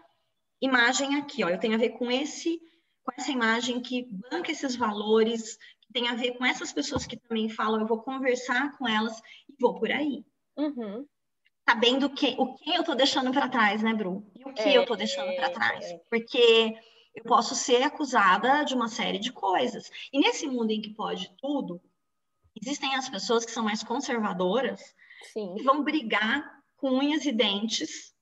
imagem 0.62 1.16
aqui, 1.16 1.44
ó, 1.44 1.50
eu 1.50 1.60
tenho 1.60 1.76
a 1.76 1.80
ver 1.80 1.92
com 1.92 2.12
esse, 2.12 2.60
com 3.04 3.12
essa 3.18 3.32
imagem 3.32 3.82
que 3.82 4.08
banca 4.30 4.52
esses 4.52 4.76
valores, 4.76 5.58
que 5.82 5.94
tem 5.94 6.08
a 6.10 6.16
ver 6.16 6.38
com 6.38 6.46
essas 6.46 6.74
pessoas 6.74 7.06
que 7.06 7.18
também 7.18 7.50
falam, 7.50 7.80
eu 7.80 7.88
vou 7.88 8.02
conversar 8.02 8.78
com 8.78 8.88
elas 8.88 9.18
e 9.48 9.56
vou 9.60 9.76
por 9.76 9.92
aí. 9.92 10.26
Uhum. 10.58 11.06
Sabendo 11.68 12.10
que, 12.10 12.36
o 12.38 12.56
que 12.56 12.74
eu 12.74 12.84
tô 12.84 12.96
deixando 12.96 13.32
para 13.32 13.48
trás, 13.48 13.82
né, 13.82 13.94
Bru? 13.94 14.26
E 14.36 14.44
o 14.44 14.54
que 14.54 14.62
é, 14.62 14.78
eu 14.78 14.86
tô 14.86 14.96
deixando 14.96 15.34
para 15.36 15.52
trás? 15.52 15.86
É. 15.86 15.98
Porque 16.10 16.76
eu 17.16 17.24
posso 17.24 17.56
ser 17.56 17.84
acusada 17.84 18.64
de 18.64 18.74
uma 18.74 18.88
série 18.88 19.20
de 19.20 19.32
coisas. 19.32 19.90
E 20.12 20.20
nesse 20.20 20.48
mundo 20.48 20.72
em 20.72 20.82
que 20.82 20.94
pode 20.94 21.32
tudo, 21.38 21.82
Existem 22.62 22.96
as 22.96 23.10
pessoas 23.10 23.46
que 23.46 23.52
são 23.52 23.64
mais 23.64 23.84
conservadoras 23.84 24.82
Sim. 25.34 25.56
e 25.58 25.64
vão 25.64 25.84
brigar 25.84 26.60
com 26.78 26.92
unhas 26.92 27.26
e 27.26 27.32
dentes 27.32 28.14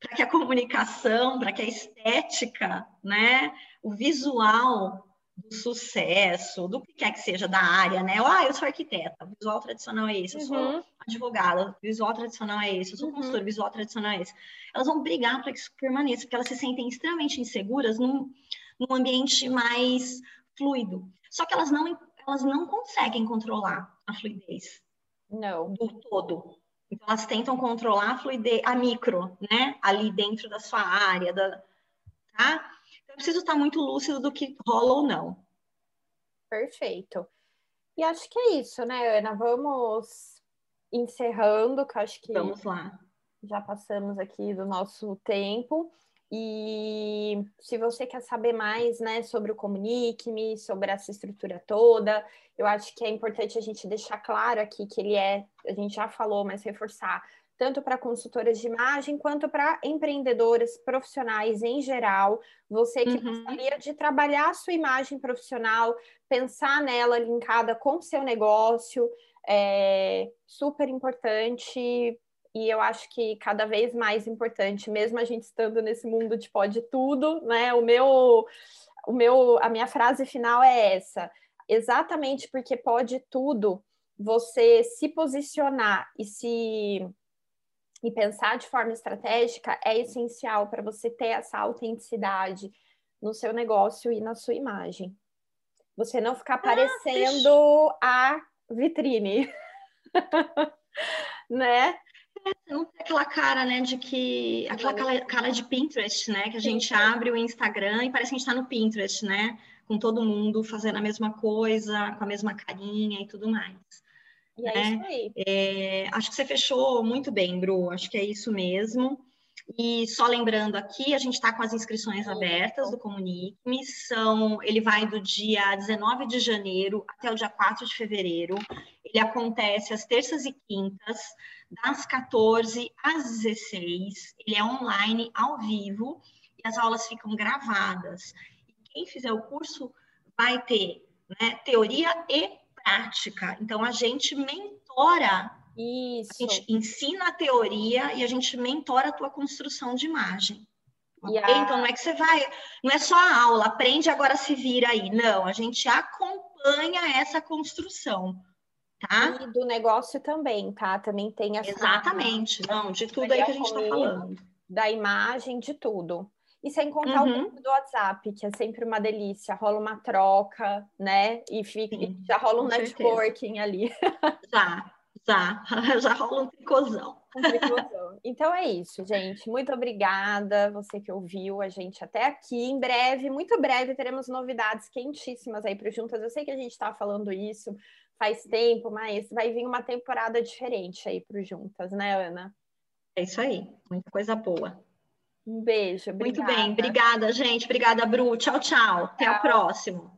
para 0.00 0.14
que 0.14 0.22
a 0.22 0.30
comunicação, 0.30 1.38
para 1.38 1.52
que 1.52 1.62
a 1.62 1.64
estética, 1.64 2.86
né, 3.02 3.52
o 3.82 3.90
visual 3.94 5.04
do 5.36 5.54
sucesso, 5.54 6.66
do 6.66 6.80
que 6.80 6.92
quer 6.94 7.12
que 7.12 7.20
seja 7.20 7.46
da 7.46 7.60
área, 7.60 8.02
né? 8.02 8.14
Ah, 8.24 8.44
eu 8.44 8.52
sou 8.52 8.66
arquiteta, 8.66 9.28
visual 9.38 9.60
tradicional 9.60 10.08
é 10.08 10.18
esse, 10.18 10.34
eu 10.34 10.40
sou 10.40 10.56
uhum. 10.56 10.82
advogada, 11.06 11.70
o 11.70 11.74
visual 11.80 12.12
tradicional 12.12 12.60
é 12.60 12.76
esse, 12.76 12.92
eu 12.92 12.98
sou 12.98 13.08
uhum. 13.08 13.14
consultora, 13.14 13.44
visual 13.44 13.70
tradicional 13.70 14.12
é 14.12 14.22
esse. 14.22 14.34
Elas 14.74 14.88
vão 14.88 15.02
brigar 15.02 15.40
para 15.40 15.52
que 15.52 15.58
isso 15.58 15.70
permaneça, 15.78 16.22
porque 16.22 16.34
elas 16.34 16.48
se 16.48 16.56
sentem 16.56 16.88
extremamente 16.88 17.40
inseguras 17.40 17.98
num, 17.98 18.32
num 18.80 18.96
ambiente 18.96 19.48
mais 19.48 20.20
fluido. 20.56 21.08
Só 21.30 21.46
que 21.46 21.54
elas 21.54 21.70
não 21.70 21.96
elas 22.28 22.44
não 22.44 22.66
conseguem 22.66 23.24
controlar 23.24 23.96
a 24.06 24.14
fluidez 24.14 24.82
não. 25.30 25.72
do 25.72 26.00
todo. 26.00 26.58
Então, 26.90 27.08
elas 27.08 27.26
tentam 27.26 27.56
controlar 27.56 28.12
a 28.12 28.18
fluidez, 28.18 28.62
a 28.64 28.74
micro, 28.74 29.36
né? 29.50 29.78
Ali 29.82 30.10
dentro 30.12 30.48
da 30.48 30.58
sua 30.58 30.80
área, 30.80 31.32
da, 31.32 31.62
tá? 32.36 32.54
Então, 32.54 33.08
eu 33.08 33.14
preciso 33.14 33.40
estar 33.40 33.54
muito 33.54 33.80
lúcido 33.80 34.20
do 34.20 34.32
que 34.32 34.56
rola 34.66 34.92
ou 34.92 35.02
não. 35.02 35.44
Perfeito. 36.48 37.26
E 37.96 38.02
acho 38.02 38.28
que 38.30 38.38
é 38.38 38.50
isso, 38.54 38.84
né, 38.84 39.18
Ana? 39.18 39.34
Vamos 39.34 40.42
encerrando, 40.92 41.86
que 41.86 41.98
acho 41.98 42.20
que. 42.20 42.32
Vamos 42.32 42.62
lá. 42.62 42.98
Já 43.42 43.60
passamos 43.60 44.18
aqui 44.18 44.54
do 44.54 44.64
nosso 44.64 45.16
tempo. 45.24 45.92
E 46.30 47.42
se 47.58 47.78
você 47.78 48.06
quer 48.06 48.20
saber 48.20 48.52
mais 48.52 49.00
né, 49.00 49.22
sobre 49.22 49.50
o 49.50 49.54
Comunique-me, 49.54 50.58
sobre 50.58 50.90
essa 50.90 51.10
estrutura 51.10 51.62
toda, 51.66 52.24
eu 52.56 52.66
acho 52.66 52.94
que 52.94 53.04
é 53.04 53.08
importante 53.08 53.56
a 53.56 53.62
gente 53.62 53.86
deixar 53.86 54.18
claro 54.18 54.60
aqui 54.60 54.86
que 54.86 55.00
ele 55.00 55.14
é, 55.14 55.46
a 55.66 55.72
gente 55.72 55.94
já 55.94 56.08
falou, 56.08 56.44
mas 56.44 56.62
reforçar, 56.62 57.22
tanto 57.56 57.80
para 57.80 57.96
consultoras 57.96 58.58
de 58.58 58.66
imagem 58.66 59.16
quanto 59.16 59.48
para 59.48 59.80
empreendedoras 59.82 60.76
profissionais 60.78 61.62
em 61.62 61.80
geral. 61.80 62.40
Você 62.68 63.04
que 63.04 63.16
uhum. 63.16 63.44
gostaria 63.44 63.78
de 63.78 63.94
trabalhar 63.94 64.50
a 64.50 64.54
sua 64.54 64.74
imagem 64.74 65.18
profissional, 65.18 65.94
pensar 66.28 66.82
nela 66.82 67.18
linkada 67.18 67.74
com 67.74 67.96
o 67.96 68.02
seu 68.02 68.22
negócio, 68.22 69.10
é 69.48 70.30
super 70.46 70.88
importante 70.88 72.18
e 72.54 72.68
eu 72.68 72.80
acho 72.80 73.08
que 73.10 73.36
cada 73.36 73.66
vez 73.66 73.94
mais 73.94 74.26
importante, 74.26 74.90
mesmo 74.90 75.18
a 75.18 75.24
gente 75.24 75.42
estando 75.42 75.82
nesse 75.82 76.06
mundo 76.06 76.36
de 76.36 76.50
pode 76.50 76.80
tudo, 76.82 77.40
né? 77.42 77.72
O 77.74 77.82
meu, 77.82 78.46
o 79.06 79.12
meu, 79.12 79.58
a 79.62 79.68
minha 79.68 79.86
frase 79.86 80.24
final 80.24 80.62
é 80.62 80.94
essa: 80.96 81.30
exatamente 81.68 82.48
porque 82.50 82.76
pode 82.76 83.20
tudo, 83.30 83.82
você 84.18 84.82
se 84.82 85.08
posicionar 85.08 86.10
e 86.18 86.24
se 86.24 87.08
e 88.02 88.12
pensar 88.12 88.56
de 88.58 88.66
forma 88.68 88.92
estratégica 88.92 89.78
é 89.84 89.98
essencial 89.98 90.68
para 90.68 90.82
você 90.82 91.10
ter 91.10 91.28
essa 91.28 91.58
autenticidade 91.58 92.70
no 93.20 93.34
seu 93.34 93.52
negócio 93.52 94.12
e 94.12 94.20
na 94.20 94.36
sua 94.36 94.54
imagem. 94.54 95.16
Você 95.96 96.20
não 96.20 96.36
ficar 96.36 96.54
ah, 96.54 96.58
parecendo 96.58 97.92
a 98.00 98.40
vitrine. 98.70 99.52
né? 101.50 101.98
Não 102.68 102.84
tem 102.84 103.00
aquela 103.00 103.24
cara, 103.24 103.64
né, 103.64 103.80
de 103.80 103.96
que. 103.96 104.68
Aquela 104.68 105.20
cara 105.22 105.50
de 105.50 105.64
Pinterest, 105.64 106.30
né? 106.30 106.50
Que 106.50 106.56
a 106.56 106.60
gente 106.60 106.92
abre 106.92 107.30
o 107.30 107.36
Instagram 107.36 108.04
e 108.04 108.10
parece 108.10 108.30
que 108.30 108.36
a 108.36 108.38
gente 108.38 108.48
está 108.48 108.54
no 108.54 108.66
Pinterest, 108.66 109.24
né? 109.24 109.58
Com 109.86 109.98
todo 109.98 110.24
mundo 110.24 110.62
fazendo 110.62 110.96
a 110.96 111.02
mesma 111.02 111.32
coisa, 111.32 112.12
com 112.18 112.24
a 112.24 112.26
mesma 112.26 112.54
carinha 112.54 113.22
e 113.22 113.26
tudo 113.26 113.48
mais. 113.48 113.76
E 114.58 114.68
é 114.68 114.74
né? 114.74 114.82
isso 114.82 115.04
aí. 115.06 115.32
É, 115.46 116.08
acho 116.12 116.28
que 116.30 116.36
você 116.36 116.44
fechou 116.44 117.02
muito 117.02 117.32
bem, 117.32 117.58
Bru. 117.58 117.90
Acho 117.90 118.10
que 118.10 118.18
é 118.18 118.24
isso 118.24 118.52
mesmo. 118.52 119.18
E 119.76 120.06
só 120.06 120.26
lembrando 120.26 120.76
aqui, 120.76 121.14
a 121.14 121.18
gente 121.18 121.34
está 121.34 121.52
com 121.52 121.62
as 121.62 121.74
inscrições 121.74 122.26
abertas 122.26 122.90
do 122.90 122.98
Comunique-me. 122.98 123.84
São, 123.84 124.62
ele 124.62 124.80
vai 124.80 125.06
do 125.06 125.20
dia 125.20 125.74
19 125.76 126.26
de 126.26 126.38
janeiro 126.38 127.04
até 127.08 127.30
o 127.30 127.34
dia 127.34 127.48
4 127.48 127.86
de 127.86 127.94
fevereiro. 127.94 128.56
Ele 129.12 129.22
acontece 129.22 129.92
às 129.92 130.04
terças 130.04 130.44
e 130.44 130.52
quintas, 130.68 131.18
das 131.82 132.06
14 132.06 132.90
às 133.02 133.40
16. 133.40 134.34
Ele 134.46 134.56
é 134.56 134.64
online, 134.64 135.30
ao 135.34 135.58
vivo, 135.58 136.20
e 136.62 136.66
as 136.66 136.78
aulas 136.78 137.06
ficam 137.06 137.34
gravadas. 137.34 138.32
E 138.68 138.90
quem 138.90 139.06
fizer 139.06 139.32
o 139.32 139.42
curso 139.42 139.92
vai 140.36 140.62
ter 140.62 141.04
né, 141.40 141.56
teoria 141.64 142.24
e 142.28 142.50
prática. 142.74 143.56
Então, 143.60 143.82
a 143.84 143.90
gente 143.90 144.34
mentora 144.34 145.50
isso. 145.78 146.30
A 146.34 146.42
gente 146.42 146.64
ensina 146.68 147.28
a 147.28 147.32
teoria 147.32 148.12
e 148.14 148.24
a 148.24 148.26
gente 148.26 148.56
mentora 148.56 149.10
a 149.10 149.12
tua 149.12 149.30
construção 149.30 149.94
de 149.94 150.06
imagem. 150.06 150.66
Então 151.22 151.78
não 151.78 151.86
é 151.86 151.92
que 151.92 152.00
você 152.00 152.12
vai, 152.14 152.46
não 152.82 152.92
é 152.92 152.98
só 152.98 153.16
a 153.16 153.42
aula, 153.42 153.66
aprende 153.66 154.08
agora 154.08 154.36
se 154.36 154.54
vira 154.54 154.90
aí. 154.90 155.10
Não, 155.10 155.46
a 155.46 155.52
gente 155.52 155.88
acompanha 155.88 157.18
essa 157.18 157.40
construção. 157.40 158.36
Tá? 159.00 159.38
E 159.42 159.52
do 159.52 159.64
negócio 159.64 160.20
também, 160.20 160.72
tá? 160.72 160.98
Também 160.98 161.30
tem 161.30 161.56
essa. 161.56 161.70
Exatamente, 161.70 162.66
não, 162.66 162.90
de 162.90 163.06
tudo 163.06 163.32
aí 163.32 163.44
que 163.44 163.50
a 163.50 163.54
gente 163.54 163.66
está 163.66 163.80
falando. 163.80 164.34
Da 164.68 164.90
imagem, 164.90 165.60
de 165.60 165.72
tudo. 165.74 166.28
E 166.62 166.70
sem 166.70 166.90
contar 166.90 167.22
uhum. 167.22 167.30
o 167.30 167.38
grupo 167.42 167.62
do 167.62 167.70
WhatsApp, 167.70 168.32
que 168.32 168.44
é 168.44 168.50
sempre 168.56 168.84
uma 168.84 168.98
delícia, 168.98 169.54
rola 169.54 169.78
uma 169.78 169.96
troca, 169.96 170.84
né? 170.98 171.42
E, 171.48 171.62
fica, 171.62 171.96
Sim, 171.96 172.20
já 172.26 172.36
rola 172.36 172.62
um 172.62 172.66
networking 172.66 173.56
certeza. 173.56 173.62
ali. 173.62 173.92
Já, 174.52 174.90
já, 175.24 175.64
já 176.00 176.12
rola 176.14 176.42
um 176.42 176.46
tricôzão. 176.48 177.16
Um 177.36 177.42
tricôzão. 177.42 178.18
Então 178.24 178.52
é 178.52 178.64
isso, 178.66 179.06
gente. 179.06 179.48
Muito 179.48 179.72
obrigada, 179.72 180.72
você 180.72 181.00
que 181.00 181.12
ouviu 181.12 181.62
a 181.62 181.68
gente 181.68 182.02
até 182.02 182.26
aqui. 182.26 182.56
Em 182.56 182.80
breve, 182.80 183.30
muito 183.30 183.60
breve, 183.60 183.94
teremos 183.94 184.26
novidades 184.26 184.88
quentíssimas 184.88 185.64
aí 185.64 185.76
para 185.76 185.90
Juntas. 185.90 186.20
Eu 186.20 186.30
sei 186.30 186.44
que 186.44 186.50
a 186.50 186.56
gente 186.56 186.72
está 186.72 186.92
falando 186.92 187.32
isso 187.32 187.76
faz 188.18 188.42
tempo, 188.42 188.90
mas 188.90 189.28
vai 189.30 189.52
vir 189.52 189.66
uma 189.66 189.82
temporada 189.82 190.42
diferente 190.42 191.08
aí 191.08 191.20
para 191.20 191.42
Juntas, 191.42 191.92
né, 191.92 192.26
Ana? 192.26 192.54
É 193.16 193.22
isso 193.22 193.40
aí, 193.40 193.66
muita 193.90 194.10
coisa 194.10 194.34
boa. 194.34 194.82
Um 195.46 195.62
beijo. 195.62 196.10
Obrigada. 196.10 196.52
Muito 196.52 196.60
bem, 196.60 196.72
obrigada, 196.72 197.32
gente. 197.32 197.64
Obrigada, 197.64 198.04
Bru. 198.04 198.36
Tchau, 198.36 198.60
tchau. 198.60 199.04
Até 199.04 199.24
tchau. 199.24 199.34
o 199.34 199.40
próximo. 199.40 200.17